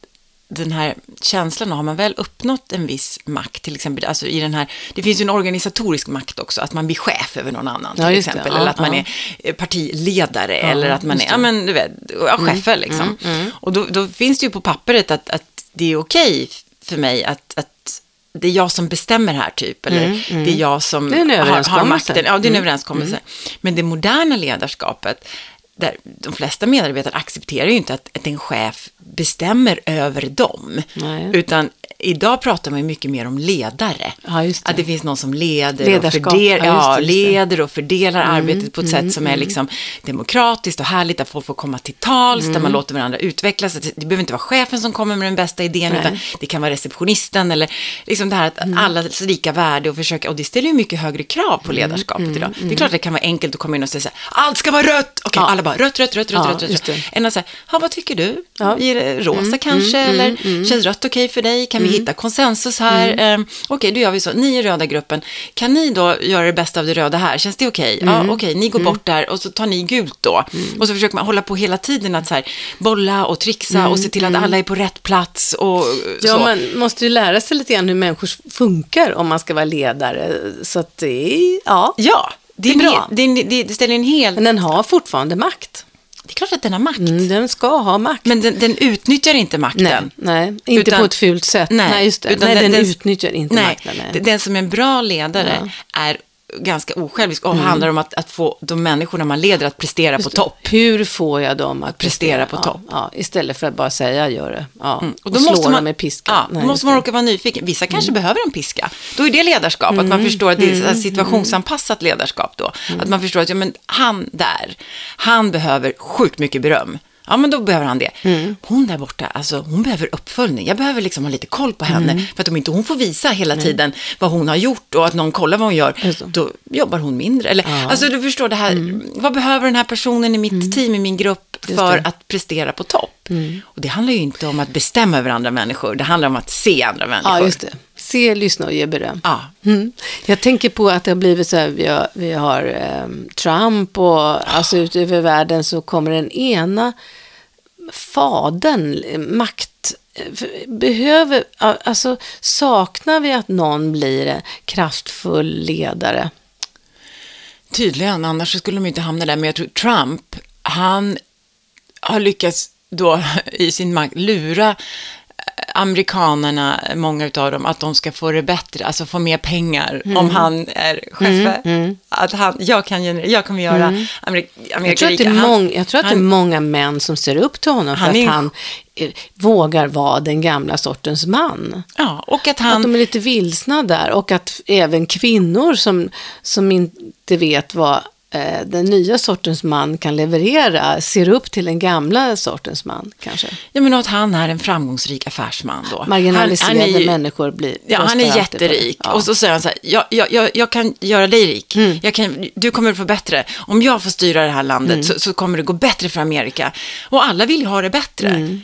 den 0.48 0.72
här 0.72 0.94
känslan, 1.20 1.72
har 1.72 1.82
man 1.82 1.96
väl 1.96 2.14
uppnått 2.16 2.72
en 2.72 2.86
viss 2.86 3.18
makt, 3.24 3.62
till 3.62 3.74
exempel, 3.74 4.04
alltså 4.04 4.26
i 4.26 4.40
den 4.40 4.54
här, 4.54 4.70
det 4.94 5.02
finns 5.02 5.20
ju 5.20 5.22
en 5.22 5.30
organisatorisk 5.30 6.08
makt 6.08 6.38
också, 6.38 6.60
att 6.60 6.72
man 6.72 6.86
blir 6.86 6.96
chef 6.96 7.36
över 7.36 7.52
någon 7.52 7.68
annan, 7.68 7.94
Ja, 7.98 8.08
till 8.08 8.18
exempel, 8.18 8.52
Ja, 8.52 8.58
eller 8.60 8.70
att 8.70 8.78
man 8.78 8.94
ja. 8.94 9.04
är 9.38 9.48
eh, 9.50 9.54
partiledare, 9.54 10.56
eller 10.56 10.90
att 10.90 11.02
man 11.02 11.20
är, 11.20 11.26
Mm, 11.26 11.32
ja 11.32 11.38
men 11.38 11.66
du 11.66 11.72
vet, 11.72 11.90
ja, 12.26 12.38
chefer 12.38 12.76
liksom. 12.76 13.16
Och 13.52 13.72
då, 13.72 13.86
då 13.90 14.08
finns 14.08 14.38
det 14.38 14.46
ju 14.46 14.50
på 14.50 14.60
pappret 14.60 15.10
att, 15.10 15.30
att 15.30 15.64
det 15.72 15.92
är 15.92 15.96
okej 15.96 16.48
för 16.82 16.96
mig 16.96 17.24
att, 17.24 17.52
att 17.56 18.02
det 18.40 18.48
är 18.48 18.52
jag 18.52 18.70
som 18.70 18.88
bestämmer 18.88 19.32
här 19.34 19.50
typ, 19.50 19.86
eller 19.86 20.24
det 20.44 20.50
är 20.50 20.56
jag 20.56 20.82
som 20.82 21.12
Mm, 21.12 21.30
är 21.30 21.38
har, 21.38 21.64
har 21.64 21.84
makten. 21.84 22.24
Ja, 22.24 22.38
det 22.38 22.48
är 22.48 22.50
en 22.50 22.56
överenskommelse. 22.56 23.20
Men 23.60 23.74
det 23.74 23.82
moderna 23.82 24.36
ledarskapet, 24.36 25.28
där 25.76 25.96
de 26.04 26.32
flesta 26.32 26.66
medarbetare 26.66 27.14
accepterar 27.14 27.66
ju 27.66 27.76
inte 27.76 27.94
att, 27.94 28.08
att 28.14 28.26
en 28.26 28.38
chef 28.38 28.88
bestämmer 28.98 29.80
över 29.86 30.22
dem. 30.22 30.82
Nej. 30.94 31.30
Utan 31.32 31.70
idag 31.98 32.42
pratar 32.42 32.70
man 32.70 32.86
mycket 32.86 33.10
mer 33.10 33.26
om 33.26 33.38
ledare. 33.38 34.12
Ja, 34.26 34.44
just 34.44 34.64
det. 34.64 34.70
Att 34.70 34.76
det 34.76 34.84
finns 34.84 35.02
någon 35.02 35.16
som 35.16 35.34
leder 35.34 35.84
och, 35.84 35.90
Ledarskap, 35.90 36.32
fördel, 36.32 36.60
ja, 36.64 36.94
ja, 36.94 36.98
leder 36.98 37.60
och 37.60 37.70
fördelar 37.70 38.20
arbetet 38.20 38.72
på 38.72 38.80
ett 38.80 38.88
sätt 38.90 39.12
som 39.12 39.26
är 39.26 39.36
liksom 39.36 39.68
demokratiskt 40.02 40.80
och 40.80 40.86
härligt, 40.86 41.18
där 41.18 41.24
folk 41.24 41.46
får 41.46 41.54
komma 41.54 41.78
till 41.78 41.94
tals, 41.94 42.46
där 42.46 42.60
man 42.60 42.72
låter 42.72 42.94
varandra 42.94 43.18
utvecklas. 43.18 43.76
Att 43.76 43.82
Det 43.82 44.06
behöver 44.06 44.20
inte 44.20 44.32
vara 44.32 44.40
chefen 44.40 44.80
som 44.80 44.92
kommer 44.92 45.16
med 45.16 45.26
den 45.26 45.36
bästa 45.36 45.64
idén, 45.64 45.92
Nej. 45.92 46.00
utan 46.00 46.18
det 46.40 46.46
kan 46.46 46.60
vara 46.60 46.70
receptionisten 46.70 47.50
eller 47.50 47.70
liksom 48.04 48.28
det 48.30 48.36
här 48.36 48.46
att 48.46 48.58
allas 48.76 49.20
lika 49.20 49.52
värde 49.52 49.90
och 49.90 49.96
försöka, 49.96 50.30
och 50.30 50.36
det 50.36 50.44
ställer 50.44 50.68
ju 50.68 50.74
mycket 50.74 51.00
högre 51.00 51.22
krav 51.22 51.58
på 51.58 51.72
ledarskapet 51.72 52.36
idag. 52.36 52.54
Det 52.62 52.72
är 52.72 52.76
klart 52.76 52.86
att 52.86 52.92
det 52.92 52.98
kan 52.98 53.12
vara 53.12 53.22
enkelt 53.22 53.54
att 53.54 53.60
komma 53.60 53.76
in 53.76 53.82
och 53.82 53.88
säga 53.88 54.00
så 54.00 54.08
här, 54.08 54.46
allt 54.46 54.58
ska 54.58 54.70
vara 54.70 54.82
rött! 54.98 55.20
Okej, 55.24 55.42
alla 55.46 55.62
bara 55.62 55.76
rött, 55.76 56.00
rött, 56.00 56.16
rött, 56.16 56.30
rött, 56.30 56.62
rött, 56.62 56.88
rött. 56.88 56.90
Än 57.12 57.26
att 57.26 57.32
säga, 57.32 57.44
vad 57.70 57.90
tycker 57.90 58.14
du? 58.14 58.44
Ja. 58.58 58.76
Rosa 59.18 59.58
kanske, 59.58 59.98
eller 59.98 60.36
känns 60.64 60.84
rött 60.84 61.04
okej 61.04 61.28
för 61.28 61.42
dig? 61.42 61.66
Kan 61.66 61.82
vi 61.82 61.95
hitta 61.98 62.12
konsensus 62.12 62.78
här? 62.78 63.14
Ehm, 63.18 63.46
okej, 63.68 63.92
då 63.92 64.00
gör 64.00 64.10
vi 64.10 64.20
så. 64.20 64.32
Ni 64.32 64.56
i 64.58 64.62
röda 64.62 64.86
gruppen, 64.86 65.20
kan 65.54 65.74
ni 65.74 65.90
då 65.90 66.16
göra 66.20 66.46
det 66.46 66.52
bästa 66.52 66.80
av 66.80 66.86
det 66.86 66.94
röda 66.94 67.18
här? 67.18 67.38
Känns 67.38 67.56
det 67.56 67.66
okej? 67.68 67.98
Ja, 68.02 68.24
okej, 68.30 68.54
ni 68.54 68.68
går 68.68 68.80
bort 68.80 69.04
där 69.06 69.30
och 69.30 69.40
så 69.40 69.50
tar 69.50 69.66
ni 69.66 69.82
gult 69.82 70.18
då. 70.20 70.44
Och 70.80 70.88
så 70.88 70.94
försöker 70.94 71.14
man 71.16 71.26
hålla 71.26 71.42
på 71.42 71.56
hela 71.56 71.78
tiden 71.78 72.14
att 72.14 72.26
så 72.26 72.34
här, 72.34 72.44
bolla 72.78 73.26
och 73.26 73.40
trixa 73.40 73.88
och 73.88 73.98
se 74.00 74.08
till 74.08 74.24
att 74.24 74.34
alla 74.34 74.58
är 74.58 74.62
på 74.62 74.74
rätt 74.74 75.02
plats 75.02 75.52
och 75.54 75.84
Ja, 76.22 76.32
så. 76.32 76.38
man 76.38 76.78
måste 76.78 77.04
ju 77.04 77.08
lära 77.10 77.40
sig 77.40 77.56
lite 77.56 77.72
grann 77.74 77.88
hur 77.88 77.94
människor 77.94 78.50
funkar 78.50 79.14
om 79.14 79.26
man 79.26 79.38
ska 79.38 79.54
vara 79.54 79.64
ledare. 79.64 80.40
Så 80.62 80.78
att 80.78 80.96
det 80.96 81.34
är, 81.34 81.60
ja. 81.64 81.94
Ja, 81.96 82.32
det, 82.56 82.70
är 82.70 82.74
Det 82.78 82.84
är 82.84 82.90
bra. 82.90 83.08
det, 83.10 83.42
det, 83.42 83.62
det 83.62 83.74
ställer 83.74 83.94
en 83.94 84.02
hel... 84.02 84.34
Men 84.34 84.44
den 84.44 84.58
har 84.58 84.82
fortfarande 84.82 85.36
makt. 85.36 85.84
Det 86.26 86.32
är 86.32 86.34
klart 86.34 86.52
att 86.52 86.62
den 86.62 86.72
har 86.72 86.80
makt. 86.80 86.98
Mm, 86.98 87.28
den 87.28 87.48
ska 87.48 87.76
ha 87.76 87.98
makt. 87.98 88.26
Men 88.26 88.40
den, 88.40 88.58
den 88.58 88.76
utnyttjar 88.76 89.34
inte 89.34 89.58
makten. 89.58 89.84
Nej, 89.84 90.02
nej 90.16 90.48
inte 90.66 90.90
Utan- 90.90 90.98
på 90.98 91.04
ett 91.04 91.14
fult 91.14 91.44
sätt. 91.44 91.70
Nej, 91.70 92.04
just 92.04 92.22
det. 92.22 92.28
utan 92.28 92.54
nej, 92.54 92.68
den, 92.68 92.74
utnyttjar 92.74 93.30
inte 93.30 93.54
nej, 93.54 93.64
makten. 93.64 93.96
Nej. 94.12 94.20
Den 94.22 94.40
som 94.40 94.56
är 94.56 94.58
en 94.58 94.68
bra 94.68 95.02
ledare 95.02 95.70
är 95.94 96.16
ganska 96.58 96.94
osjälvisk 96.94 97.44
och 97.44 97.56
handlar 97.56 97.88
om 97.88 97.98
att, 97.98 98.14
att 98.14 98.30
få 98.30 98.58
de 98.60 98.82
människorna 98.82 99.24
man 99.24 99.40
leder 99.40 99.66
att 99.66 99.76
prestera 99.76 100.18
på 100.18 100.30
topp. 100.30 100.56
Hur 100.62 101.04
får 101.04 101.40
jag 101.40 101.56
dem 101.56 101.82
att 101.82 101.98
prestera 101.98 102.46
på 102.46 102.56
ja, 102.56 102.62
topp. 102.62 102.80
Ja, 102.90 103.10
istället 103.14 103.58
för 103.58 103.66
att 103.66 103.74
bara 103.74 103.90
säga 103.90 104.28
gör 104.28 104.50
det. 104.50 104.66
Ja. 104.80 105.00
Mm. 105.00 105.14
Och, 105.24 105.36
slå 105.36 105.70
dem 105.70 105.84
med 105.84 105.96
piska. 105.96 106.32
Ja, 106.32 106.46
Nej, 106.50 106.62
då 106.62 106.68
måste 106.68 106.86
man 106.86 106.94
råka 106.94 107.12
vara 107.12 107.22
nyfiken. 107.22 107.64
Vissa 107.66 107.86
kanske 107.86 108.12
behöver 108.12 108.40
en 108.46 108.52
piska. 108.52 108.90
Då 109.16 109.26
är 109.26 109.30
det 109.30 109.42
ledarskap, 109.42 109.98
att 109.98 110.06
man 110.06 110.24
förstår 110.24 110.50
att 110.50 110.58
det 110.58 110.70
är 110.70 110.80
så 110.80 110.86
här 110.86 110.94
situationsanpassat 110.94 112.02
ledarskap 112.02 112.52
då. 112.56 112.72
Att 113.00 113.08
man 113.08 113.20
förstår 113.20 113.40
att 113.40 113.48
ja, 113.48 113.54
men 113.54 113.74
han 113.86 114.28
där, 114.32 114.76
han 115.16 115.50
behöver 115.50 115.92
sjukt 115.98 116.38
mycket 116.38 116.62
beröm. 116.62 116.98
Ja, 117.26 117.36
men 117.36 117.50
då 117.50 117.60
behöver 117.60 117.86
han 117.86 117.98
det. 117.98 118.10
Hon 118.62 118.86
där 118.86 118.98
borta, 118.98 119.26
alltså 119.26 119.58
hon 119.58 119.82
behöver 119.82 120.08
uppföljning. 120.12 120.66
Jag 120.66 120.76
behöver 120.76 121.00
liksom 121.00 121.24
ha 121.24 121.30
lite 121.30 121.46
koll 121.46 121.72
på 121.72 121.84
henne. 121.84 122.26
För 122.34 122.42
att 122.42 122.48
om 122.48 122.56
inte 122.56 122.70
hon 122.70 122.84
får 122.84 122.96
visa 122.96 123.28
hela 123.28 123.56
tiden 123.56 123.92
vad 124.18 124.30
hon 124.30 124.48
har 124.48 124.56
gjort 124.56 124.94
och 124.94 125.06
att 125.06 125.14
någon 125.14 125.32
kollar 125.32 125.58
vad 125.58 125.66
hon 125.66 125.74
gör, 125.76 125.94
då 126.26 126.50
jobbar 126.70 126.98
hon 126.98 127.16
mindre. 127.16 127.48
Eller, 127.48 127.64
Ja. 127.68 127.90
Alltså 127.90 128.08
du 128.08 128.22
förstår 128.22 128.48
det 128.48 128.56
här, 128.56 129.00
vad 129.14 129.32
behöver 129.34 129.66
den 129.66 129.76
här 129.76 129.84
personen 129.84 130.34
i 130.34 130.38
mitt 130.38 130.74
team, 130.74 130.94
i 130.94 130.98
min 130.98 131.16
grupp, 131.16 131.56
för 131.76 132.06
att 132.08 132.28
prestera 132.28 132.72
på 132.72 132.84
topp? 132.84 133.28
Och 133.64 133.80
det 133.80 133.88
handlar 133.88 134.12
ju 134.12 134.18
inte 134.18 134.46
om 134.46 134.60
att 134.60 134.68
bestämma 134.68 135.18
över 135.18 135.30
andra 135.30 135.50
människor, 135.50 135.94
det 135.94 136.04
handlar 136.04 136.28
om 136.28 136.36
att 136.36 136.50
se 136.50 136.82
andra 136.82 137.06
människor. 137.06 137.32
Ja, 137.38 137.44
just 137.44 137.60
det. 137.60 137.72
Se, 138.06 138.34
lyssna 138.34 138.66
och 138.66 138.72
ge 138.72 138.86
beröm. 138.86 139.20
Ja. 139.24 139.40
Mm. 139.64 139.92
Jag 140.26 140.40
tänker 140.40 140.68
på 140.68 140.88
att 140.88 141.04
det 141.04 141.10
har 141.10 141.16
blivit 141.16 141.48
så 141.48 141.56
här, 141.56 141.68
vi 141.68 141.86
har, 141.86 142.08
vi 142.12 142.32
har 142.32 142.62
ehm, 142.62 143.28
Trump 143.36 143.98
och 143.98 144.54
alltså 144.56 144.76
ut 144.76 144.96
över 144.96 145.20
världen 145.20 145.64
så 145.64 145.80
kommer 145.80 146.10
den 146.10 146.30
ena 146.30 146.92
fadern, 147.92 149.02
eh, 149.04 149.18
makt, 149.18 149.94
eh, 150.14 150.24
behöver, 150.66 151.44
alltså 151.58 152.16
saknar 152.40 153.20
vi 153.20 153.32
att 153.32 153.48
någon 153.48 153.92
blir 153.92 154.26
en 154.26 154.42
kraftfull 154.64 155.64
ledare? 155.66 156.30
Tydligen, 157.70 158.24
annars 158.24 158.58
skulle 158.58 158.76
de 158.76 158.86
inte 158.86 159.00
hamna 159.00 159.26
där. 159.26 159.36
Men 159.36 159.44
jag 159.44 159.54
tror 159.54 159.66
Trump, 159.66 160.36
han 160.62 161.18
har 162.00 162.20
lyckats 162.20 162.70
då 162.90 163.22
i 163.52 163.72
sin 163.72 163.94
makt 163.94 164.14
lura 164.14 164.76
amerikanerna, 165.74 166.80
många 166.94 167.30
av 167.36 167.52
dem, 167.52 167.66
att 167.66 167.80
de 167.80 167.94
ska 167.94 168.12
få 168.12 168.30
det 168.32 168.42
bättre, 168.42 168.84
alltså 168.86 169.06
få 169.06 169.18
mer 169.18 169.38
pengar 169.38 170.02
Mm. 170.04 170.16
om 170.16 170.30
han 170.30 170.68
är 170.68 171.00
chef. 171.12 171.56
Att 172.08 172.32
han, 172.32 172.56
jag, 172.60 172.86
kan, 172.86 173.04
jag 173.30 173.44
kommer 173.46 173.62
göra 173.62 173.86
Amerika, 174.22 174.48
Jag 174.68 174.76
Amerika 174.76 174.96
tror, 174.98 175.12
att 175.12 175.18
det 175.18 175.24
är. 175.24 175.28
Han- 175.30 175.50
mång, 175.50 175.72
jag 175.74 175.86
tror 175.88 175.98
att 176.00 176.04
det 176.06 176.14
är 176.14 176.16
han- 176.16 176.24
många 176.24 176.60
män 176.60 177.00
som 177.00 177.16
ser 177.16 177.36
upp 177.36 177.60
till 177.60 177.72
honom 177.72 177.96
för 177.96 178.02
Han 178.04 178.10
att 178.22 178.28
han 178.34 178.50
eh, 178.94 179.10
vågar 179.34 179.86
vara 179.86 180.20
den 180.20 180.40
gamla 180.40 180.76
sortens 180.76 181.26
man. 181.26 181.82
Ja, 181.98 182.24
och 182.26 182.40
att 182.40 182.48
Att 182.48 182.60
han... 182.60 182.82
de 182.82 182.94
är 182.94 182.98
lite 182.98 183.18
vilsna 183.18 183.82
där 183.82 184.10
och 184.10 184.32
att 184.32 184.60
även 184.66 185.06
kvinnor 185.06 185.74
som, 185.74 186.10
som 186.42 186.72
inte 186.72 187.36
vet 187.36 187.74
vad 187.74 188.00
den 188.66 188.84
nya 188.84 189.18
sortens 189.18 189.62
man 189.62 189.98
kan 189.98 190.16
leverera 190.16 191.00
ser 191.00 191.28
upp 191.28 191.50
till 191.50 191.64
den 191.64 191.78
gamla 191.78 192.36
sortens 192.36 192.84
man 192.84 193.12
kanske. 193.20 193.46
Ja, 193.72 193.80
men 193.80 193.94
att 193.94 194.06
han 194.06 194.34
är 194.34 194.48
en 194.48 194.58
framgångsrik 194.58 195.26
affärsman 195.26 195.86
då. 195.90 196.04
Marginaliserade 196.08 196.80
Han- 196.80 196.92
han 196.92 197.02
är 197.02 197.06
människor 197.06 197.50
blir 197.50 197.76
Ja, 197.86 197.98
han 198.06 198.20
är 198.20 198.36
jätterik. 198.36 198.96
Ja. 199.04 199.12
Och 199.12 199.24
så 199.24 199.34
säger 199.34 199.52
han 199.52 199.62
så 199.62 199.68
här, 199.68 199.78
jag, 199.82 200.04
jag, 200.10 200.32
jag, 200.32 200.50
jag 200.54 200.72
kan 200.72 200.94
göra 201.00 201.26
dig 201.26 201.46
rik. 201.46 201.76
Mm. 201.76 201.98
Jag 202.02 202.14
kan, 202.14 202.44
du 202.54 202.70
kommer 202.70 202.90
att 202.90 202.96
få 202.96 203.04
bättre. 203.04 203.44
Om 203.66 203.82
jag 203.82 204.02
får 204.02 204.10
styra 204.10 204.44
det 204.44 204.50
här 204.52 204.62
landet 204.62 204.94
Mm. 204.94 205.04
så, 205.04 205.20
så 205.20 205.32
kommer 205.32 205.56
det 205.58 205.64
gå 205.64 205.72
bättre 205.72 206.08
för 206.08 206.20
Amerika. 206.20 206.72
Och 207.08 207.24
alla 207.24 207.46
vill 207.46 207.60
ju 207.60 207.66
ha 207.66 207.82
det 207.82 207.90
bättre. 207.90 208.28
Mm. 208.28 208.62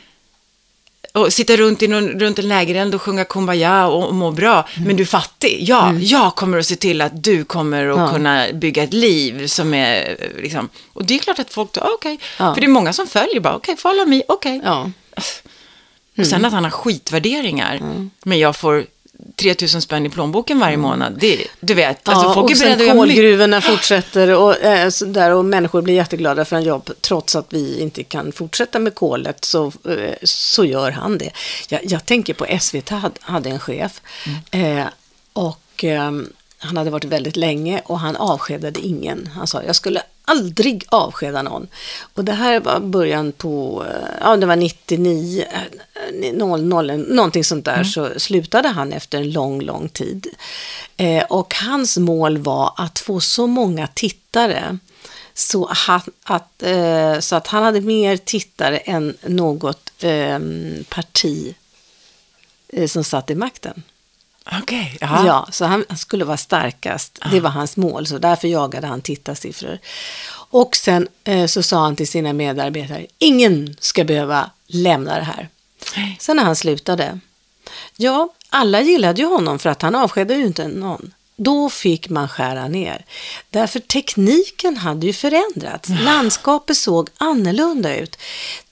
Och 1.13 1.33
sitta 1.33 1.57
runt, 1.57 1.83
i 1.83 1.89
någon, 1.89 2.09
runt 2.21 2.39
en 2.39 2.49
lägereld 2.49 2.95
och 2.95 3.03
sjunga 3.03 3.25
kumbaya 3.25 3.87
och, 3.87 4.09
och 4.09 4.15
må 4.15 4.31
bra. 4.31 4.69
Mm. 4.77 4.87
Men 4.87 4.97
du 4.97 5.03
är 5.03 5.07
fattig. 5.07 5.57
Ja, 5.61 5.93
jag 5.95 6.35
kommer 6.35 6.59
att 6.59 6.67
se 6.67 6.77
till 6.77 7.01
att 7.01 7.25
du 7.25 7.45
kommer 7.45 7.87
att 7.89 7.97
Ja. 7.99 8.13
kunna 8.13 8.47
bygga 8.55 8.83
ett 8.83 8.93
liv 8.93 9.47
som 9.47 9.75
är 9.75 10.17
liksom... 10.43 10.69
Och 10.93 11.05
det 11.05 11.15
är 11.15 11.19
klart 11.19 11.39
att 11.39 11.53
folk, 11.53 11.73
då, 11.73 11.81
okej. 11.99 12.19
Ja. 12.39 12.55
För 12.55 12.61
det 12.61 12.67
är 12.67 12.69
många 12.69 12.93
som 12.93 13.07
följer 13.07 13.41
bara, 13.41 13.57
okej, 13.57 13.77
follow 13.77 14.09
me, 14.09 14.23
okej. 14.29 14.61
Ja. 14.65 14.91
Och 16.13 16.19
Mm. 16.19 16.31
sen 16.31 16.45
att 16.45 16.53
han 16.53 16.65
har 16.65 16.71
skitvärderingar. 16.71 17.81
Men 18.25 18.39
jag 18.39 18.57
får 18.57 18.87
3000 19.37 19.83
spänn 19.83 20.07
i 20.07 20.11
plånboken 20.11 20.59
varje 20.59 20.77
månad. 20.77 21.17
Det, 21.21 21.47
du 21.61 21.75
vet, 21.75 22.09
alltså 22.09 22.27
ja, 22.27 22.35
folk 22.35 22.51
är 22.51 22.59
beredda 22.59 22.83
att 22.83 22.87
göra 22.87 22.97
kolgruvorna 22.97 23.61
fortsätter 23.61 24.35
och, 24.35 24.63
eh, 24.63 24.89
så 24.89 25.05
där, 25.05 25.31
och 25.31 25.45
människor 25.45 25.83
blir 25.83 25.95
jätteglada 25.95 26.45
för 26.45 26.57
en 26.57 26.63
jobb 26.63 26.91
trots 27.01 27.37
att 27.37 27.47
vi 27.53 27.81
inte 27.81 28.05
kan 28.05 28.33
fortsätta 28.33 28.79
med 28.79 28.95
kolet 28.95 29.45
så, 29.45 29.67
eh, 29.67 30.15
så 30.23 30.65
gör 30.65 30.91
han 30.91 31.19
det. 31.19 31.31
Jag, 31.69 31.81
jag 31.85 32.07
tänker 32.07 32.35
på 32.35 32.47
SVT 32.61 32.89
hade, 32.89 33.15
hade 33.21 33.51
en 33.51 33.61
chef 33.61 34.01
eh, 34.51 34.85
och 35.33 35.85
eh, 35.85 36.11
han 36.59 36.77
hade 36.77 36.91
varit 36.91 37.05
väldigt 37.05 37.37
länge 37.37 37.83
och 37.85 38.01
han 38.01 38.17
avskedade 38.17 38.81
ingen. 38.81 39.31
Han 39.35 39.47
sa 39.47 39.63
jag 39.63 39.77
skulle 39.77 40.03
aldrig 40.25 40.85
avskeda 40.89 41.43
någon. 41.43 41.69
Och 42.15 42.25
det 42.25 42.33
här 42.33 42.61
var 42.61 42.81
början 42.81 43.33
på, 43.33 43.85
eh, 43.89 44.09
ja 44.21 44.37
det 44.37 44.47
var 44.47 44.57
99, 44.57 45.45
eh, 46.13 46.33
00, 46.33 46.99
någonting 46.99 47.45
sånt 47.45 47.65
där, 47.65 47.85
så 47.85 48.11
slutade 48.17 48.69
han 48.69 48.93
efter 48.93 49.19
en 49.19 49.31
lång, 49.31 49.61
lång 49.63 49.89
tid. 49.89 50.27
Eh, 50.97 51.25
och 51.25 51.55
hans 51.55 51.99
mål 51.99 52.39
var 52.39 52.73
att 52.77 52.99
få 52.99 53.21
så 53.21 53.47
många 53.47 53.87
tittare 53.87 54.79
så, 55.35 55.71
att, 55.89 56.09
att, 56.25 56.63
eh, 56.63 57.19
så 57.19 57.37
att 57.37 57.47
han 57.47 57.63
hade 57.63 57.81
mer 57.81 58.17
tittare 58.17 58.77
än 58.79 59.17
något 59.23 59.93
eh, 60.03 60.39
parti 60.89 61.55
eh, 62.69 62.87
som 62.87 63.05
satt 63.05 63.31
i 63.31 63.35
makten. 63.35 63.83
Jaha. 65.01 65.27
Ja, 65.27 65.49
så 65.53 65.65
han, 65.65 65.85
han 65.89 65.99
skulle 65.99 66.25
vara 66.25 66.37
starkast. 66.37 67.19
Det 67.31 67.41
var 67.41 67.51
hans 67.51 67.77
mål, 67.77 68.07
så 68.07 68.19
därför 68.19 68.49
jagade 68.49 68.87
han 68.87 69.01
tittarsiffror. 69.01 69.79
Och 70.51 70.77
sen 70.77 71.09
eh, 71.25 71.47
så 71.47 71.63
sa 71.63 71.83
han 71.83 71.97
till 71.97 72.09
sina 72.09 72.33
medarbetare, 72.33 73.07
ingen 73.19 73.77
ska 73.81 74.05
behöva 74.05 74.51
lämna 74.67 75.17
det 75.17 75.25
här. 75.25 75.49
Nej. 75.97 76.17
Sen 76.21 76.37
när 76.37 76.45
han 76.45 76.57
slutade, 76.57 77.19
ja, 77.97 78.29
alla 78.49 78.81
gillade 78.81 79.23
ju 79.23 79.29
honom 79.29 79.59
för 79.59 79.71
att 79.71 79.83
han 79.83 79.95
avskedade 79.95 80.41
ju 80.41 80.47
inte 80.47 80.69
någon. 80.69 81.15
Då 81.37 81.71
fick 81.71 82.09
man 82.09 82.29
skära 82.29 82.69
ner. 82.69 83.05
Därför 83.51 83.81
tekniken 83.81 84.77
hade 84.77 85.07
ju 85.07 85.13
förändrats. 85.13 85.89
Landskapet 85.89 86.77
såg 86.77 87.09
annorlunda 87.19 87.97
ut. 87.97 88.17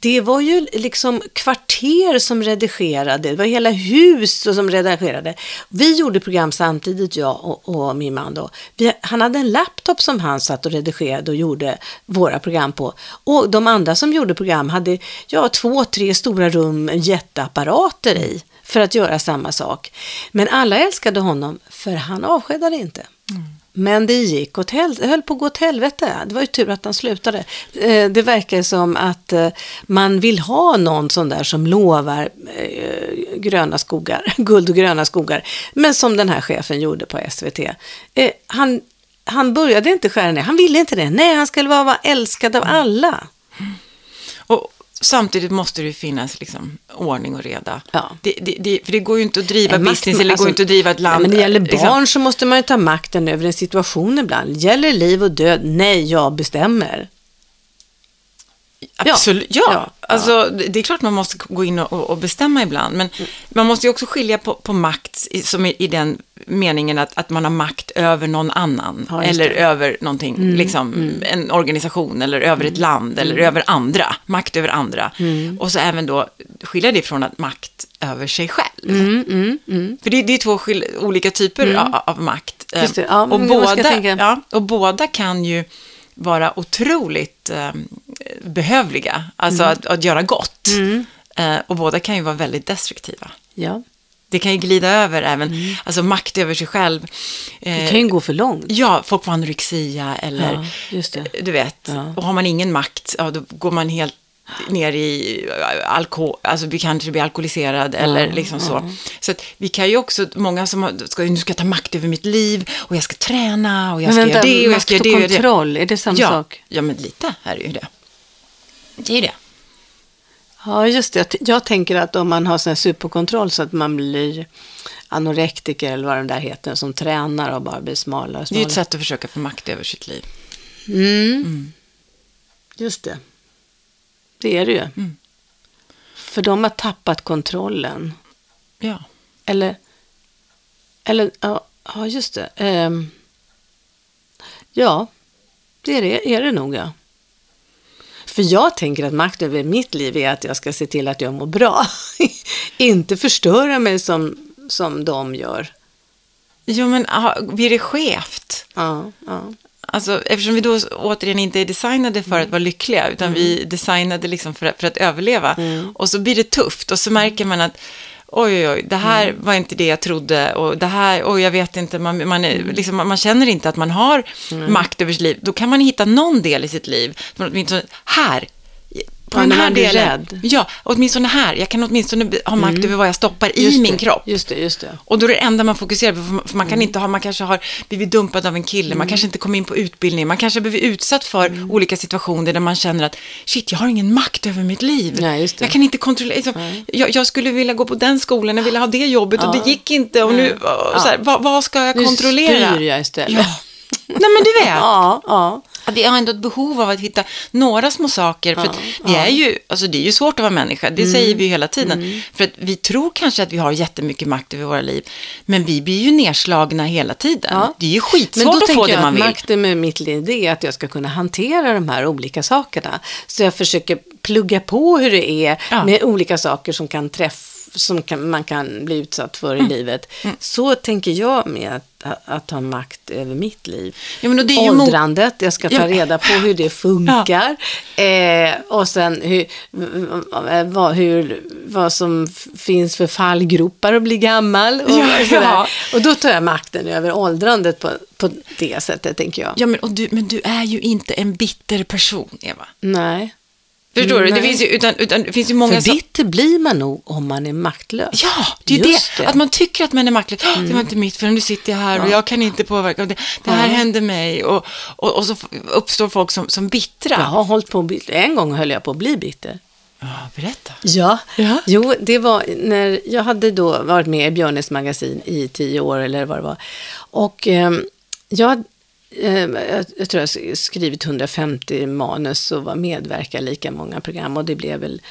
Det 0.00 0.20
var 0.20 0.40
ju 0.40 0.66
liksom 0.72 1.22
kvarter 1.32 2.18
som 2.18 2.42
redigerade, 2.42 3.28
det 3.28 3.36
var 3.36 3.44
hela 3.44 3.70
hus 3.70 4.40
som 4.54 4.70
redigerade. 4.70 5.34
Vi 5.68 5.98
gjorde 5.98 6.20
program 6.20 6.52
samtidigt, 6.52 7.16
jag 7.16 7.44
och, 7.44 7.68
och 7.68 7.96
min 7.96 8.14
man 8.14 8.34
då. 8.34 8.50
Vi, 8.76 8.92
han 9.00 9.20
hade 9.20 9.38
en 9.38 9.50
laptop 9.50 10.02
som 10.02 10.20
han 10.20 10.40
satt 10.40 10.66
och 10.66 10.72
redigerade 10.72 11.30
och 11.30 11.36
gjorde 11.36 11.78
våra 12.06 12.38
program 12.38 12.72
på. 12.72 12.94
Och 13.24 13.50
de 13.50 13.66
andra 13.66 13.94
som 13.94 14.12
gjorde 14.12 14.34
program 14.34 14.70
hade 14.70 14.98
ja, 15.26 15.48
två, 15.48 15.84
tre 15.84 16.14
stora 16.14 16.48
rum 16.48 16.84
med 16.84 16.98
jätteapparater 16.98 18.14
i 18.16 18.42
för 18.64 18.80
att 18.80 18.94
göra 18.94 19.18
samma 19.18 19.52
sak. 19.52 19.92
Men 20.32 20.48
alla 20.48 20.78
älskade 20.78 21.20
honom 21.20 21.58
för 21.70 21.94
han 21.94 22.24
avskedade 22.24 22.76
inte. 22.76 23.06
Mm. 23.30 23.59
Men 23.72 24.06
det 24.06 24.14
gick 24.14 24.58
åt 24.58 24.70
hel- 24.70 24.96
höll 25.02 25.22
på 25.22 25.32
att 25.34 25.38
gå 25.40 25.46
åt 25.46 25.56
helvete. 25.56 26.12
Det 26.26 26.34
var 26.34 26.40
ju 26.40 26.46
tur 26.46 26.70
att 26.70 26.84
han 26.84 26.94
slutade. 26.94 27.44
Eh, 27.72 28.10
Det 28.10 28.22
verkar 28.22 28.62
som 28.62 28.96
att 28.96 29.32
eh, 29.32 29.48
man 29.82 30.20
vill 30.20 30.38
ha 30.38 30.76
någon 30.76 31.10
sån 31.10 31.28
där 31.28 31.42
som 31.42 31.66
lovar 31.66 32.28
eh, 32.56 33.36
gröna 33.36 33.78
skogar, 33.78 34.34
guld 34.36 34.70
och 34.70 34.76
gröna 34.76 35.04
skogar. 35.04 35.44
Men 35.72 35.94
som 35.94 36.16
den 36.16 36.28
här 36.28 36.40
chefen 36.40 36.80
gjorde 36.80 37.06
på 37.06 37.18
SVT. 37.30 37.58
Eh, 38.14 38.30
Han, 38.46 38.80
han 39.24 39.54
började 39.54 39.90
inte 39.90 40.08
skära 40.08 40.32
ner, 40.32 40.42
han 40.42 40.56
ville 40.56 40.78
inte 40.78 40.96
det. 40.96 41.10
Nej, 41.10 41.34
han 41.34 41.46
skulle 41.46 41.68
vara 41.68 41.84
vara 41.84 41.96
älskad 42.02 42.56
av 42.56 42.62
alla. 42.66 43.26
Och 44.46 44.72
samtidigt 45.00 45.50
måste 45.50 45.82
det 45.82 45.92
finnas 45.92 46.40
liksom, 46.40 46.78
ordning 46.94 47.34
och 47.34 47.42
reda. 47.42 47.82
Ja. 47.92 48.10
Det, 48.20 48.34
det, 48.42 48.56
det, 48.60 48.80
för 48.84 48.92
det 48.92 49.00
går 49.00 49.16
ju 49.16 49.22
inte 49.22 49.40
att 49.40 49.48
driva 49.48 49.76
En 49.76 49.82
makt- 49.82 49.90
business 49.90 50.20
eller 50.20 50.24
det 50.24 50.32
alltså, 50.32 50.44
går 50.44 50.48
inte 50.48 50.62
att 50.62 50.68
driva 50.68 50.90
ett 50.90 51.00
land. 51.00 51.20
Nej, 51.22 51.28
men 51.28 51.36
det 51.36 51.42
gäller 51.42 51.60
liksom. 51.60 51.88
barn 51.88 52.06
så 52.06 52.18
måste 52.18 52.46
man 52.46 52.58
ju 52.58 52.62
ta 52.62 52.76
makten 52.76 53.28
över 53.28 53.44
en 53.46 53.52
situation 53.52 54.18
ibland. 54.18 54.56
Gäller 54.56 54.92
liv 54.92 55.22
och 55.22 55.30
död? 55.30 55.60
Nej, 55.64 56.04
jag 56.04 56.32
bestämmer. 56.32 57.08
Absolut, 58.96 59.46
ja. 59.56 59.62
Ja, 59.66 59.72
ja. 60.00 60.06
Alltså, 60.14 60.50
det 60.68 60.78
är 60.78 60.82
klart 60.82 61.02
man 61.02 61.12
måste 61.12 61.36
gå 61.48 61.64
in 61.64 61.78
och, 61.78 62.10
och 62.10 62.16
bestämma 62.16 62.62
ibland, 62.62 62.96
men 62.96 63.08
man 63.48 63.66
måste 63.66 63.86
ju 63.86 63.90
också 63.90 64.06
skilja 64.06 64.38
på, 64.38 64.54
på 64.54 64.72
makt 64.72 65.28
som 65.44 65.66
i, 65.66 65.76
i 65.78 65.86
den 65.86 66.18
meningen 66.46 66.98
att, 66.98 67.18
att 67.18 67.30
man 67.30 67.44
har 67.44 67.50
makt 67.50 67.90
över 67.90 68.26
någon 68.26 68.50
annan, 68.50 69.06
Ja, 69.10 69.22
eller 69.22 69.48
det. 69.48 69.54
Mm, 69.54 69.70
över 69.70 69.96
någonting, 70.00 70.52
liksom 70.56 71.12
en 71.22 71.50
organisation, 71.50 72.22
eller 72.22 72.40
över 72.40 72.64
ett 72.64 72.78
land, 72.78 73.18
eller 73.18 73.38
över 73.38 73.64
andra, 73.66 74.16
makt 74.26 74.56
över 74.56 74.68
andra. 74.68 75.12
Mm. 75.18 75.58
Och 75.60 75.72
så 75.72 75.78
även 75.78 76.06
då 76.06 76.26
skilja 76.62 76.92
det 76.92 77.02
från 77.02 77.22
att 77.22 77.38
makt 77.38 77.86
över 78.00 78.26
sig 78.26 78.48
själv. 78.48 78.90
Mm, 78.90 79.98
För 80.02 80.10
det, 80.10 80.22
det 80.22 80.34
är 80.34 80.38
två 80.38 80.58
skil, 80.58 80.84
olika 81.00 81.30
typer 81.30 81.74
av, 81.74 81.94
av 82.06 82.22
makt. 82.22 82.72
Eh, 82.72 82.90
ja, 83.08 83.22
och, 83.22 83.40
båda, 83.40 84.00
ja, 84.00 84.40
och 84.52 84.62
båda 84.62 85.06
kan 85.06 85.44
ju 85.44 85.64
vara 86.22 86.58
otroligt 86.58 87.50
eh, 87.50 87.70
behövliga, 88.44 89.24
alltså 89.36 89.62
Mm. 89.62 89.72
att, 89.72 89.86
att 89.86 90.04
göra 90.04 90.22
gott. 90.22 90.68
Eh, 91.36 91.56
och 91.66 91.76
båda 91.76 92.00
kan 92.00 92.16
ju 92.16 92.22
vara 92.22 92.34
väldigt 92.34 92.66
destruktiva. 92.66 93.30
Ja, 93.54 93.82
Det 94.28 94.38
kan 94.38 94.52
ju 94.52 94.58
glida 94.58 94.88
över 94.88 95.22
även, 95.22 95.54
alltså 95.84 96.02
makt 96.02 96.38
över 96.38 96.54
sig 96.54 96.66
själv. 96.66 97.06
det 97.60 97.70
Eh, 97.70 97.90
kan 97.90 98.00
ju 98.00 98.08
gå 98.08 98.20
för 98.20 98.32
långt. 98.32 98.64
Ja, 98.68 99.02
folk 99.04 99.24
får 99.24 99.32
anorexia 99.32 100.16
eller, 100.16 100.66
Ja, 100.90 101.02
det. 101.12 101.42
du 101.42 101.52
vet, 101.52 101.76
Ja. 101.88 102.14
och 102.16 102.22
har 102.24 102.32
man 102.32 102.46
ingen 102.46 102.72
makt, 102.72 103.14
ja, 103.18 103.30
då 103.30 103.42
går 103.48 103.70
man 103.70 103.88
helt 103.88 104.14
ner 104.68 104.92
i 104.92 105.48
alkohol, 105.86 106.36
alltså 106.42 106.66
vi 106.66 106.78
kanske 106.78 107.10
blir 107.10 107.22
alkoholiserad 107.22 107.94
eller 107.94 108.32
liksom 108.32 108.60
så. 108.60 108.90
Så 109.20 109.30
att 109.30 109.42
vi 109.56 109.68
kan 109.68 109.88
ju 109.90 109.96
också, 109.96 110.26
många 110.34 110.66
som 110.66 110.98
ska, 111.06 111.22
nu 111.22 111.36
ska 111.36 111.50
jag 111.50 111.56
ta 111.56 111.64
makt 111.64 111.94
över 111.94 112.08
mitt 112.08 112.24
liv 112.24 112.70
och 112.76 112.96
jag 112.96 113.02
ska 113.02 113.14
träna 113.14 113.94
och 113.94 114.02
jag 114.02 114.14
Men 114.14 114.28
ska 114.28 114.38
vänta, 114.40 114.48
göra 114.48 114.60
det 114.60 114.66
och 114.68 114.72
jag 114.72 114.82
ska 114.82 114.94
makt 114.94 115.06
göra 115.06 115.14
och 115.14 115.20
det. 115.20 115.24
och 115.24 115.30
det. 115.30 115.36
kontroll, 115.36 115.76
är 115.76 115.86
det 115.86 115.96
samma 115.96 116.18
ja, 116.18 116.28
sak? 116.28 116.62
Ja, 116.68 116.82
men 116.82 116.96
lite 116.96 117.34
är 117.42 117.56
det 117.56 117.62
ju 117.62 117.72
det. 117.72 117.86
Det 118.96 119.12
är 119.12 119.16
ju 119.16 119.20
det. 119.20 119.32
Ja, 120.66 120.88
just 120.88 121.12
det. 121.12 121.34
Jag, 121.40 121.64
tänker 121.64 121.96
att 121.96 122.16
om 122.16 122.28
man 122.28 122.46
har 122.46 122.58
sån 122.58 122.70
här 122.70 122.74
superkontroll 122.74 123.50
så 123.50 123.62
att 123.62 123.72
man 123.72 123.96
blir 123.96 124.46
anorektiker 125.08 125.92
eller 125.92 126.06
vad 126.06 126.16
den 126.16 126.26
där 126.26 126.40
heter, 126.40 126.74
som 126.74 126.92
tränar 126.92 127.50
och 127.50 127.62
bara 127.62 127.80
blir 127.80 127.94
smalare 127.94 128.42
och 128.42 128.48
Det 128.50 128.54
är 128.54 128.58
ju 128.58 128.64
smalare. 128.64 128.66
ett 128.66 128.72
sätt 128.72 128.94
att 128.94 129.00
försöka 129.00 129.28
få 129.28 129.38
makt 129.38 129.68
över 129.68 129.84
sitt 129.84 130.08
liv. 130.08 130.24
Mm. 130.88 131.72
Just 132.76 133.02
det. 133.02 133.18
Det 134.40 134.56
är 134.56 134.66
det 134.66 134.72
ju. 134.72 134.78
Mm. 134.78 135.16
För 136.14 136.42
de 136.42 136.62
har 136.64 136.70
tappat 136.70 137.20
kontrollen. 137.20 138.12
Ja. 138.78 139.04
Eller, 139.44 139.76
eller 141.04 141.30
ja, 141.40 141.66
ja 141.94 142.06
just 142.06 142.34
det. 142.34 142.50
Ehm, 142.56 143.10
ja, 144.72 145.06
det 145.80 145.96
är 145.98 146.02
det, 146.02 146.34
är 146.34 146.42
det 146.42 146.52
nog 146.52 146.74
ja. 146.74 146.92
För 148.26 148.52
jag 148.52 148.76
tänker 148.76 149.04
att 149.04 149.12
makt 149.12 149.42
över 149.42 149.64
mitt 149.64 149.94
liv 149.94 150.16
är 150.16 150.30
att 150.30 150.44
jag 150.44 150.56
ska 150.56 150.72
se 150.72 150.86
till 150.86 151.08
att 151.08 151.20
jag 151.20 151.34
mår 151.34 151.46
bra. 151.46 151.86
Inte 152.76 153.16
förstöra 153.16 153.78
mig 153.78 153.98
som, 153.98 154.52
som 154.68 155.04
de 155.04 155.34
gör. 155.34 155.72
Jo, 156.64 156.88
men 156.88 157.06
blir 157.40 157.70
det 157.70 157.78
skevt? 157.78 158.66
Ja, 158.74 159.12
ja. 159.26 159.54
Alltså, 159.92 160.22
eftersom 160.26 160.54
vi 160.54 160.60
då 160.60 160.78
återigen 160.96 161.38
inte 161.38 161.60
är 161.60 161.64
designade 161.64 162.22
för 162.22 162.40
att 162.40 162.48
vara 162.48 162.58
lyckliga, 162.58 163.08
utan 163.08 163.32
vi 163.32 163.62
är 163.62 163.64
designade 163.64 164.28
liksom 164.28 164.54
för, 164.54 164.66
att- 164.66 164.80
för 164.80 164.86
att 164.86 164.96
överleva. 164.96 165.54
Och 165.94 166.08
så 166.08 166.18
blir 166.18 166.34
det 166.34 166.50
tufft 166.50 166.90
och 166.90 166.98
så 166.98 167.10
märker 167.10 167.44
man 167.44 167.60
att 167.60 167.78
oj, 168.26 168.52
oj, 168.52 168.68
oj, 168.68 168.86
det 168.90 168.96
här 168.96 169.34
var 169.40 169.54
inte 169.54 169.74
det 169.74 169.86
jag 169.86 170.00
trodde 170.00 170.54
och 170.54 170.78
det 170.78 170.86
här, 170.86 171.22
oj, 171.26 171.42
jag 171.42 171.50
vet 171.50 171.76
inte, 171.76 171.98
man, 171.98 172.28
man, 172.28 172.44
är, 172.44 172.62
liksom, 172.72 172.96
man 172.96 173.16
känner 173.16 173.46
inte 173.46 173.68
att 173.68 173.76
man 173.76 173.90
har 173.90 174.22
makt 174.68 175.00
över 175.00 175.12
sitt 175.12 175.20
liv. 175.22 175.38
Då 175.42 175.52
kan 175.52 175.68
man 175.68 175.80
hitta 175.80 176.04
någon 176.04 176.42
del 176.42 176.64
i 176.64 176.68
sitt 176.68 176.86
liv, 176.86 177.18
åtminstone 177.38 177.82
här, 178.04 178.44
på 179.30 179.38
Ja, 179.38 179.42
den 179.42 179.52
här 179.52 179.70
delen. 179.70 180.08
rädd. 180.10 180.40
Ja, 180.42 180.66
åtminstone 180.82 181.28
här. 181.28 181.54
Jag 181.54 181.68
kan 181.68 181.82
åtminstone 181.82 182.30
ha 182.44 182.56
makt 182.56 182.84
över 182.84 182.96
vad 182.96 183.08
jag 183.08 183.14
stoppar 183.14 183.58
i 183.58 183.64
Just 183.64 183.78
min 183.80 183.92
det, 183.92 183.98
kropp. 183.98 184.22
Just 184.26 184.48
det, 184.48 184.54
just 184.54 184.80
det. 184.80 184.98
Och 185.04 185.18
då 185.18 185.26
är 185.26 185.28
det 185.28 185.34
enda 185.36 185.64
man 185.64 185.74
fokuserar 185.76 186.12
på, 186.12 186.48
för 186.48 186.56
man- 186.56 186.66
kan 186.68 186.82
inte 186.82 186.98
ha, 186.98 187.08
man 187.08 187.20
kanske 187.20 187.44
har 187.44 187.58
blivit 187.88 188.10
dumpad 188.10 188.46
av 188.46 188.54
en 188.54 188.62
kille, 188.62 188.94
man 188.94 189.06
kanske 189.06 189.26
inte 189.26 189.38
kom 189.38 189.54
in 189.54 189.64
på 189.64 189.76
utbildning, 189.76 190.26
man 190.26 190.36
kanske 190.36 190.58
har 190.60 190.62
blivit 190.62 190.82
utsatt 190.82 191.24
för 191.24 191.72
olika 191.72 191.96
situationer 191.96 192.52
där 192.52 192.60
man 192.60 192.76
känner 192.76 193.04
att 193.04 193.16
shit, 193.44 193.72
jag 193.72 193.78
har 193.78 193.88
ingen 193.88 194.14
makt 194.14 194.46
över 194.46 194.62
mitt 194.62 194.82
liv. 194.82 195.16
Nej, 195.20 195.40
just 195.40 195.58
det. 195.58 195.64
Jag 195.64 195.72
kan 195.72 195.82
inte 195.82 195.98
kontrollera, 195.98 196.36
liksom, 196.36 196.82
jag, 196.86 197.10
jag 197.16 197.26
skulle 197.26 197.50
vilja 197.50 197.74
gå 197.74 197.84
på 197.84 197.94
den 197.94 198.20
skolan, 198.20 198.56
jag 198.56 198.64
ville 198.64 198.78
ha 198.78 198.86
det 198.86 199.06
jobbet 199.06 199.42
och 199.44 199.52
det 199.52 199.70
gick 199.70 199.90
inte 199.90 200.22
och 200.22 200.34
nu, 200.34 200.52
och 200.94 201.00
så 201.00 201.08
här, 201.08 201.18
vad, 201.22 201.42
vad 201.42 201.64
ska 201.64 201.86
jag 201.86 201.96
Nu 201.96 202.04
kontrollera? 202.04 202.74
spyr 202.74 202.86
jag 202.86 203.00
istället. 203.00 203.38
Ja. 203.38 203.60
Nej 204.12 204.30
men 204.34 204.44
du 204.44 204.52
vet. 204.60 204.68
Ja, 204.68 205.22
ja. 205.26 205.62
Att 205.84 205.94
vi 205.94 206.02
har 206.02 206.18
ändå 206.18 206.30
ett 206.32 206.38
behov 206.38 206.80
av 206.80 206.90
att 206.90 207.00
hitta 207.00 207.24
några 207.50 207.90
små 207.90 208.08
saker. 208.08 208.54
För 208.54 208.62
att 208.62 208.78
vi 209.04 209.14
är 209.14 209.26
ju, 209.28 209.58
alltså 209.66 209.86
det 209.86 209.98
är 209.98 210.02
ju 210.02 210.12
svårt 210.12 210.34
att 210.34 210.42
vara 210.42 210.50
människa, 210.50 210.90
det 210.90 211.06
säger 211.06 211.34
vi 211.34 211.44
ju 211.44 211.50
hela 211.50 211.68
tiden. 211.68 212.22
För 212.34 212.44
att 212.44 212.50
vi 212.56 212.76
tror 212.76 213.10
kanske 213.14 213.42
att 213.42 213.52
vi 213.52 213.56
har 213.58 213.72
jättemycket 213.72 214.28
makt 214.28 214.54
över 214.54 214.64
våra 214.64 214.80
liv, 214.80 215.02
men 215.44 215.64
vi 215.64 215.82
blir 215.82 216.02
ju 216.02 216.10
nedslagna 216.10 216.84
hela 216.84 217.14
tiden. 217.14 217.50
Ja. 217.54 217.74
Det 217.78 217.86
är 217.86 217.90
ju 217.90 217.94
Men 217.94 218.00
skitsvårt 218.00 218.44
då 218.52 218.58
att 218.58 218.60
få 218.60 218.66
tänker 218.66 218.86
det 218.86 218.92
jag 218.92 219.00
man 219.02 219.08
att 219.08 219.14
vill. 219.14 219.24
makten 219.24 219.60
med 219.60 219.76
mitt 219.76 220.00
liv 220.00 220.24
det 220.24 220.46
är 220.46 220.52
att 220.52 220.62
jag 220.62 220.74
ska 220.74 220.88
kunna 220.88 221.08
hantera 221.08 221.72
de 221.72 221.88
här 221.88 222.06
olika 222.06 222.42
sakerna. 222.42 223.00
Så 223.26 223.42
jag 223.42 223.54
försöker 223.54 223.98
plugga 224.22 224.60
på 224.60 224.98
hur 224.98 225.10
det 225.10 225.30
är 225.30 225.62
Ja. 225.70 225.84
med 225.84 226.02
olika 226.02 226.38
saker 226.38 226.72
som 226.72 226.88
kan 226.88 227.10
träffa 227.10 227.49
som 227.74 228.02
kan, 228.02 228.30
man 228.30 228.44
kan 228.44 228.84
bli 228.84 228.98
utsatt 228.98 229.36
för 229.36 229.54
Mm. 229.54 229.66
i 229.66 229.68
livet. 229.76 230.12
Så 230.38 230.74
tänker 230.74 231.10
jag 231.10 231.46
med 231.46 231.72
att, 231.72 231.86
att 232.24 232.50
ha 232.50 232.60
makt 232.60 233.10
över 233.10 233.34
mitt 233.34 233.66
liv. 233.66 233.96
Ja, 234.20 234.28
men 234.28 234.46
det 234.46 234.54
är 234.54 234.70
Åldrandet, 234.70 235.34
jag 235.38 235.52
ska 235.52 235.68
ta 235.68 235.74
Ja. 235.74 235.86
reda 235.88 236.18
på 236.18 236.32
hur 236.32 236.54
det 236.54 236.70
funkar. 236.70 237.56
Eh, 237.96 238.54
och 238.68 238.88
sen 238.88 239.20
hur, 239.22 239.44
vad, 240.64 240.94
hur, 240.94 241.42
vad 241.66 241.92
som 241.92 242.26
finns 242.56 242.96
för 242.96 243.06
fallgropar 243.06 243.92
att 243.92 244.02
bli 244.02 244.18
gammal. 244.18 244.80
Och, 244.80 244.90
Ja, 244.90 245.08
ja. 245.30 245.66
och 245.94 246.02
då 246.02 246.14
tar 246.14 246.30
jag 246.30 246.42
makten 246.42 246.86
över 246.86 247.12
åldrandet 247.12 247.78
på, 247.78 247.90
på 248.16 248.30
det 248.58 248.82
sättet, 248.82 249.16
tänker 249.16 249.42
jag. 249.42 249.52
Ja, 249.56 249.66
men, 249.66 249.94
du, 249.94 250.08
men 250.10 250.28
du 250.28 250.40
är 250.44 250.64
ju 250.64 250.80
inte 250.80 251.14
en 251.14 251.32
bitter 251.34 251.84
person, 251.84 252.38
Eva. 252.40 252.68
Nej. 252.80 253.34
Förstår 253.94 254.20
du? 254.20 254.26
Det 254.26 254.32
Nej. 254.32 254.42
finns 254.42 254.62
ju, 254.62 254.66
utan, 254.66 254.94
utan, 254.94 255.22
det 255.22 255.32
finns 255.32 255.50
ju 255.50 255.54
många 255.54 255.80
För 255.80 255.92
bitter 255.92 256.24
blir 256.24 256.58
man 256.58 256.78
nog 256.78 257.02
om 257.04 257.28
man 257.28 257.46
är 257.46 257.52
maktlös. 257.52 258.22
Ja, 258.22 258.46
det 258.64 258.74
är 258.80 258.84
ju 258.84 258.92
Just 258.92 259.10
det. 259.18 259.26
Att 259.26 259.34
man 259.34 259.48
tycker 259.48 259.84
att 259.84 259.92
man 259.92 260.06
är 260.08 260.12
maktlös. 260.12 260.40
"Åh, 260.56 260.62
Det 260.62 260.72
var 260.72 260.80
inte 260.80 260.96
mitt 260.96 261.16
för 261.16 261.26
nu 261.26 261.40
sitter 261.40 261.72
jag 261.72 261.78
här 261.78 262.00
och 262.04 262.08
jag 262.10 262.26
kan 262.26 262.42
inte 262.42 262.64
påverka. 262.64 263.06
Det, 263.06 263.16
det 263.44 263.50
här 263.50 263.68
Ja. 263.68 263.74
hände 263.74 264.00
mig. 264.00 264.44
Och, 264.44 264.66
och, 264.96 265.16
och 265.16 265.26
så 265.26 265.36
uppstår 265.68 266.08
folk 266.08 266.30
som, 266.30 266.48
som 266.48 266.68
bittra. 266.68 267.14
Jag 267.18 267.24
har 267.24 267.44
hållit 267.44 267.70
på 267.70 267.88
en 268.06 268.34
gång 268.34 268.54
höll 268.54 268.70
jag 268.70 268.82
på 268.82 268.90
att 268.90 268.96
bli 268.96 269.16
bitter. 269.16 269.58
Ja, 270.00 270.08
berätta. 270.36 270.72
Ja. 270.82 271.18
Ja. 271.36 271.62
jo, 271.66 271.94
det 272.00 272.18
var 272.18 272.44
när 272.56 273.00
jag 273.06 273.22
hade 273.22 273.50
då 273.50 273.82
varit 273.82 274.06
med 274.06 274.28
i 274.28 274.30
Björnes 274.30 274.70
magasin 274.70 275.20
i 275.24 275.48
tio 275.48 275.80
år 275.80 275.98
eller 275.98 276.24
vad 276.24 276.38
det 276.38 276.42
var. 276.42 276.56
Och 276.94 277.48
eh, 277.48 277.70
jag, 278.28 278.64
Ehm, 279.16 279.58
jag, 279.96 280.08
tror 280.08 280.20
jag 280.20 280.20
har 280.20 280.54
skrivit 280.54 281.06
150 281.06 281.86
manus 281.86 282.52
och 282.52 282.64
var 282.64 282.74
medverkar 282.74 283.40
lika 283.40 283.70
många 283.70 284.00
program 284.00 284.36
och 284.36 284.44
det 284.44 284.54
blev 284.54 284.80
väl 284.80 285.02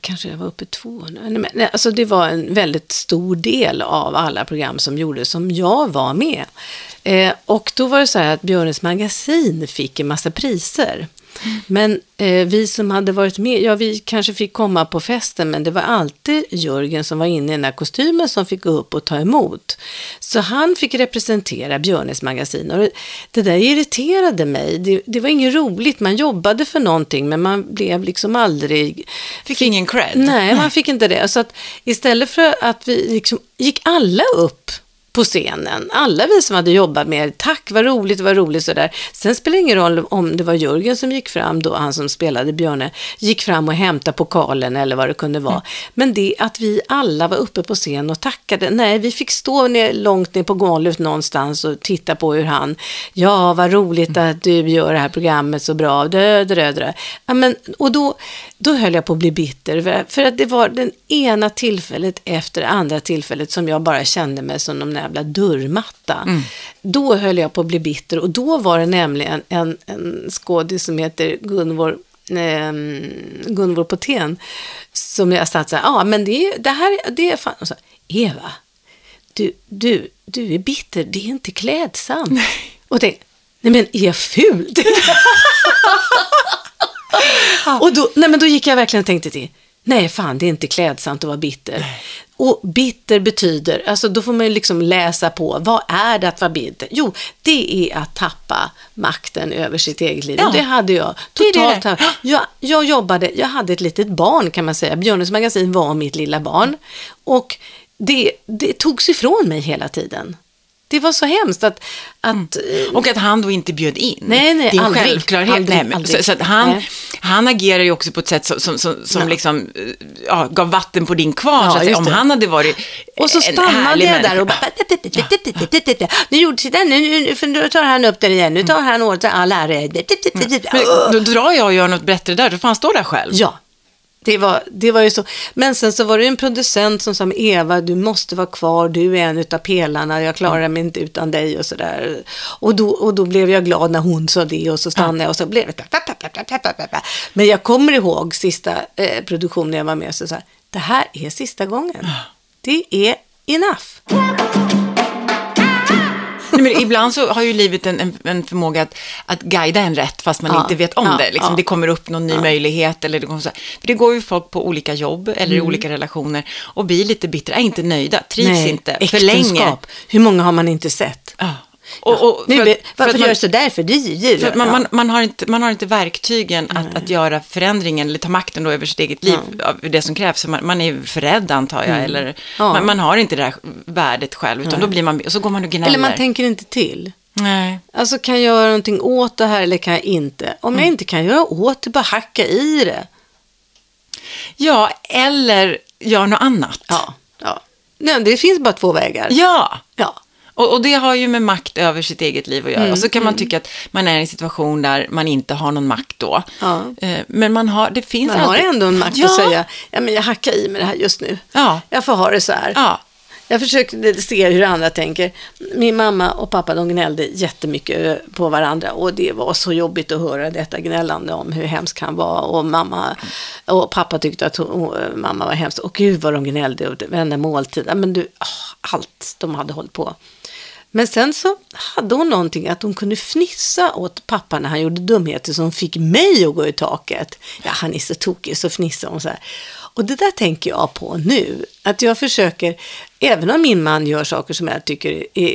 Kanske 0.00 0.28
jag 0.28 0.36
var 0.36 0.46
uppe 0.46 0.64
i 0.64 0.66
200. 0.66 1.22
Nej, 1.22 1.38
men, 1.38 1.50
nej, 1.54 1.68
alltså 1.72 1.90
det 1.90 2.04
var 2.04 2.28
en 2.28 2.54
väldigt 2.54 2.92
stor 2.92 3.36
del 3.36 3.82
av 3.82 4.16
alla 4.16 4.44
program 4.44 4.78
som 4.78 4.98
gjordes 4.98 5.28
som 5.28 5.50
jag 5.50 5.92
var 5.92 6.14
med. 6.14 6.44
Eh, 7.02 7.32
och 7.44 7.72
då 7.76 7.86
var 7.86 8.00
det 8.00 8.06
så 8.06 8.18
här 8.18 8.34
att 8.34 8.42
Björnes 8.42 8.82
magasin 8.82 9.66
fick 9.66 10.00
en 10.00 10.06
massa 10.06 10.30
priser. 10.30 11.08
Men 11.66 12.00
eh, 12.16 12.46
vi 12.46 12.66
som 12.66 12.90
hade 12.90 13.12
varit 13.12 13.38
med, 13.38 13.62
ja 13.62 13.74
vi 13.74 13.98
kanske 13.98 14.34
fick 14.34 14.52
komma 14.52 14.84
på 14.84 15.00
festen 15.00 15.50
men 15.50 15.64
det 15.64 15.70
var 15.70 15.82
alltid 15.82 16.44
Jörgen 16.50 17.04
som 17.04 17.18
var 17.18 17.26
inne 17.26 17.52
i 17.52 17.56
den 17.56 17.64
här 17.64 17.72
kostymen 17.72 18.28
som 18.28 18.46
fick 18.46 18.62
gå 18.62 18.70
upp 18.70 18.94
och 18.94 19.04
ta 19.04 19.16
emot. 19.16 19.78
Så 20.20 20.40
han 20.40 20.76
fick 20.76 20.94
representera 20.94 21.78
Björnes 21.78 22.22
magasin 22.22 22.70
och 22.70 22.78
det, 22.78 22.90
det 23.30 23.42
där 23.42 23.56
irriterade 23.56 24.44
mig. 24.44 24.78
Det, 24.78 25.02
det 25.06 25.20
var 25.20 25.28
inget 25.28 25.54
roligt, 25.54 26.00
man 26.00 26.16
jobbade 26.16 26.64
för 26.64 26.80
någonting 26.80 27.28
men 27.28 27.42
man 27.42 27.74
blev 27.74 28.04
liksom 28.04 28.36
aldrig... 28.36 29.08
Fick 29.44 29.62
ingen 29.62 29.86
cred. 29.86 30.12
Nej, 30.14 30.54
man 30.54 30.70
fick 30.70 30.88
inte 30.88 31.08
det. 31.08 31.28
Så 31.28 31.40
att 31.40 31.52
istället 31.84 32.30
för 32.30 32.54
att 32.60 32.88
vi 32.88 33.08
liksom, 33.08 33.38
gick 33.58 33.80
alla 33.84 34.24
upp 34.36 34.70
på 35.14 35.24
scenen, 35.24 35.88
alla 35.92 36.26
vi 36.26 36.42
som 36.42 36.56
hade 36.56 36.70
jobbat 36.70 37.08
med 37.08 37.38
tack 37.38 37.70
vad 37.70 37.84
roligt, 37.84 38.20
vad 38.20 38.36
roligt 38.36 38.64
sådär. 38.64 38.90
Sen 39.12 39.34
spelar 39.34 39.56
det 39.56 39.60
ingen 39.60 39.76
roll 39.76 40.06
om 40.10 40.36
det 40.36 40.44
var 40.44 40.54
Jörgen 40.54 40.96
som 40.96 41.12
gick 41.12 41.28
fram 41.28 41.62
då, 41.62 41.74
han 41.74 41.92
som 41.92 42.08
spelade 42.08 42.52
Björne, 42.52 42.90
gick 43.18 43.42
fram 43.42 43.68
och 43.68 43.74
hämtade 43.74 44.16
pokalen 44.16 44.76
eller 44.76 44.96
vad 44.96 45.08
det 45.08 45.14
kunde 45.14 45.40
vara. 45.40 45.62
Men 45.94 46.14
det 46.14 46.34
att 46.38 46.60
vi 46.60 46.80
alla 46.88 47.28
var 47.28 47.36
uppe 47.36 47.62
på 47.62 47.74
scen 47.74 48.10
och 48.10 48.20
tackade, 48.20 48.70
nej 48.70 48.98
vi 48.98 49.10
fick 49.10 49.30
stå 49.30 49.68
ner, 49.68 49.92
långt 49.92 50.34
ner 50.34 50.42
på 50.42 50.54
golvet 50.54 50.98
någonstans 50.98 51.64
och 51.64 51.80
titta 51.80 52.14
på 52.14 52.34
hur 52.34 52.44
han, 52.44 52.76
ja 53.12 53.54
vad 53.54 53.72
roligt 53.72 54.16
att 54.16 54.42
du 54.42 54.68
gör 54.68 54.92
det 54.92 54.98
här 54.98 55.08
programmet 55.08 55.62
så 55.62 55.74
bra, 55.74 56.04
dö, 56.04 56.44
dö, 56.44 56.72
dö. 56.72 56.92
Ja, 57.26 57.34
men, 57.34 57.56
och 57.78 57.92
då, 57.92 58.14
då 58.64 58.74
höll 58.74 58.94
jag 58.94 59.04
på 59.04 59.12
att 59.12 59.18
bli 59.18 59.30
bitter, 59.30 60.04
för, 60.08 60.24
att 60.24 60.38
det 60.38 60.46
var 60.46 60.68
den 60.68 60.90
ena 61.08 61.50
tillfället 61.50 62.20
efter 62.24 62.60
det 62.60 62.68
andra 62.68 63.00
tillfället 63.00 63.50
som 63.50 63.68
jag 63.68 63.82
bara 63.82 64.04
kände 64.04 64.42
mig 64.42 64.60
som 64.60 64.78
någon 64.78 64.94
jävla 64.94 65.22
dörrmatta. 65.22 66.42
Då 66.82 67.14
höll 67.14 67.38
jag 67.38 67.52
på 67.52 67.60
att 67.60 67.66
bli 67.66 67.80
bitter 67.80 68.18
och 68.18 68.30
då 68.30 68.58
var 68.58 68.78
det 68.78 68.86
nämligen 68.86 69.42
en, 69.48 69.78
en 69.86 70.30
skådis 70.30 70.84
som 70.84 70.98
heter 70.98 71.38
Gunvor 71.40 71.98
eh, 72.30 72.72
Gunvor 73.46 73.84
Potén 73.84 74.36
som 74.92 75.32
jag 75.32 75.48
satt 75.48 75.70
så 75.70 75.76
här, 75.76 75.82
ja 75.82 76.04
men 76.04 76.24
det, 76.24 76.56
det 76.58 76.70
här 76.70 77.10
det 77.10 77.32
är 77.32 77.36
fan, 77.36 77.54
och 77.60 77.68
så, 77.68 77.74
Eva, 78.08 78.52
du, 79.32 79.52
du, 79.68 80.08
du 80.24 80.54
är 80.54 80.58
bitter, 80.58 81.04
det 81.04 81.18
är 81.18 81.28
inte 81.28 81.50
klädsamt. 81.50 82.40
Och 82.88 82.98
det, 82.98 83.16
nej 83.60 83.72
men 83.72 83.86
är 83.92 84.04
jag 84.04 84.16
ful? 84.16 84.74
och 87.80 87.92
då, 87.94 88.10
nej 88.16 88.28
men 88.28 88.40
då 88.40 88.46
gick 88.46 88.66
jag 88.66 88.76
verkligen 88.76 89.00
och 89.02 89.06
tänkte 89.06 89.30
till, 89.30 89.48
nej 89.84 90.08
fan 90.08 90.38
det 90.38 90.46
är 90.46 90.48
inte 90.48 90.66
klädsamt 90.66 91.24
att 91.24 91.28
vara 91.28 91.36
bitter. 91.36 91.84
Och 92.36 92.60
bitter 92.62 93.20
betyder, 93.20 93.82
alltså 93.86 94.08
då 94.08 94.22
får 94.22 94.32
man 94.32 94.46
ju 94.46 94.52
liksom 94.52 94.82
läsa 94.82 95.30
på, 95.30 95.58
vad 95.60 95.82
är 95.88 96.18
det 96.18 96.28
att 96.28 96.40
vara 96.40 96.50
bitter? 96.50 96.88
Jo, 96.90 97.12
det 97.42 97.90
är 97.90 97.96
att 97.98 98.14
tappa 98.14 98.70
makten 98.94 99.52
över 99.52 99.78
sitt 99.78 100.00
eget 100.00 100.24
liv. 100.24 100.36
Ja. 100.40 100.50
Det 100.52 100.60
hade 100.60 100.92
jag 100.92 101.14
Det 101.32 101.44
det 101.44 101.52
totalt. 101.52 101.74
det. 101.74 101.80
tappat. 101.82 102.14
Jag, 102.22 102.40
jag 102.60 102.84
jobbade, 102.84 103.30
jag 103.34 103.46
hade 103.46 103.72
ett 103.72 103.80
litet 103.80 104.08
barn 104.08 104.50
kan 104.50 104.64
man 104.64 104.74
säga. 104.74 104.96
Björnes 104.96 105.30
magasin 105.30 105.72
var 105.72 105.94
mitt 105.94 106.16
lilla 106.16 106.40
barn. 106.40 106.76
Och 107.24 107.56
det, 107.98 108.32
det 108.46 108.78
togs 108.78 109.08
ifrån 109.08 109.44
mig 109.48 109.60
hela 109.60 109.88
tiden. 109.88 110.36
Det 110.88 111.00
var 111.00 111.12
så 111.12 111.26
hemskt 111.26 111.64
att... 111.64 111.84
att 112.20 112.56
eh, 112.56 112.94
Och 112.94 113.08
att 113.08 113.16
han 113.16 113.42
då 113.42 113.50
inte 113.50 113.72
bjöd 113.72 113.98
in. 113.98 114.18
Nej, 114.20 114.54
nej, 114.54 114.70
det 114.70 114.76
är 114.76 114.80
en 114.80 114.86
aldrig. 114.86 115.04
självklarhet. 115.04 115.54
Aldrig, 115.54 115.78
nej, 115.84 115.94
aldrig. 115.94 116.16
Så, 116.16 116.22
så 116.22 116.32
att 116.32 116.42
han, 116.42 116.70
Nej. 116.70 116.88
han 117.20 117.48
agerar 117.48 117.82
ju 117.82 117.90
också 117.90 118.12
på 118.12 118.20
ett 118.20 118.28
sätt 118.28 118.44
som, 118.46 118.60
som, 118.60 118.78
som, 118.78 118.96
som 119.04 119.22
Ja. 119.22 119.28
liksom, 119.28 119.70
eh, 119.74 119.82
ja, 120.26 120.48
gav 120.50 120.70
vatten 120.70 121.06
på 121.06 121.14
din 121.14 121.32
kvarn. 121.32 121.64
Ja, 121.64 121.84
så 121.84 121.90
att 121.90 121.96
Om 121.96 122.06
han 122.06 122.30
hade 122.30 122.46
varit 122.46 122.76
och 123.16 123.30
så 123.30 123.40
stannade 123.40 124.04
jag 124.04 124.22
där 124.22 124.40
och 124.40 124.46
bara... 124.46 124.70
Nu 126.28 126.38
gjorde 126.38 126.56
titta, 126.56 126.78
nu, 126.78 127.34
nu, 127.46 127.68
tar 127.68 127.82
han 127.82 128.04
upp 128.04 128.20
det 128.20 128.28
igen. 128.28 128.54
Nu 128.54 128.62
tar 128.62 128.80
han 128.80 129.02
åt 129.02 129.20
sig 129.22 129.30
all 129.30 129.52
ära. 129.52 129.88
Men 130.72 131.12
då 131.12 131.18
drar 131.32 131.52
jag 131.52 131.66
och 131.66 131.74
gör 131.74 131.88
något 131.88 132.02
bättre 132.02 132.34
där, 132.34 132.50
då 132.50 132.58
får 132.58 132.68
han 132.68 132.76
stå 132.76 132.92
där 132.92 133.04
själv. 133.04 133.32
Ja, 133.34 133.58
det 134.24 134.38
var, 134.38 134.62
det 134.70 134.92
var 134.92 135.00
ju 135.00 135.10
så. 135.10 135.24
Men 135.54 135.74
sen 135.74 135.92
så 135.92 136.04
var 136.04 136.18
det 136.18 136.26
en 136.26 136.36
producent 136.36 137.02
som 137.02 137.14
sa, 137.14 137.30
Eva, 137.32 137.80
du 137.80 137.94
måste 137.94 138.34
vara 138.34 138.46
kvar, 138.46 138.88
du 138.88 139.18
är 139.18 139.22
en 139.22 139.38
utav 139.38 139.58
pelarna, 139.58 140.22
jag 140.22 140.36
klarar 140.36 140.68
mig 140.68 140.82
inte 140.82 141.00
utan 141.00 141.30
dig 141.30 141.58
och 141.58 141.66
sådär. 141.66 142.24
Och 142.60 142.74
då, 142.74 142.90
och 142.90 143.14
då 143.14 143.24
blev 143.24 143.50
jag 143.50 143.64
glad 143.64 143.90
när 143.90 144.00
hon 144.00 144.28
sa 144.28 144.44
det 144.44 144.70
och 144.70 144.80
så 144.80 144.90
stannade 144.90 145.24
jag 145.24 145.30
och 145.30 145.36
så 145.36 145.46
blev 145.46 145.66
det... 145.66 145.84
Men 147.32 147.46
jag 147.46 147.62
kommer 147.62 147.92
ihåg 147.92 148.34
sista 148.34 148.74
eh, 148.96 149.24
produktionen 149.24 149.74
jag 149.74 149.84
var 149.84 149.94
med, 149.94 150.14
så 150.14 150.28
sa 150.28 150.36
det 150.70 150.78
här 150.78 151.04
är 151.12 151.30
sista 151.30 151.66
gången. 151.66 152.06
Det 152.60 152.84
är 152.90 153.16
enough. 153.46 154.83
Nej, 156.54 156.62
men 156.62 156.82
ibland 156.82 157.14
så 157.14 157.32
har 157.32 157.42
ju 157.42 157.52
livet 157.52 157.86
en, 157.86 158.00
en, 158.00 158.18
en 158.24 158.44
förmåga 158.44 158.82
att, 158.82 158.94
att 159.26 159.40
guida 159.42 159.80
en 159.80 159.94
rätt 159.94 160.22
fast 160.22 160.42
man 160.42 160.52
Ja, 160.54 160.60
inte 160.60 160.74
vet 160.74 160.94
om 160.94 161.06
ja, 161.06 161.16
det. 161.16 161.30
Liksom, 161.30 161.52
ja. 161.52 161.56
Det 161.56 161.62
kommer 161.62 161.88
upp 161.88 162.08
någon 162.08 162.26
ny 162.26 162.34
möjlighet. 162.38 163.04
Eller 163.04 163.20
det, 163.20 163.26
kommer 163.26 163.40
så. 163.40 163.50
För 163.80 163.86
det 163.86 163.94
går 163.94 164.14
ju 164.14 164.22
folk 164.22 164.50
på 164.50 164.66
olika 164.66 164.94
jobb 164.94 165.28
eller 165.36 165.56
i 165.56 165.60
olika 165.60 165.88
relationer 165.88 166.44
och 166.60 166.84
blir 166.84 167.04
lite 167.04 167.28
bittra, 167.28 167.54
är 167.54 167.60
inte 167.60 167.82
nöjda, 167.82 168.22
trivs 168.28 168.66
inte 168.66 169.06
för 169.10 169.20
länge. 169.20 169.40
äktenskap. 169.40 169.86
Hur 170.08 170.20
många 170.20 170.42
har 170.42 170.52
man 170.52 170.68
inte 170.68 170.90
sett? 170.90 171.34
Och, 172.00 172.22
och 172.22 172.44
Nu, 172.48 172.56
för 172.56 172.64
för 172.64 172.74
varför 172.96 173.12
gör 173.12 173.20
man- 173.20 173.28
du 173.28 173.34
så 173.34 173.46
där? 173.46 173.70
För 173.70 173.82
ju... 173.82 174.38
För 174.38 174.54
man, 174.54 174.70
man, 174.70 174.86
man, 174.90 175.10
har 175.10 175.22
inte, 175.22 175.46
man 175.46 175.62
har 175.62 175.70
inte 175.70 175.86
verktygen 175.86 176.70
att, 176.70 176.94
att 176.94 177.08
göra 177.08 177.40
förändringen 177.40 178.08
eller 178.08 178.18
ta 178.18 178.28
makten 178.28 178.64
då 178.64 178.70
över 178.70 178.86
sitt 178.86 179.00
eget 179.00 179.24
liv, 179.24 179.38
av 179.64 179.76
det 179.82 180.02
som 180.02 180.14
krävs. 180.14 180.46
Man, 180.46 180.66
man 180.66 180.80
är 180.80 181.00
för 181.06 181.20
rädd 181.20 181.50
antar 181.50 181.84
jag, 181.84 182.04
eller 182.04 182.22
Mm. 182.22 182.34
Ja. 182.58 182.72
man, 182.72 182.86
man 182.86 182.98
har 182.98 183.16
inte 183.16 183.36
det 183.36 183.42
där 183.42 183.54
värdet 183.84 184.34
själv, 184.34 184.62
utan 184.66 184.80
då 184.80 184.86
blir 184.86 185.02
man, 185.02 185.20
och 185.26 185.32
så 185.32 185.40
går 185.40 185.50
man 185.50 185.64
och 185.64 185.70
gnäller. 185.70 185.86
Eller 185.86 185.98
man 185.98 186.16
tänker 186.16 186.44
inte 186.44 186.64
till. 186.64 187.12
Nej. 187.32 187.78
Alltså 187.92 188.18
kan 188.18 188.34
jag 188.34 188.42
göra 188.42 188.66
någonting 188.66 189.00
åt 189.00 189.36
det 189.36 189.46
här 189.46 189.62
eller 189.62 189.76
kan 189.78 189.92
jag 189.92 190.04
inte? 190.04 190.56
Om 190.60 190.72
Mm. 190.74 190.84
jag 190.84 190.92
inte 190.92 191.04
kan 191.04 191.24
göra 191.24 191.42
åt 191.44 191.82
det, 191.82 191.90
bara 191.90 192.00
hacka 192.04 192.46
i 192.46 192.84
det. 192.84 193.06
Ja, 194.56 194.90
eller 195.02 195.78
gör 196.00 196.26
något 196.26 196.40
annat. 196.40 196.80
Ja, 196.88 197.14
ja. 197.38 197.60
Nej, 197.98 198.20
det 198.24 198.36
finns 198.36 198.58
bara 198.60 198.72
två 198.72 198.92
vägar. 198.92 199.28
Ja. 199.30 199.78
Och, 200.54 200.72
och 200.72 200.82
det 200.82 200.94
har 200.94 201.14
ju 201.14 201.28
med 201.28 201.42
makt 201.42 201.78
över 201.78 202.02
sitt 202.02 202.20
eget 202.20 202.46
liv 202.46 202.66
att 202.66 202.72
göra. 202.72 202.80
Mm, 202.82 202.92
och 202.92 202.98
så 202.98 203.08
kan 203.08 203.24
man 203.24 203.36
tycka 203.36 203.56
att 203.56 203.68
man 203.90 204.08
är 204.08 204.16
i 204.16 204.20
en 204.20 204.26
situation 204.26 204.82
där 204.82 205.06
man 205.10 205.28
inte 205.28 205.54
har 205.54 205.72
någon 205.72 205.86
makt 205.86 206.18
då. 206.18 206.42
Ja. 206.60 206.82
Eh, 206.96 207.18
Men 207.26 207.52
man 207.52 207.68
har, 207.68 207.90
det 207.90 208.02
finns 208.02 208.32
Man 208.32 208.40
har 208.40 208.54
alltid... 208.54 208.68
ändå 208.68 208.86
en 208.86 208.98
makt 208.98 209.16
ja. 209.16 209.26
att 209.26 209.36
säga, 209.36 209.64
ja 209.90 210.00
men 210.00 210.14
jag 210.14 210.22
hackar 210.22 210.52
i 210.56 210.68
med 210.68 210.80
det 210.80 210.86
här 210.86 210.94
just 210.94 211.20
nu. 211.20 211.38
Ja. 211.52 211.80
Jag 211.90 212.04
får 212.04 212.12
ha 212.14 212.30
det 212.30 212.40
så 212.40 212.52
här. 212.52 212.72
Ja. 212.74 213.00
Jag 213.48 213.60
försökte 213.60 214.14
se 214.22 214.50
hur 214.50 214.62
andra 214.62 214.90
tänker. 214.90 215.32
Min 215.74 215.96
mamma 215.96 216.30
och 216.30 216.50
pappa 216.50 216.74
de 216.74 216.88
gnällde 216.88 217.24
jättemycket 217.24 218.32
på 218.32 218.48
varandra 218.48 218.92
och 218.92 219.14
det 219.14 219.32
var 219.32 219.54
så 219.54 219.72
jobbigt 219.72 220.12
att 220.12 220.20
höra 220.20 220.50
detta 220.50 220.80
gnällande 220.80 221.32
om 221.32 221.52
hur 221.52 221.64
hemsk 221.64 222.00
han 222.00 222.16
var 222.16 222.40
och 222.40 222.64
mamma 222.64 223.16
och 223.64 223.90
pappa 223.90 224.18
tyckte 224.18 224.46
att 224.46 224.56
hon, 224.56 224.94
mamma 225.14 225.46
var 225.46 225.52
hemsk 225.52 225.78
och 225.78 225.94
gud 225.94 226.20
vad 226.20 226.32
de 226.32 226.44
gnällde 226.44 226.88
och 226.88 227.02
varenda 227.08 227.36
måltid. 227.36 227.90
Men 227.94 228.12
du, 228.12 228.28
åh, 228.40 228.92
allt 228.94 229.36
de 229.38 229.54
hade 229.54 229.72
hållit 229.72 229.92
på. 229.92 230.14
Men 230.96 231.06
sen 231.06 231.32
så 231.32 231.56
hade 231.72 232.14
hon 232.14 232.28
någonting 232.28 232.68
att 232.68 232.82
hon 232.82 232.94
kunde 232.94 233.16
fnissa 233.16 233.94
åt 233.94 234.26
pappa 234.26 234.58
när 234.58 234.68
han 234.68 234.80
gjorde 234.80 235.00
dumheter 235.00 235.52
som 235.52 235.72
fick 235.72 235.96
mig 235.96 236.44
att 236.44 236.54
gå 236.54 236.66
i 236.66 236.72
taket. 236.72 237.38
Ja, 237.62 237.70
han 237.70 237.94
är 237.94 237.98
så 237.98 238.14
tokig, 238.14 238.56
så 238.56 238.70
fnissade 238.70 239.12
hon 239.12 239.20
så 239.20 239.28
här. 239.28 239.38
Och 239.96 240.04
det 240.04 240.14
där 240.14 240.30
tänker 240.30 240.70
jag 240.70 240.94
på 240.94 241.16
nu. 241.24 241.64
Att 241.82 242.02
jag 242.02 242.18
försöker, 242.18 242.76
även 243.20 243.50
om 243.50 243.62
min 243.62 243.82
man 243.82 244.06
gör 244.06 244.24
saker 244.24 244.54
som 244.54 244.68
jag 244.68 244.84
tycker 244.84 245.24
är, 245.34 245.48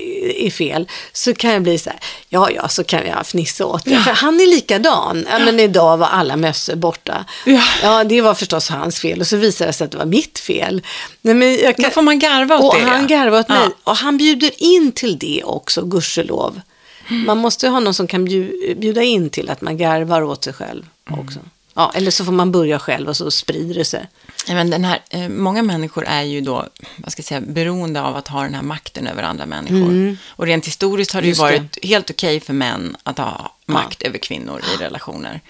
är 0.45 0.49
fel, 0.49 0.87
så 1.13 1.33
kan 1.33 1.51
jag 1.51 1.61
bli 1.61 1.77
så 1.77 1.89
här, 1.89 1.99
ja, 2.29 2.49
ja, 2.51 2.67
så 2.67 2.83
kan 2.83 3.05
jag 3.07 3.27
fnissa 3.27 3.65
åt 3.65 3.85
det. 3.85 3.99
För 3.99 4.11
han 4.11 4.39
är 4.39 4.47
likadan. 4.47 5.25
Ja, 5.31 5.39
men 5.39 5.59
idag 5.59 5.97
var 5.97 6.07
alla 6.07 6.35
mössor 6.37 6.75
borta. 6.75 7.25
Ja. 7.45 7.61
ja, 7.83 8.03
det 8.03 8.21
var 8.21 8.33
förstås 8.33 8.69
hans 8.69 8.99
fel. 8.99 9.19
Och 9.21 9.27
så 9.27 9.37
visade 9.37 9.69
det 9.69 9.73
sig 9.73 9.85
att 9.85 9.91
det 9.91 9.97
var 9.97 10.05
mitt 10.05 10.39
fel. 10.39 10.81
Nej, 11.21 11.33
men 11.35 11.55
jag 11.55 11.75
Då 11.75 11.83
kan, 11.83 11.91
får 11.91 12.01
man 12.01 12.19
garva 12.19 12.57
åt 12.59 12.73
och 12.75 12.79
det. 12.81 12.85
han 12.89 13.07
garvar 13.07 13.39
åt 13.39 13.45
Ja. 13.49 13.55
mig. 13.55 13.69
Och 13.83 13.95
han 13.95 14.17
bjuder 14.17 14.51
in 14.63 14.91
till 14.91 15.17
det 15.17 15.43
också, 15.43 15.81
gudskelov. 15.85 16.61
Man 17.07 17.37
måste 17.37 17.67
ha 17.69 17.79
någon 17.79 17.93
som 17.93 18.07
kan 18.07 18.27
bju- 18.27 18.75
bjuda 18.79 19.03
in 19.03 19.29
till 19.29 19.49
att 19.49 19.61
man 19.61 19.77
garvar 19.77 20.21
åt 20.21 20.43
sig 20.43 20.53
själv 20.53 20.85
också. 21.11 21.39
Ja, 21.79 21.91
eller 21.95 22.11
så 22.11 22.25
får 22.25 22.31
man 22.31 22.51
börja 22.51 22.79
själv 22.79 23.09
och 23.09 23.17
så 23.17 23.31
sprider 23.31 23.73
det 23.75 23.85
sig. 23.85 24.07
Ja, 24.47 24.53
men 24.53 24.69
den 24.69 24.85
här, 24.85 24.99
eh, 25.09 25.29
många 25.29 25.63
människor 25.63 26.05
är 26.05 26.21
ju 26.23 26.41
då, 26.41 26.67
vad 26.97 27.11
ska 27.11 27.19
jag 27.19 27.25
säga, 27.25 27.41
beroende 27.41 28.01
av 28.01 28.15
att 28.15 28.27
ha 28.27 28.43
den 28.43 28.53
här 28.53 28.61
makten 28.61 29.07
över 29.07 29.23
andra 29.23 29.45
människor. 29.45 30.17
Och 30.27 30.45
rent 30.45 30.67
historiskt 30.67 31.11
har 31.13 31.21
det 31.21 31.27
ju 31.27 31.33
Mm. 31.33 31.51
Just 31.53 31.61
varit 31.61 31.85
helt 31.85 32.09
okej 32.09 32.39
för 32.39 32.53
män 32.53 32.97
att 33.03 33.17
ha 33.17 33.55
makt 33.65 34.01
över 34.01 34.17
kvinnor 34.17 34.61
i 34.73 34.83
relationer. 34.83 35.41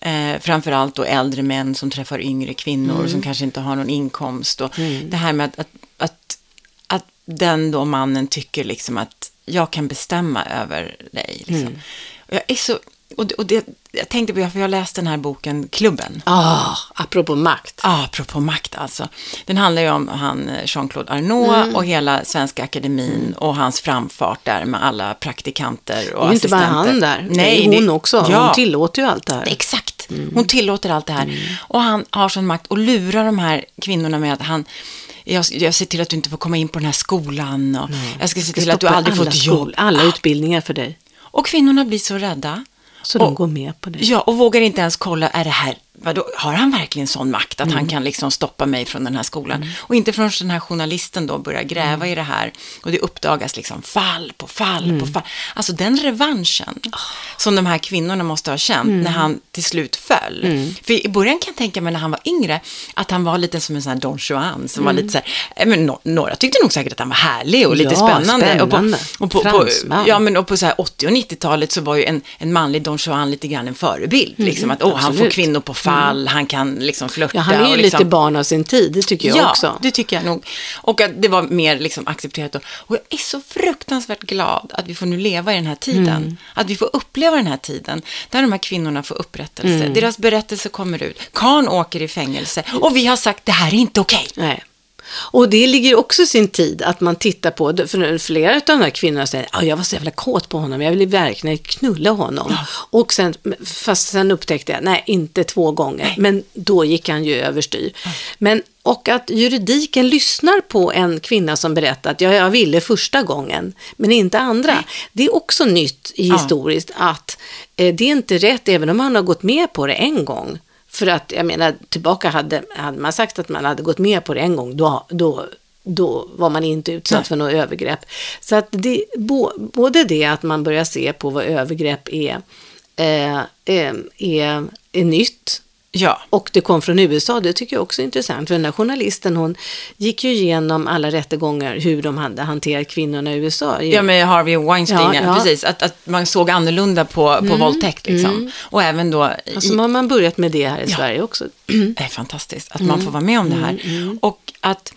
Eh, 0.00 0.40
framförallt 0.40 0.94
då 0.94 1.04
äldre 1.04 1.42
män 1.42 1.74
som 1.74 1.90
träffar 1.90 2.20
yngre 2.20 2.54
kvinnor 2.54 2.98
Mm. 2.98 3.08
som 3.10 3.22
kanske 3.22 3.44
inte 3.44 3.60
har 3.60 3.76
någon 3.76 3.90
inkomst. 3.90 4.60
Och 4.60 4.70
Det 5.04 5.16
här 5.16 5.32
med 5.32 5.44
att, 5.44 5.58
att, 5.58 5.68
att, 5.98 6.38
att 6.86 7.04
den 7.24 7.70
då 7.70 7.84
mannen 7.84 8.26
tycker 8.26 8.64
liksom 8.64 8.98
att 8.98 9.32
jag 9.44 9.70
kan 9.70 9.88
bestämma 9.88 10.44
över 10.44 10.96
dig. 11.12 11.36
Liksom. 11.46 11.66
Mm. 11.66 11.78
Jag 12.28 12.42
är 12.48 12.54
så... 12.54 12.78
Och 13.16 13.32
och 13.38 13.46
det, 13.46 13.66
jag 13.92 14.08
tänkte 14.08 14.34
på, 14.34 14.40
för 14.50 14.58
jag 14.58 14.64
har 14.64 14.68
läst 14.68 14.94
den 14.96 15.06
här 15.06 15.16
boken 15.16 15.68
Klubben. 15.68 16.22
Ah, 16.26 16.76
apropå 16.94 17.34
makt. 17.36 17.80
Ah, 17.82 18.04
apropå 18.04 18.40
makt 18.40 18.74
alltså. 18.74 19.08
Den 19.44 19.56
handlar 19.56 19.82
ju 19.82 19.90
om 19.90 20.08
han 20.08 20.50
Jean-Claude 20.64 21.12
Arnault 21.12 21.48
Mm. 21.56 21.76
och 21.76 21.84
hela 21.84 22.24
Svenska 22.24 22.64
Akademin 22.64 23.34
och 23.38 23.56
hans 23.56 23.80
framfart 23.80 24.38
där 24.44 24.64
med 24.64 24.84
alla 24.84 25.14
praktikanter 25.14 26.14
och 26.14 26.26
Det 26.26 26.30
är 26.32 26.34
inte 26.34 26.48
bara 26.48 26.60
assistenter. 26.60 26.90
han 26.90 27.00
där. 27.00 27.26
Nej, 27.30 27.56
det 27.56 27.74
är 27.74 27.78
hon 27.78 27.86
det- 27.86 27.92
också. 27.92 28.26
Ja, 28.30 28.44
Hon 28.46 28.54
tillåter 28.54 29.02
ju 29.02 29.08
allt 29.08 29.26
det 29.26 29.34
här. 29.34 29.44
exakt. 29.46 30.10
Mm. 30.10 30.30
Hon 30.34 30.46
tillåter 30.46 30.90
allt 30.90 31.06
det 31.06 31.12
här. 31.12 31.58
Och 31.60 31.80
han 31.80 32.04
har 32.10 32.28
sån 32.28 32.46
makt 32.46 32.66
och 32.66 32.78
lurar 32.78 33.24
de 33.24 33.38
här 33.38 33.64
kvinnorna 33.82 34.18
med 34.18 34.32
att 34.32 34.42
han 34.42 34.64
jag, 35.24 35.44
jag 35.50 35.74
ser 35.74 35.86
till 35.86 36.00
att 36.00 36.08
du 36.08 36.16
inte 36.16 36.30
får 36.30 36.36
komma 36.36 36.56
in 36.56 36.68
på 36.68 36.78
den 36.78 36.86
här 36.86 36.92
skolan 36.92 37.76
och 37.76 37.90
jag 38.20 38.28
ska 38.30 38.40
se 38.40 38.52
till 38.52 38.70
att 38.70 38.80
du 38.80 38.86
aldrig 38.86 39.16
får 39.16 39.28
ett 39.28 39.44
jobb. 39.44 39.72
Alla 39.76 40.02
utbildningar 40.02 40.60
för 40.60 40.74
dig. 40.74 40.98
Och 41.18 41.46
kvinnorna 41.46 41.84
blir 41.84 41.98
så 41.98 42.14
rädda. 42.18 42.64
Så 43.12 43.18
Och- 43.18 43.24
de 43.24 43.34
går 43.34 43.46
med 43.46 43.80
på 43.80 43.90
det. 43.90 43.98
Ja, 44.02 44.20
och 44.20 44.36
vågar 44.36 44.60
inte 44.60 44.80
ens 44.80 44.96
kolla, 44.96 45.28
är 45.28 45.44
det 45.44 45.50
här, 45.50 45.74
vadå, 46.02 46.24
har 46.36 46.52
han 46.52 46.70
verkligen 46.70 47.06
sån 47.08 47.30
makt 47.30 47.60
att 47.60 47.66
Mm. 47.66 47.78
han 47.78 47.86
kan 47.88 48.04
liksom 48.04 48.30
stoppa 48.30 48.66
mig 48.66 48.84
från 48.84 49.04
den 49.04 49.16
här 49.16 49.22
skolan? 49.22 49.66
Och 49.78 49.94
inte 49.94 50.12
förrän 50.12 50.30
den 50.38 50.50
här 50.50 50.60
journalisten 50.60 51.26
då 51.26 51.38
börjar 51.38 51.62
gräva 51.62 51.94
Mm. 51.94 52.08
i 52.08 52.14
det 52.14 52.22
här 52.22 52.52
och 52.82 52.90
det 52.92 52.98
uppdagas 52.98 53.56
liksom 53.56 53.82
fall 53.82 54.32
på 54.36 54.46
fall 54.46 54.84
Mm. 54.84 55.00
på 55.00 55.06
fall. 55.06 55.22
Alltså 55.54 55.72
den 55.72 55.96
revanschen 55.96 56.78
Ah. 56.92 56.98
som 57.36 57.54
de 57.56 57.66
här 57.66 57.78
kvinnorna 57.78 58.24
måste 58.24 58.50
ha 58.50 58.58
känt 58.58 58.88
Mm. 58.88 59.00
när 59.00 59.10
han 59.10 59.40
till 59.50 59.64
slut 59.64 59.96
föll. 59.96 60.70
För 60.84 61.06
i 61.06 61.08
början 61.08 61.38
kan 61.38 61.46
jag 61.52 61.56
tänka 61.56 61.80
mig 61.80 61.92
när 61.92 62.00
han 62.00 62.10
var 62.10 62.20
yngre 62.24 62.60
att 62.94 63.10
han 63.10 63.24
var 63.24 63.38
lite 63.38 63.60
som 63.60 63.76
en 63.76 63.82
sån 63.82 63.92
här 63.92 63.98
Don 64.00 64.18
Juan 64.20 64.68
som 64.68 64.84
var 64.84 64.92
lite 64.92 65.08
så 65.08 65.18
här, 65.18 65.26
eh, 65.56 65.66
men 65.66 65.86
no, 65.86 66.00
några 66.02 66.36
tyckte 66.36 66.58
nog 66.62 66.72
säkert 66.72 66.92
att 66.92 66.98
han 66.98 67.08
var 67.08 67.16
härlig 67.16 67.68
och 67.68 67.76
lite 67.76 67.94
Mm. 67.94 68.06
Ja, 68.08 68.14
spännande. 68.20 68.62
Och 68.62 68.70
på, 68.70 68.76
spännande. 68.76 68.98
och 69.18 69.30
på, 69.30 69.40
på, 69.42 69.68
ja, 70.06 70.18
men 70.18 70.36
och 70.36 70.46
på 70.46 70.56
så 70.56 70.66
här 70.66 70.80
80 70.80 71.06
och 71.06 71.12
90-talet 71.12 71.72
så 71.72 71.80
var 71.80 71.94
ju 71.96 72.04
en, 72.04 72.20
en 72.38 72.52
manlig 72.52 72.82
Don 72.82 72.96
Juan 73.00 73.30
lite 73.30 73.48
grann 73.48 73.68
en 73.68 73.74
förebild. 73.74 74.34
liksom 74.36 74.70
att, 74.70 74.82
åh, 74.82 74.96
han 74.96 75.16
får 75.16 75.30
kvinnor 75.30 75.60
på 75.60 75.74
fall, 75.74 75.87
han 76.26 76.46
kan 76.46 76.74
liksom 76.74 77.08
flörta. 77.08 77.36
Ja, 77.36 77.40
han 77.40 77.54
är 77.54 77.58
ju 77.58 77.64
och 77.64 77.76
lite 77.76 77.82
liksom, 77.82 78.08
barn 78.08 78.36
av 78.36 78.42
sin 78.42 78.64
tid, 78.64 78.92
det 78.92 79.02
tycker 79.02 79.28
jag 79.28 79.36
ja, 79.36 79.50
också. 79.50 79.78
det 79.82 79.90
tycker 79.90 80.16
jag 80.16 80.24
nog. 80.24 80.46
Och 80.76 81.00
att 81.00 81.22
det 81.22 81.28
var 81.28 81.42
mer 81.42 81.78
liksom 81.78 82.06
accepterat. 82.06 82.54
Och, 82.54 82.62
och 82.76 82.96
jag 82.96 83.18
är 83.18 83.22
så 83.22 83.40
fruktansvärt 83.40 84.20
glad 84.20 84.70
att 84.74 84.86
vi 84.86 84.94
får 84.94 85.06
nu 85.06 85.16
leva 85.16 85.52
i 85.52 85.56
den 85.56 85.66
här 85.66 85.74
tiden. 85.74 86.08
Mm. 86.08 86.36
Att 86.54 86.66
vi 86.66 86.76
får 86.76 86.90
uppleva 86.92 87.36
den 87.36 87.46
här 87.46 87.56
tiden 87.56 88.02
där 88.30 88.42
de 88.42 88.52
här 88.52 88.58
kvinnorna 88.58 89.02
får 89.02 89.14
upprättelse. 89.14 89.84
Mm. 89.84 89.94
Deras 89.94 90.18
berättelse 90.18 90.68
kommer 90.68 91.02
ut. 91.02 91.20
Karn 91.32 91.68
åker 91.68 92.02
i 92.02 92.08
fängelse. 92.08 92.64
Och 92.80 92.96
vi 92.96 93.06
har 93.06 93.16
sagt, 93.16 93.44
det 93.44 93.52
här 93.52 93.68
är 93.68 93.78
inte 93.78 94.00
okej. 94.00 94.26
Nej. 94.34 94.64
Och 95.10 95.48
det 95.48 95.66
ligger 95.66 95.94
också 95.94 96.22
i 96.22 96.26
sin 96.26 96.48
tid 96.48 96.82
att 96.82 97.00
man 97.00 97.16
tittar 97.16 97.50
på, 97.50 97.76
för 97.76 98.18
flera 98.18 98.54
av 98.54 98.60
de 98.66 98.80
här 98.80 98.90
kvinnorna 98.90 99.26
säger 99.26 99.48
att 99.52 99.66
jag 99.66 99.76
var 99.76 99.84
så 99.84 99.94
jävla 99.94 100.10
kåt 100.10 100.48
på 100.48 100.58
honom, 100.58 100.82
jag 100.82 100.90
ville 100.90 101.06
verkligen 101.06 101.58
knulla 101.58 102.10
honom. 102.10 102.56
Och 102.90 103.12
sen, 103.12 103.34
fast 103.64 104.08
sen 104.08 104.30
upptäckte 104.30 104.72
jag, 104.72 104.82
nej, 104.84 105.02
inte 105.06 105.44
två 105.44 105.72
gånger, 105.72 106.14
men 106.18 106.42
då 106.52 106.84
gick 106.84 107.08
han 107.08 107.24
ju 107.24 107.34
överstyr. 107.34 107.92
Men, 108.38 108.62
och 108.82 109.08
att 109.08 109.30
juridiken 109.30 110.08
lyssnar 110.08 110.60
på 110.60 110.92
en 110.92 111.20
kvinna 111.20 111.56
som 111.56 111.74
berättar 111.74 112.10
att 112.10 112.20
ja, 112.20 112.34
jag 112.34 112.50
ville 112.50 112.80
första 112.80 113.22
gången, 113.22 113.72
men 113.96 114.12
inte 114.12 114.38
andra. 114.38 114.84
Det 115.12 115.24
är 115.24 115.34
också 115.34 115.64
nytt 115.64 116.12
historiskt 116.16 116.90
att 116.96 117.38
eh, 117.76 117.94
det 117.94 118.04
är 118.04 118.12
inte 118.12 118.38
rätt, 118.38 118.68
även 118.68 118.88
om 118.88 119.00
han 119.00 119.14
har 119.14 119.22
gått 119.22 119.42
med 119.42 119.72
på 119.72 119.86
det 119.86 119.94
en 119.94 120.24
gång. 120.24 120.58
För 120.98 121.06
att, 121.06 121.32
jag 121.36 121.46
menar, 121.46 121.74
tillbaka 121.88 122.28
hade, 122.28 122.62
hade 122.70 122.98
man 122.98 123.12
sagt 123.12 123.38
att 123.38 123.48
man 123.48 123.64
hade 123.64 123.82
gått 123.82 123.98
med 123.98 124.24
på 124.24 124.34
det 124.34 124.40
en 124.40 124.56
gång, 124.56 124.76
då, 124.76 125.06
då, 125.08 125.46
då 125.82 126.28
var 126.36 126.50
man 126.50 126.64
inte 126.64 126.92
utsatt 126.92 127.18
Nej. 127.18 127.24
för 127.24 127.36
något 127.36 127.52
övergrepp. 127.52 128.00
Så 128.40 128.56
att 128.56 128.66
det, 128.70 129.04
bo, 129.16 129.50
både 129.58 130.04
det 130.04 130.24
att 130.24 130.42
man 130.42 130.64
börjar 130.64 130.84
se 130.84 131.12
på 131.12 131.30
vad 131.30 131.44
övergrepp 131.44 132.08
är, 132.08 132.42
eh, 132.96 133.38
eh, 133.64 133.94
är, 134.18 134.64
är 134.92 135.04
nytt, 135.04 135.62
Ja. 135.90 136.20
och 136.30 136.50
det 136.52 136.60
kom 136.60 136.82
från 136.82 136.98
USA, 136.98 137.40
det 137.40 137.52
tycker 137.52 137.76
jag 137.76 137.82
också 137.82 138.02
är 138.02 138.04
intressant. 138.04 138.48
För 138.48 138.54
den 138.54 138.62
där 138.62 138.72
journalisten, 138.72 139.36
hon 139.36 139.54
gick 139.96 140.24
ju 140.24 140.30
igenom 140.30 140.86
alla 140.86 141.10
rättegångar, 141.10 141.76
hur 141.78 142.02
de 142.02 142.18
hade 142.18 142.42
hanterat 142.42 142.88
kvinnorna 142.88 143.32
i 143.34 143.36
USA. 143.36 143.82
Ja, 143.82 144.02
med 144.02 144.26
Harvey 144.26 144.56
Weinstein, 144.56 145.00
Ja, 145.00 145.14
ja, 145.14 145.34
precis. 145.34 145.64
Att, 145.64 145.82
att 145.82 145.96
man 146.06 146.26
såg 146.26 146.50
annorlunda 146.50 147.04
på, 147.04 147.36
på 147.48 147.56
våldtäkt. 147.56 148.06
Liksom. 148.06 148.50
Och 148.60 148.82
även 148.82 149.10
då... 149.10 149.30
i- 149.46 149.56
Och 149.56 149.62
så 149.62 149.76
har 149.78 149.88
man 149.88 150.08
börjat 150.08 150.36
med 150.38 150.52
det 150.52 150.68
här 150.68 150.80
i 150.80 150.90
Ja. 150.90 150.96
Sverige 150.96 151.22
också. 151.22 151.44
Det 151.66 152.02
är 152.04 152.08
fantastiskt 152.08 152.72
att 152.72 152.80
man 152.80 153.02
får 153.02 153.10
vara 153.10 153.22
med 153.24 153.40
om 153.40 153.50
det 153.50 153.56
här. 153.56 153.80
Mm, 153.84 154.18
Och 154.22 154.52
att 154.60 154.92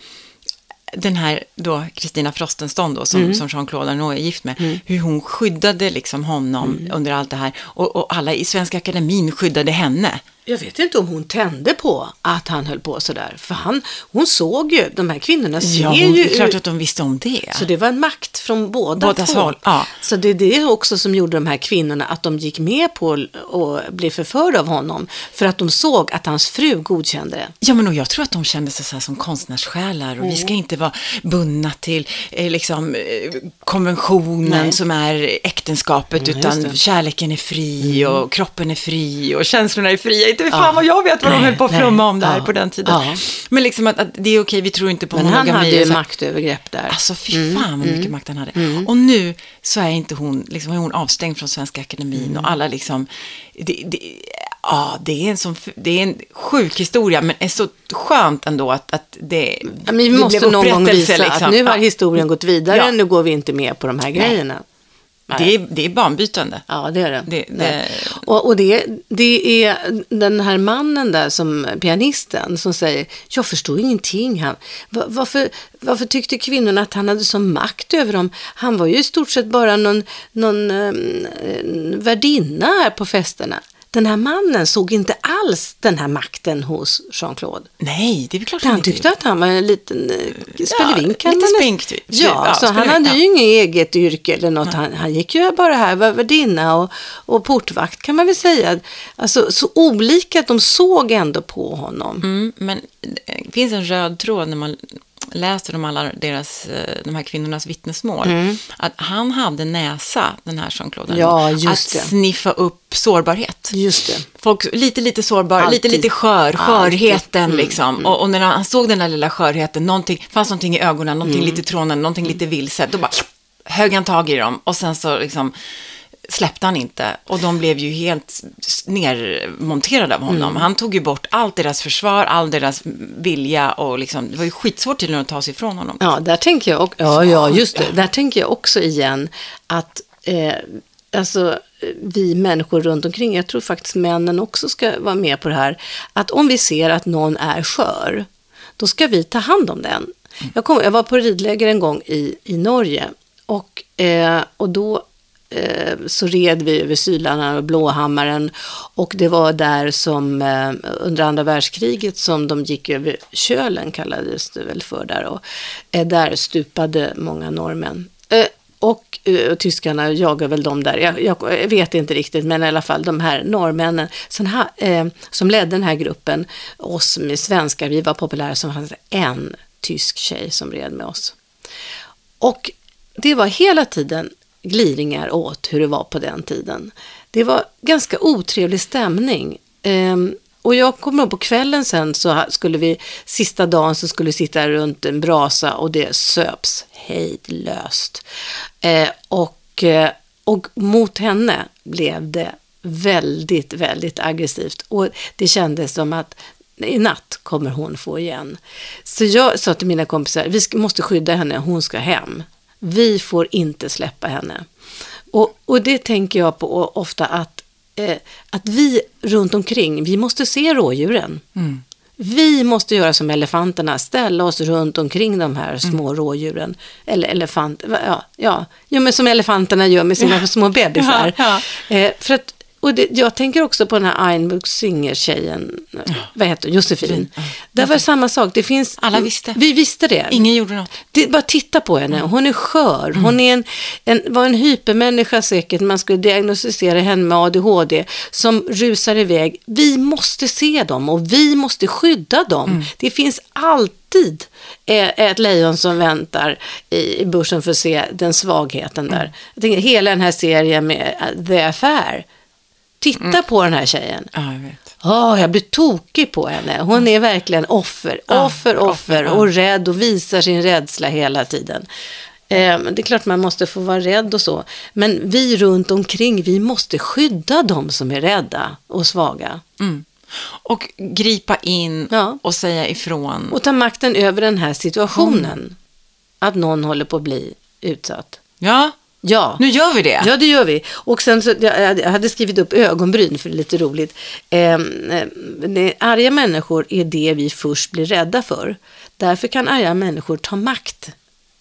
den 0.96 1.16
här 1.16 1.44
då 1.54 1.84
Kristina 1.94 2.32
Frostenson 2.32 2.94
då, 2.94 3.06
som, 3.06 3.20
Mm. 3.20 3.34
som 3.34 3.48
Jean-Claude 3.48 3.90
Arnault 3.90 4.18
är 4.18 4.22
gift 4.22 4.44
med, 4.44 4.78
hur 4.84 4.98
hon 4.98 5.20
skyddade 5.20 5.90
liksom 5.90 6.24
honom 6.24 6.76
Mm. 6.80 6.92
under 6.94 7.12
allt 7.12 7.30
det 7.30 7.36
här. 7.36 7.52
Och, 7.58 7.96
och 7.96 8.16
alla 8.16 8.34
i 8.34 8.44
Svenska 8.44 8.76
Akademin 8.76 9.32
skyddade 9.32 9.72
henne. 9.72 10.20
Jag 10.44 10.58
vet 10.58 10.78
inte 10.78 10.98
om 10.98 11.06
hon 11.06 11.24
tände 11.24 11.74
på 11.74 12.08
att 12.22 12.48
han 12.48 12.66
höll 12.66 12.80
på 12.80 13.00
sådär. 13.00 13.34
För 13.38 13.54
han, 13.54 13.82
hon 14.12 14.26
såg 14.26 14.72
ju, 14.72 14.90
de 14.96 15.10
här 15.10 15.18
kvinnorna 15.18 15.60
ser 15.60 15.82
Ja, 15.82 15.88
hon, 15.88 16.14
ju 16.14 16.22
är 16.22 16.34
klart 16.34 16.54
att 16.54 16.64
de 16.64 16.78
visste 16.78 17.02
om 17.02 17.18
det. 17.18 17.52
Så 17.58 17.64
det 17.64 17.76
var 17.76 17.88
en 17.88 18.00
makt 18.00 18.38
från 18.38 18.70
båda 18.70 19.06
Bådas 19.06 19.32
två. 19.32 19.40
håll, 19.40 19.58
ja. 19.64 19.86
Så 20.00 20.16
det 20.16 20.28
är 20.28 20.34
det 20.34 20.64
också 20.64 20.98
som 20.98 21.14
gjorde 21.14 21.36
de 21.36 21.46
här 21.46 21.56
kvinnorna 21.56 22.04
att 22.04 22.22
de 22.22 22.38
gick 22.38 22.58
med 22.58 22.94
på 22.94 23.12
att 23.12 23.92
bli 23.92 24.10
förförda 24.10 24.60
av 24.60 24.66
honom. 24.66 25.06
För 25.32 25.46
att 25.46 25.58
de 25.58 25.70
såg 25.70 26.12
att 26.12 26.26
hans 26.26 26.48
fru 26.48 26.76
godkände 26.76 27.36
det. 27.36 27.48
Ja, 27.60 27.74
men 27.74 27.88
och 27.88 27.94
jag 27.94 28.10
tror 28.10 28.22
att 28.22 28.30
de 28.30 28.44
kände 28.44 28.70
sig 28.70 28.84
så 28.84 28.96
här 28.96 29.00
som 29.00 29.16
konstnärssjälar 29.16 30.20
och 30.20 30.26
vi 30.26 30.36
ska 30.36 30.52
inte 30.52 30.76
vara 30.76 30.92
bundna 31.22 31.72
till 31.80 32.08
eh, 32.30 32.50
liksom, 32.50 32.94
eh, 32.94 33.02
konventionen 33.64 34.50
Nej. 34.50 34.72
som 34.72 34.90
är 34.90 35.38
äktenskapet, 35.44 36.28
Mm, 36.28 36.38
utan 36.38 36.76
kärleken 36.76 37.32
är 37.32 37.36
fri 37.36 38.06
och 38.06 38.32
kroppen 38.32 38.70
är 38.70 38.74
fri 38.74 39.34
och 39.34 39.44
känslorna 39.44 39.90
är 39.90 39.96
fria. 39.96 40.31
Inte 40.40 40.50
fan 40.50 40.74
vad 40.74 40.84
jag 40.84 41.02
vet 41.04 41.22
vad 41.22 41.32
de 41.32 41.38
höll 41.44 41.56
på 41.56 41.64
att 41.64 41.76
flumma 41.76 42.08
om 42.08 42.20
där 42.20 42.36
Ja, 42.38 42.44
på 42.44 42.52
den 42.52 42.70
tiden. 42.70 42.94
ja. 42.94 43.14
Men 43.48 43.62
liksom 43.62 43.86
att, 43.86 43.98
att 43.98 44.08
det 44.14 44.30
är 44.30 44.40
okej, 44.40 44.60
vi 44.60 44.70
tror 44.70 44.90
inte 44.90 45.06
på 45.06 45.16
Men 45.16 45.26
han 45.26 45.32
monogami. 45.46 45.58
hade 45.58 45.70
ju 45.70 45.80
och 45.80 45.86
så 45.86 45.92
här. 45.92 46.00
maktövergrepp 46.00 46.70
där. 46.70 46.88
Alltså 46.88 47.14
fy 47.14 47.54
fan 47.54 47.80
vad 47.80 47.88
mycket 47.88 48.10
makt 48.10 48.28
han 48.28 48.36
hade. 48.36 48.52
Och 48.86 48.96
nu 48.96 49.34
så 49.62 49.80
är 49.80 49.88
inte 49.88 50.14
hon, 50.14 50.46
liksom, 50.48 50.72
är 50.72 50.76
hon 50.76 50.92
avstängd 50.92 51.38
från 51.38 51.48
Svenska 51.48 51.80
Akademin 51.80 52.36
och 52.36 52.50
alla 52.50 52.68
liksom, 52.68 53.06
det, 53.54 53.82
det, 53.86 53.98
ja, 54.62 54.98
det 55.04 55.26
är 55.26 55.30
en 55.30 55.36
sån, 55.36 55.56
det 55.74 55.98
är 55.98 56.02
en 56.02 56.18
sjuk 56.32 56.80
historia, 56.80 57.22
men 57.22 57.36
är 57.38 57.48
så 57.48 57.68
skönt 57.92 58.46
ändå 58.46 58.72
att, 58.72 58.92
att 58.94 59.16
det, 59.20 59.58
Ja, 59.62 59.68
men 59.92 59.96
vi 59.98 60.08
det 60.08 60.18
måste 60.18 60.38
blev 60.38 60.52
någon 60.52 60.70
gång 60.70 60.84
visa 60.84 61.16
liksom. 61.16 61.46
att 61.46 61.50
nu 61.52 61.64
har 61.64 61.76
Ja. 61.76 61.80
historien 61.82 62.28
gått 62.28 62.44
vidare, 62.44 62.76
Ja. 62.76 62.90
nu 62.90 63.04
går 63.04 63.22
vi 63.22 63.30
inte 63.30 63.52
med 63.52 63.78
på 63.78 63.86
de 63.86 63.98
här 63.98 64.10
grejerna. 64.10 64.62
Det 65.38 65.54
är, 65.54 65.66
det 65.70 65.84
är 65.84 65.88
banbytande. 65.88 66.62
Ja, 66.66 66.90
det 66.94 67.00
är 67.00 67.10
det. 67.10 67.22
Det- 67.26 67.44
det- 67.58 67.84
Och, 68.26 68.46
och 68.46 68.56
det, 68.56 68.84
det 69.08 69.64
är 69.64 69.76
den 70.08 70.40
här 70.40 70.58
mannen 70.58 71.12
där, 71.12 71.28
som 71.28 71.66
pianisten, 71.80 72.58
som 72.58 72.74
säger, 72.74 73.06
jag 73.28 73.46
förstår 73.46 73.80
ingenting. 73.80 74.42
Han, 74.42 74.56
va- 74.90 75.04
varför, 75.08 75.48
varför 75.80 76.04
tyckte 76.04 76.38
kvinnorna 76.38 76.80
att 76.80 76.94
han 76.94 77.08
hade 77.08 77.24
sån 77.24 77.52
makt 77.52 77.94
över 77.94 78.12
dem? 78.12 78.30
Han 78.54 78.76
var 78.76 78.86
ju 78.86 78.96
i 78.98 79.02
stort 79.02 79.30
sett 79.30 79.46
bara 79.46 79.76
någon, 79.76 80.02
någon 80.32 80.70
um, 80.70 82.00
värdinna 82.00 82.66
här 82.66 82.90
på 82.90 83.06
festerna. 83.06 83.60
Den 83.92 84.06
här 84.06 84.16
mannen 84.16 84.66
såg 84.66 84.92
inte 84.92 85.16
alls 85.20 85.76
den 85.80 85.98
här 85.98 86.08
makten 86.08 86.62
hos 86.62 87.02
Jean-Claude. 87.12 87.66
Nej, 87.78 88.28
det 88.30 88.36
är 88.36 88.44
klart 88.44 88.64
Han 88.64 88.76
inte 88.76 88.90
tyckte 88.90 89.08
att 89.08 89.22
han 89.22 89.40
var 89.40 89.46
en 89.46 89.66
liten 89.66 90.10
eh, 90.10 90.64
spelevink. 90.66 91.18
kan 91.18 91.34
lite 91.34 91.46
spink 91.46 91.86
typ. 91.86 92.04
Ja, 92.06 92.44
Ja, 92.46 92.54
så 92.54 92.66
han 92.66 92.88
hade 92.88 93.08
ja. 93.08 93.14
ju 93.14 93.24
inget 93.24 93.42
eget 93.42 93.96
yrke 93.96 94.34
eller 94.34 94.50
något. 94.50 94.74
Han, 94.74 94.92
han 94.92 95.14
gick 95.14 95.34
ju 95.34 95.50
bara 95.50 95.74
här, 95.74 95.96
var 95.96 96.12
värdinna 96.12 96.76
och, 96.76 96.90
och 97.26 97.44
portvakt 97.44 98.02
kan 98.02 98.16
man 98.16 98.26
väl 98.26 98.36
säga. 98.36 98.80
Alltså 99.16 99.52
så 99.52 99.70
olika 99.74 100.42
de 100.42 100.60
såg 100.60 101.10
ändå 101.10 101.42
på 101.42 101.74
honom. 101.74 102.16
Mm, 102.16 102.52
men 102.56 102.80
det 103.44 103.52
finns 103.52 103.72
en 103.72 103.84
röd 103.84 104.18
tråd 104.18 104.48
när 104.48 104.56
man 104.56 104.76
läser 105.32 105.74
om 105.74 105.84
alla 105.84 106.10
deras, 106.20 106.66
eh, 106.66 106.96
de 107.04 107.14
här 107.14 107.22
kvinnornas 107.22 107.66
vittnesmål. 107.66 108.28
Att 108.76 108.92
han 108.96 109.30
hade 109.30 109.64
näsa, 109.64 110.24
den 110.44 110.58
här 110.58 110.70
Jean-Claude, 110.70 111.12
Mm. 111.12 111.20
Ja, 111.20 111.70
att 111.72 111.78
sniffa 111.78 112.50
upp 112.50 112.94
sårbarhet. 112.94 113.70
Just 113.72 114.06
det. 114.06 114.40
Folk, 114.42 114.66
lite, 114.72 115.00
lite 115.00 115.22
sårbar, 115.22 115.60
Alltid. 115.60 115.84
lite, 115.84 115.96
lite 115.96 116.10
skör, 116.10 116.52
skörheten 116.52 117.44
Mm, 117.44 117.56
liksom. 117.56 118.06
Och, 118.06 118.20
och 118.20 118.30
när 118.30 118.40
han 118.40 118.64
såg 118.64 118.88
den 118.88 118.98
där 118.98 119.08
lilla 119.08 119.30
skörheten, 119.30 119.86
någonting, 119.86 120.26
fanns 120.30 120.50
någonting 120.50 120.76
i 120.76 120.80
ögonen, 120.80 121.18
någonting 121.18 121.42
Mm. 121.42 121.50
lite 121.54 121.62
trånande, 121.68 122.02
någonting 122.02 122.26
lite 122.26 122.46
vilset, 122.46 122.92
då 122.92 122.98
bara 122.98 123.10
högg 123.64 123.92
han 123.94 124.04
tag 124.04 124.30
i 124.30 124.36
dem 124.36 124.60
och 124.64 124.76
sen 124.76 124.94
så 124.96 125.18
liksom 125.18 125.52
släppte 126.28 126.66
han 126.66 126.76
inte. 126.76 127.16
Och 127.24 127.38
de 127.38 127.58
blev 127.58 127.78
ju 127.78 127.90
helt 127.90 128.42
nermonterade 128.86 130.14
av 130.14 130.20
honom. 130.20 130.50
Mm. 130.50 130.56
Han 130.56 130.74
tog 130.74 130.94
ju 130.94 131.00
bort 131.00 131.26
allt 131.30 131.56
deras 131.56 131.82
försvar, 131.82 132.24
all 132.24 132.50
deras 132.50 132.82
vilja 133.16 133.72
och 133.72 133.98
liksom, 133.98 134.30
det 134.30 134.36
var 134.36 134.44
ju 134.44 134.50
skitsvårt 134.50 134.98
till 134.98 135.14
att 135.14 135.28
ta 135.28 135.42
sig 135.42 135.52
ifrån 135.52 135.78
honom. 135.78 135.96
Ja, 136.00 136.18
där 136.20 136.36
tänker 136.36 136.70
jag 136.70 136.80
också, 136.80 137.02
ja, 137.02 137.24
ja, 137.24 137.50
just 137.50 137.76
det. 137.76 137.86
Där 137.94 138.06
tänker 138.06 138.40
jag 138.40 138.52
också 138.52 138.80
igen 138.80 139.28
att 139.66 140.00
eh, 140.22 140.54
alltså, 141.12 141.58
vi 142.02 142.34
människor 142.34 142.80
runt 142.80 143.04
omkring, 143.04 143.36
jag 143.36 143.46
tror 143.46 143.60
faktiskt 143.60 143.94
männen 143.94 144.40
också 144.40 144.68
ska 144.68 145.00
vara 145.00 145.14
med 145.14 145.40
på 145.40 145.48
det 145.48 145.54
här, 145.54 145.82
att 146.12 146.30
om 146.30 146.48
vi 146.48 146.58
ser 146.58 146.90
att 146.90 147.06
någon 147.06 147.36
är 147.36 147.62
skör, 147.62 148.24
då 148.76 148.86
ska 148.86 149.06
vi 149.06 149.24
ta 149.24 149.38
hand 149.38 149.70
om 149.70 149.82
den. 149.82 150.06
Jag, 150.54 150.64
kom, 150.64 150.80
jag 150.84 150.90
var 150.90 151.02
på 151.02 151.16
ridläger 151.16 151.68
en 151.68 151.78
gång 151.78 152.02
i, 152.06 152.36
i 152.44 152.56
Norge 152.56 153.04
och, 153.46 154.02
eh, 154.02 154.40
och 154.56 154.68
då 154.68 155.02
Eh, 155.54 155.98
så 156.06 156.26
red 156.26 156.62
vi 156.62 156.80
över 156.80 156.94
Sylarna 156.94 157.56
och 157.56 157.64
Blåhammaren 157.64 158.50
och 158.94 159.14
det 159.18 159.28
var 159.28 159.52
där 159.52 159.90
som 159.90 160.42
eh, 160.42 160.72
under 161.00 161.24
andra 161.24 161.42
världskriget 161.42 162.16
som 162.16 162.48
de 162.48 162.64
gick 162.64 162.88
över 162.88 163.16
Kölen 163.32 163.90
kallades 163.90 164.50
det 164.50 164.64
väl 164.64 164.82
för 164.82 165.04
där 165.04 165.24
och 165.24 165.40
eh, 165.90 166.06
där 166.06 166.36
stupade 166.36 167.12
många 167.16 167.50
norrmän. 167.50 168.08
Och, 168.78 169.18
och 169.48 169.58
tyskarna 169.58 170.12
jagar 170.12 170.48
väl 170.48 170.62
dem 170.62 170.82
där, 170.82 170.96
jag, 170.96 171.22
jag, 171.22 171.36
jag 171.62 171.68
vet 171.68 171.94
inte 171.94 172.14
riktigt, 172.14 172.44
men 172.44 172.62
i 172.62 172.66
alla 172.66 172.82
fall 172.82 173.02
de 173.02 173.20
här 173.20 173.44
norrmännen 173.44 174.08
sen 174.28 174.46
ha, 174.46 174.70
eh, 174.76 175.06
som 175.30 175.50
ledde 175.50 175.70
den 175.70 175.82
här 175.82 175.94
gruppen, 175.94 176.46
oss 176.76 177.18
med 177.18 177.38
svenskar, 177.38 177.88
vi 177.88 178.00
var 178.00 178.14
populära, 178.14 178.54
som 178.54 178.74
fanns 178.74 178.92
en 179.10 179.56
tysk 179.80 180.16
tjej 180.16 180.50
som 180.50 180.72
red 180.72 180.92
med 180.92 181.06
oss. 181.06 181.34
Och 182.38 182.70
det 183.14 183.34
var 183.34 183.46
hela 183.46 183.84
tiden 183.84 184.30
gliringar 184.62 185.34
åt 185.34 185.68
hur 185.70 185.80
det 185.80 185.86
var 185.86 186.04
på 186.04 186.18
den 186.18 186.42
tiden. 186.42 186.90
Det 187.30 187.44
var 187.44 187.64
ganska 187.80 188.18
otrevlig 188.20 188.80
stämning. 188.80 189.58
Ehm, 189.82 190.34
och 190.62 190.74
jag 190.74 190.98
kommer 190.98 191.22
ihåg 191.22 191.30
på 191.30 191.36
kvällen 191.36 191.84
sen 191.84 192.14
så 192.14 192.44
skulle 192.48 192.78
vi, 192.78 192.96
sista 193.24 193.66
dagen 193.66 193.94
så 193.94 194.08
skulle 194.08 194.28
vi 194.28 194.32
sitta 194.32 194.68
runt 194.68 195.04
en 195.04 195.20
brasa 195.20 195.74
och 195.74 195.90
det 195.90 196.16
söps 196.16 196.84
hejdlöst. 196.90 198.26
Ehm, 198.80 199.08
och, 199.28 199.84
eh, 199.84 200.10
och 200.44 200.66
mot 200.74 201.18
henne 201.18 201.68
blev 201.84 202.30
det 202.30 202.52
väldigt, 202.82 203.72
väldigt 203.72 204.20
aggressivt. 204.20 204.84
Och 204.88 205.08
det 205.36 205.46
kändes 205.48 205.94
som 205.94 206.12
att 206.12 206.34
i 206.76 206.98
natt 206.98 207.40
kommer 207.42 207.70
hon 207.70 207.96
få 207.96 208.18
igen. 208.18 208.56
Så 209.04 209.24
jag 209.24 209.60
sa 209.60 209.74
till 209.74 209.86
mina 209.86 210.04
kompisar, 210.04 210.46
vi 210.48 210.78
måste 210.78 211.02
skydda 211.02 211.34
henne, 211.34 211.58
hon 211.58 211.82
ska 211.82 211.98
hem. 211.98 212.42
Vi 212.84 213.18
får 213.18 213.48
inte 213.50 213.88
släppa 213.88 214.26
henne. 214.26 214.64
Och, 215.32 215.58
och 215.64 215.82
det 215.82 215.98
tänker 215.98 216.38
jag 216.38 216.58
på 216.58 216.84
ofta 216.94 217.26
att, 217.26 217.62
eh, 217.96 218.16
att 218.50 218.68
vi 218.68 219.00
runt 219.20 219.54
omkring, 219.54 220.04
vi 220.04 220.16
måste 220.16 220.46
se 220.46 220.74
rådjuren. 220.74 221.40
Vi 222.16 222.64
måste 222.64 222.94
göra 222.94 223.12
som 223.12 223.30
elefanterna, 223.30 223.98
ställa 223.98 224.44
oss 224.44 224.60
runt 224.60 224.98
omkring 224.98 225.38
de 225.38 225.56
här 225.56 225.78
små 225.78 226.14
rådjuren. 226.14 226.74
Eller 227.06 227.28
elefant, 227.28 227.84
ja, 228.06 228.24
ja, 228.36 228.66
ja, 228.88 229.00
men 229.00 229.12
som 229.12 229.26
elefanterna 229.26 229.86
gör 229.86 230.04
med 230.04 230.18
sina 230.18 230.46
små 230.46 230.68
bebisar. 230.68 231.32
Ja, 231.38 231.60
Eh, 231.88 232.12
för 232.18 232.34
att, 232.34 232.54
och 232.82 232.94
det, 232.94 233.08
jag 233.10 233.34
tänker 233.34 233.62
också 233.62 233.86
på 233.86 233.94
den 233.98 234.04
här 234.04 234.28
Einbuk 234.28 234.66
Singer-tjejen, 234.66 235.80
vad 236.34 236.48
heter 236.48 236.68
hon, 236.68 236.74
Josefin. 236.74 237.30
Där 237.72 237.86
var 237.86 237.94
det 237.94 238.00
samma 238.00 238.28
sak, 238.28 238.50
det 238.54 238.62
finns... 238.62 238.98
Alla 239.00 239.20
visste. 239.20 239.54
Vi 239.56 239.72
visste 239.72 240.08
det. 240.08 240.26
Ingen 240.30 240.54
gjorde 240.54 240.74
något. 240.74 240.90
Det, 241.10 241.30
bara 241.30 241.42
titta 241.42 241.80
på 241.80 241.98
henne, 241.98 242.20
hon 242.20 242.46
är 242.46 242.52
skör. 242.52 243.12
Hon 243.12 243.40
är 243.40 243.52
en, 243.52 243.64
en, 244.04 244.22
var 244.28 244.46
en 244.46 244.54
hypermänniska 244.54 245.42
säkert, 245.42 245.80
man 245.80 245.98
skulle 245.98 246.18
diagnostisera 246.18 247.00
henne 247.00 247.22
med 247.22 247.38
ADHD, 247.38 248.04
som 248.30 248.64
rusar 248.68 249.16
iväg. 249.16 249.62
Vi 249.66 249.98
måste 249.98 250.48
se 250.48 250.84
dem 250.88 251.08
och 251.08 251.32
vi 251.32 251.56
måste 251.56 251.86
skydda 251.86 252.44
dem. 252.44 252.84
Det 252.96 253.10
finns 253.10 253.40
alltid 253.52 254.44
eh, 254.86 255.08
ett 255.16 255.38
lejon 255.38 255.76
som 255.76 255.98
väntar 255.98 256.58
i, 256.90 257.24
börsen 257.24 257.62
för 257.62 257.70
att 257.70 257.76
se 257.76 258.04
den 258.12 258.34
svagheten 258.34 259.08
där. 259.08 259.32
Jag 259.54 259.62
tänker, 259.62 259.78
hela 259.78 260.10
den 260.10 260.20
här 260.20 260.32
serien 260.32 260.86
med 260.86 261.14
eh, 261.20 261.46
The 261.46 261.60
Affair, 261.62 262.24
titta 263.02 263.42
på 263.42 263.62
den 263.64 263.72
här 263.72 263.86
tjejen. 263.86 264.28
Ja, 264.32 264.52
jag 264.52 264.60
vet. 264.60 264.96
Åh, 265.04 265.40
jag 265.40 265.50
blir 265.50 265.60
tokig 265.60 266.32
på 266.32 266.46
henne. 266.48 266.80
Hon 266.82 267.08
är 267.08 267.20
verkligen 267.20 267.64
offer, 267.64 268.20
Ja, 268.26 268.44
offer, 268.46 268.76
offer, 268.76 269.24
ja. 269.24 269.30
och 269.30 269.48
rädd 269.48 269.88
och 269.88 270.02
visar 270.02 270.40
sin 270.40 270.62
rädsla 270.62 271.08
hela 271.08 271.44
tiden. 271.44 271.86
Eh, 272.48 272.78
det 272.78 272.98
är 272.98 273.02
klart 273.02 273.26
man 273.26 273.40
måste 273.40 273.66
få 273.66 273.80
vara 273.80 274.00
rädd 274.00 274.34
och 274.34 274.40
så. 274.40 274.64
Men 274.92 275.20
vi 275.30 275.56
runt 275.56 275.90
omkring, 275.90 276.42
vi 276.42 276.60
måste 276.60 276.98
skydda 276.98 277.62
de 277.62 277.90
som 277.90 278.10
är 278.12 278.20
rädda 278.20 278.76
och 278.86 279.06
svaga. 279.06 279.60
Mm. 279.80 280.04
Och 280.62 280.88
gripa 280.96 281.56
in 281.56 282.08
Ja. 282.10 282.38
och 282.42 282.54
säga 282.54 282.88
ifrån. 282.88 283.48
Och 283.52 283.62
ta 283.62 283.72
makten 283.72 284.16
över 284.16 284.40
den 284.40 284.58
här 284.58 284.72
situationen. 284.72 285.76
Att 286.38 286.54
någon 286.54 286.84
håller 286.84 287.04
på 287.04 287.16
att 287.16 287.22
bli 287.22 287.54
utsatt. 287.80 288.40
Ja, 288.58 288.90
Ja. 289.24 289.56
nu 289.60 289.68
gör 289.68 289.94
vi 289.94 290.02
det. 290.02 290.22
Ja, 290.26 290.36
det 290.36 290.46
gör 290.46 290.64
vi. 290.64 290.82
Och 290.90 291.22
sen 291.22 291.42
så, 291.42 291.54
jag 291.60 292.02
hade 292.10 292.28
skrivit 292.28 292.58
upp 292.58 292.72
ögonbryn 292.72 293.38
för 293.38 293.48
det 293.48 293.54
är 293.54 293.56
lite 293.56 293.78
roligt. 293.78 294.14
Eh, 294.50 294.78
arga 295.98 296.30
människor 296.30 296.86
är 296.88 297.04
det 297.04 297.34
vi 297.36 297.50
först 297.50 297.90
blir 297.90 298.06
rädda 298.06 298.42
för. 298.42 298.76
Därför 299.16 299.48
kan 299.48 299.68
arga 299.68 299.94
människor 299.94 300.36
ta 300.36 300.56
makt 300.56 301.10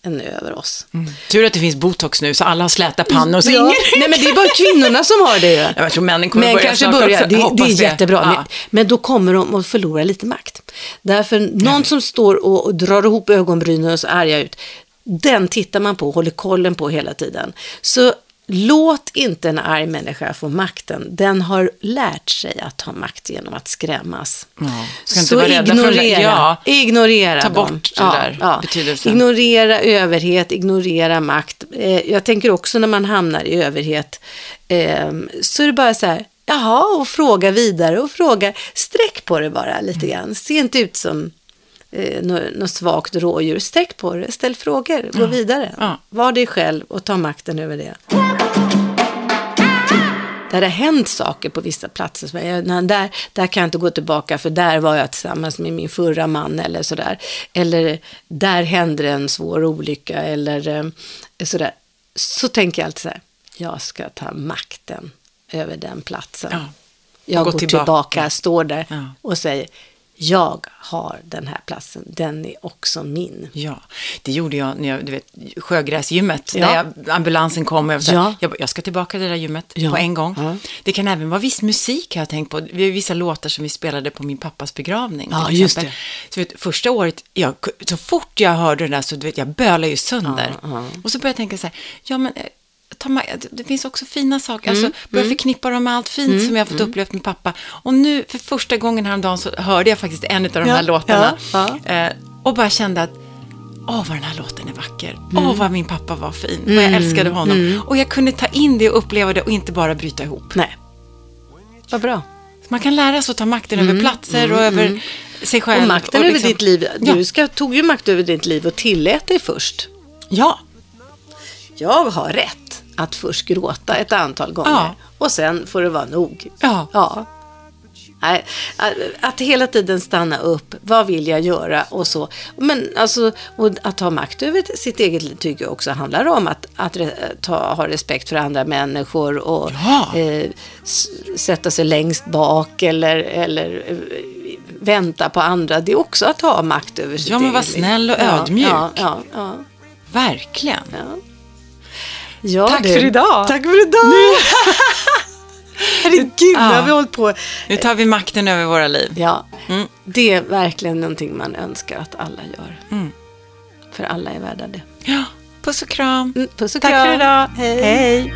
än 0.03 0.21
över 0.21 0.57
oss. 0.57 0.85
Tur 1.29 1.45
att 1.45 1.53
det 1.53 1.59
finns 1.59 1.75
botox 1.75 2.21
nu 2.21 2.33
så 2.33 2.43
alla 2.43 2.63
har 2.63 2.69
släta 2.69 3.03
pannor. 3.03 3.41
Så 3.41 3.51
Ja. 3.51 3.59
ingen... 3.59 3.73
Nej, 3.99 4.09
men 4.09 4.19
det 4.19 4.29
är 4.29 4.35
bara 4.35 4.47
kvinnorna 4.49 5.03
som 5.03 5.19
har 5.21 5.39
det. 5.39 5.51
ju. 5.51 5.57
Ja, 5.57 5.69
Jag 5.77 5.91
tror 5.91 6.03
männen 6.03 6.29
kommer 6.29 6.45
Men 6.45 6.55
börja 6.55 6.67
kanske 6.67 6.85
snart 6.85 7.01
börja, 7.01 7.17
också. 7.25 7.55
det, 7.55 7.63
det 7.65 7.71
är 7.71 7.81
jättebra. 7.81 8.21
Ja. 8.23 8.31
Men, 8.35 8.45
men 8.69 8.87
då 8.87 8.97
kommer 8.97 9.33
de 9.33 9.55
att 9.55 9.67
förlora 9.67 10.03
lite 10.03 10.25
makt. 10.25 10.61
Därför 11.01 11.39
någon 11.53 11.85
som 11.85 12.01
står 12.01 12.45
och, 12.45 12.65
och 12.65 12.75
drar 12.75 13.03
ihop 13.05 13.29
ögonbrynen 13.29 13.91
och 13.93 13.99
så 13.99 14.07
arga 14.07 14.39
ut, 14.39 14.55
den 15.03 15.47
tittar 15.47 15.79
man 15.79 15.95
på 15.95 16.07
och 16.07 16.15
håller 16.15 16.31
kollen 16.31 16.75
på 16.75 16.89
hela 16.89 17.13
tiden. 17.13 17.53
Så 17.81 18.13
låt 18.47 19.11
inte 19.13 19.49
en 19.49 19.59
arg 19.59 19.85
människa 19.87 20.33
få 20.33 20.49
makten. 20.49 21.07
Den 21.11 21.41
har 21.41 21.71
lärt 21.81 22.29
sig 22.29 22.59
att 22.59 22.81
ha 22.81 22.93
makt 22.93 23.29
genom 23.29 23.53
att 23.53 23.67
skrämmas. 23.67 24.47
Ja, 24.59 24.85
Så 25.05 25.41
ignorera, 25.45 26.21
ja. 26.21 26.57
ignorera 26.65 27.41
Ta 27.41 27.49
dem. 27.49 27.73
bort 27.73 27.91
det 27.95 28.03
där 28.03 28.61
betydelsen. 28.61 29.11
Ignorera 29.11 29.79
överhet, 29.81 30.51
ignorera 30.51 31.19
makt. 31.19 31.63
Eh, 31.73 32.11
jag 32.11 32.23
tänker 32.23 32.49
också 32.51 32.79
när 32.79 32.87
man 32.87 33.05
hamnar 33.05 33.43
i 33.43 33.63
överhet, 33.63 34.19
eh, 34.67 35.11
så 35.41 35.63
är 35.63 35.67
det 35.67 35.73
bara 35.73 35.93
så 35.93 36.05
här, 36.05 36.25
jaha, 36.45 36.83
och 36.99 37.07
fråga 37.07 37.51
vidare 37.51 37.99
och 37.99 38.11
fråga, 38.11 38.53
sträck 38.73 39.25
på 39.25 39.39
det 39.39 39.49
bara 39.49 39.81
lite 39.81 40.07
grann. 40.07 40.35
Se 40.35 40.53
inte 40.53 40.79
ut 40.79 40.95
som 40.95 41.31
eh, 41.91 42.21
något, 42.23 42.41
något 42.55 42.71
svagt 42.71 43.15
rådjur. 43.15 43.59
Sträck 43.59 43.97
på 43.97 44.13
det, 44.15 44.31
ställ 44.31 44.55
frågor, 44.55 45.09
gå 45.13 45.25
vidare. 45.25 45.75
Ja. 45.79 45.97
Var 46.09 46.31
dig 46.31 46.47
själv 46.47 46.83
och 46.87 47.03
ta 47.03 47.17
makten 47.17 47.59
över 47.59 47.77
det. 47.77 47.95
Där 50.51 50.61
det 50.61 50.67
har 50.67 50.71
hänt 50.71 51.07
saker 51.07 51.49
på 51.49 51.61
vissa 51.61 51.87
platser. 51.87 52.27
Så 52.27 52.37
jag, 52.37 52.65
där, 52.87 53.09
där 53.33 53.47
kan 53.47 53.61
jag 53.61 53.67
inte 53.67 53.77
gå 53.77 53.89
tillbaka 53.89 54.37
för 54.37 54.49
där 54.49 54.79
var 54.79 54.95
jag 54.95 55.11
tillsammans 55.11 55.59
med 55.59 55.73
min 55.73 55.89
förra 55.89 56.27
man 56.27 56.59
eller 56.59 56.83
sådär. 56.83 57.17
Eller 57.53 57.99
där 58.27 58.63
hände 58.63 59.09
en 59.09 59.29
svår 59.29 59.65
olycka 59.65 60.21
eller 60.21 60.67
eh, 60.67 61.45
sådär. 61.45 61.71
Så 62.15 62.47
tänker 62.47 62.81
jag 62.81 62.85
alltid 62.87 63.01
så 63.01 63.09
här, 63.09 63.21
jag 63.57 63.81
ska 63.81 64.09
ta 64.09 64.31
makten 64.33 65.11
över 65.51 65.77
den 65.77 66.01
platsen. 66.01 66.49
Ja. 66.53 66.65
Jag 67.25 67.45
gå 67.45 67.51
går 67.51 67.59
tillbaka. 67.59 67.83
tillbaka, 67.85 68.29
står 68.29 68.63
där 68.63 68.85
Ja. 68.89 69.05
och 69.21 69.37
säger, 69.37 69.67
jag 70.15 70.65
har 70.69 71.19
den 71.23 71.47
här 71.47 71.59
platsen, 71.65 72.03
den 72.07 72.45
är 72.45 72.65
också 72.65 73.03
min. 73.03 73.49
Ja, 73.53 73.81
det 74.21 74.31
gjorde 74.31 74.57
jag 74.57 74.77
när 74.79 74.89
jag, 74.89 75.05
du 75.05 75.11
vet, 75.11 75.25
sjögräsgymmet, 75.57 76.51
Ja. 76.55 76.67
där 76.67 76.75
jag, 76.75 77.09
ambulansen 77.09 77.65
kom 77.65 77.89
och 77.89 77.95
jag, 77.95 78.01
Ja. 78.01 78.35
jag, 78.39 78.55
jag 78.59 78.69
ska 78.69 78.81
tillbaka 78.81 79.11
till 79.11 79.19
det 79.21 79.27
där 79.27 79.35
gymmet 79.35 79.71
Ja. 79.75 79.89
på 79.91 79.97
en 79.97 80.13
gång. 80.13 80.35
Ja. 80.37 80.55
Det 80.83 80.91
kan 80.91 81.07
även 81.07 81.29
vara 81.29 81.39
viss 81.39 81.61
musik 81.61 82.15
har 82.15 82.21
jag 82.21 82.29
tänkt 82.29 82.49
på. 82.49 82.61
Vi 82.73 82.83
har 82.85 82.91
vissa 82.91 83.13
låtar 83.13 83.49
som 83.49 83.63
vi 83.63 83.69
spelade 83.69 84.09
på 84.11 84.23
min 84.23 84.37
pappas 84.37 84.73
begravning. 84.73 85.29
Ja, 85.31 85.51
just 85.51 85.77
exempel. 85.77 85.93
Så 86.29 86.39
vet, 86.39 86.59
första 86.61 86.91
året, 86.91 87.23
jag, 87.33 87.55
så 87.87 87.97
fort 87.97 88.39
jag 88.39 88.51
hörde 88.51 88.83
den 88.83 88.91
där 88.91 89.01
så 89.01 89.15
du 89.15 89.27
vet, 89.27 89.37
jag 89.37 89.47
bölade 89.47 89.87
ju 89.87 89.97
sönder. 89.97 90.55
Och 91.03 91.11
så 91.11 91.17
började 91.19 91.29
jag 91.29 91.35
tänka 91.35 91.57
så 91.57 91.67
här, 91.67 91.75
ja 92.03 92.17
men 92.17 92.33
eh, 92.35 92.43
ta 93.03 93.21
det- 93.51 93.63
finns 93.63 93.85
också 93.85 94.05
fina 94.05 94.39
saker. 94.39 94.71
Mm, 94.71 94.85
Alltså, 94.85 94.99
börja 95.09 95.25
förknippa 95.29 95.69
dem 95.69 95.83
med 95.83 95.93
allt 95.95 96.09
fint 96.09 96.45
som 96.45 96.55
jag 96.55 96.65
har 96.65 96.71
fått 96.71 96.81
uppleva 96.81 97.07
med 97.11 97.23
pappa. 97.23 97.53
Och 97.61 97.93
nu 97.93 98.25
för 98.27 98.37
första 98.37 98.77
gången 98.77 99.05
häromdagen 99.05 99.37
så 99.37 99.49
hörde 99.57 99.89
jag 99.89 99.99
faktiskt 99.99 100.23
en 100.23 100.45
av 100.45 100.51
de 100.51 100.59
Ja, 100.67 100.75
här 100.75 100.83
låtarna. 100.83 101.37
ja, 101.53 101.79
Eh, 101.85 102.11
och 102.43 102.53
bara 102.53 102.69
kände 102.69 103.01
att, 103.01 103.09
åh 103.87 103.95
vad 104.07 104.17
den 104.17 104.23
här 104.23 104.37
låten 104.37 104.67
är 104.67 104.73
vacker. 104.73 105.13
Mm. 105.31 105.47
Åh 105.47 105.55
vad 105.55 105.71
min 105.71 105.85
pappa 105.85 106.15
var 106.15 106.31
fin. 106.31 106.59
Vad 106.65 106.75
jag 106.83 106.93
älskade 106.93 107.29
honom. 107.29 107.81
Och 107.87 107.97
jag 107.97 108.09
kunde 108.09 108.31
ta 108.31 108.45
in 108.45 108.77
det 108.77 108.89
och 108.89 108.97
uppleva 108.97 109.33
det 109.33 109.41
och 109.41 109.51
inte 109.51 109.71
bara 109.71 109.95
bryta 109.95 110.23
ihop. 110.23 110.55
Nej, 110.55 110.77
vad 111.89 112.01
bra. 112.01 112.21
Man 112.69 112.79
kan 112.79 112.95
lära 112.95 113.21
sig 113.21 113.31
att 113.33 113.37
ta 113.37 113.45
makten 113.45 113.79
över 113.79 113.99
platser 113.99 114.51
och 114.51 114.61
över 114.61 115.01
sig 115.43 115.61
själv. 115.61 115.77
Mm, 115.77 115.89
Och 115.89 115.95
makten 115.95 116.19
och 116.21 116.25
över 116.25 116.33
liksom- 116.33 116.51
ditt 116.51 116.61
liv, 116.61 116.87
Ja. 117.01 117.13
du 117.13 117.25
ska, 117.25 117.47
tog 117.47 117.75
ju 117.75 117.83
makt 117.83 118.09
över 118.09 118.23
ditt 118.23 118.45
liv 118.45 118.65
och 118.67 118.75
tillät 118.75 119.27
dig 119.27 119.39
först. 119.39 119.87
Ja, 120.29 120.59
Jag 121.77 122.05
har 122.09 122.29
rätt 122.29 122.80
att 122.97 123.15
först 123.15 123.45
gråta 123.45 123.95
ett 123.95 124.11
antal 124.11 124.53
gånger 124.53 124.69
Ja. 124.71 124.95
och 125.17 125.31
sen 125.31 125.67
får 125.67 125.81
det 125.81 125.89
vara 125.89 126.05
nog. 126.05 126.47
Ja. 126.59 126.87
ja. 126.93 127.25
Att- 129.21 129.39
hela 129.41 129.67
tiden 129.67 130.01
stanna 130.01 130.37
upp, 130.37 130.75
vad 130.81 131.07
vill 131.07 131.27
jag 131.27 131.41
göra 131.41 131.83
och 131.89 132.07
så. 132.07 132.27
Men 132.57 132.89
alltså, 132.97 133.31
att 133.83 133.99
ha 133.99 134.09
makt 134.09 134.41
över 134.41 134.77
sitt 134.77 134.99
eget 134.99 135.21
liv 135.21 135.35
tycker 135.35 135.65
jag 135.65 135.71
också 135.71 135.91
handlar 135.91 136.25
om 136.25 136.47
att, 136.47 136.65
att 136.75 136.97
ta, 137.41 137.73
ha 137.73 137.87
respekt 137.87 138.29
för 138.29 138.35
andra 138.35 138.65
människor 138.65 139.37
och 139.37 139.71
Ja. 139.85 140.17
eh, 140.19 140.49
sätta 141.35 141.71
sig 141.71 141.85
längst 141.85 142.25
bak 142.25 142.83
eller, 142.83 143.17
eller 143.17 143.83
eh, 143.87 143.97
vänta 144.79 145.29
på 145.29 145.39
andra. 145.39 145.79
Det 145.81 145.91
är 145.91 145.99
också 145.99 146.25
att 146.25 146.41
ha 146.41 146.61
makt 146.61 146.99
över 146.99 147.17
sitt 147.17 147.29
Ja, 147.29 147.39
men 147.39 147.43
eget 147.43 147.53
var 147.53 147.61
liv. 147.61 147.83
snäll 147.83 148.09
och 148.09 148.19
ödmjuk. 148.19 148.67
Ja, 148.71 148.89
ja, 149.33 149.53
verkligen. 150.11 150.83
Ja. 152.41 152.67
Tack 152.67 152.83
du. 152.83 152.93
för 152.93 153.05
idag. 153.05 153.47
Tack 153.47 153.63
för 153.63 153.87
idag. 153.87 154.01
Herregud, 156.03 156.31
nu 156.41 156.55
har 156.59 156.73
Ja. 156.75 156.81
vi 156.85 156.91
hållit 156.91 157.11
på. 157.11 157.33
Nu 157.69 157.77
tar 157.77 157.95
vi 157.95 158.05
makten 158.05 158.47
över 158.47 158.65
våra 158.65 158.87
liv. 158.87 159.13
Ja, 159.15 159.45
Mm. 159.67 159.87
det 160.03 160.33
är 160.33 160.41
verkligen 160.41 160.99
någonting 160.99 161.37
man 161.37 161.55
önskar 161.55 161.97
att 161.99 162.15
alla 162.15 162.41
gör. 162.57 162.79
Mm. 162.91 163.11
För 163.91 164.03
alla 164.03 164.31
är 164.31 164.39
värda 164.39 164.67
det. 164.67 164.81
Ja, 165.03 165.23
puss 165.61 165.81
och 165.81 165.89
kram. 165.89 166.33
Mm, 166.35 166.47
Puss 166.57 166.75
och 166.75 166.81
Tack 166.81 166.91
kram. 166.91 167.07
för 167.07 167.13
idag. 167.13 167.49
Hej. 167.57 167.81
Hej. 167.81 168.33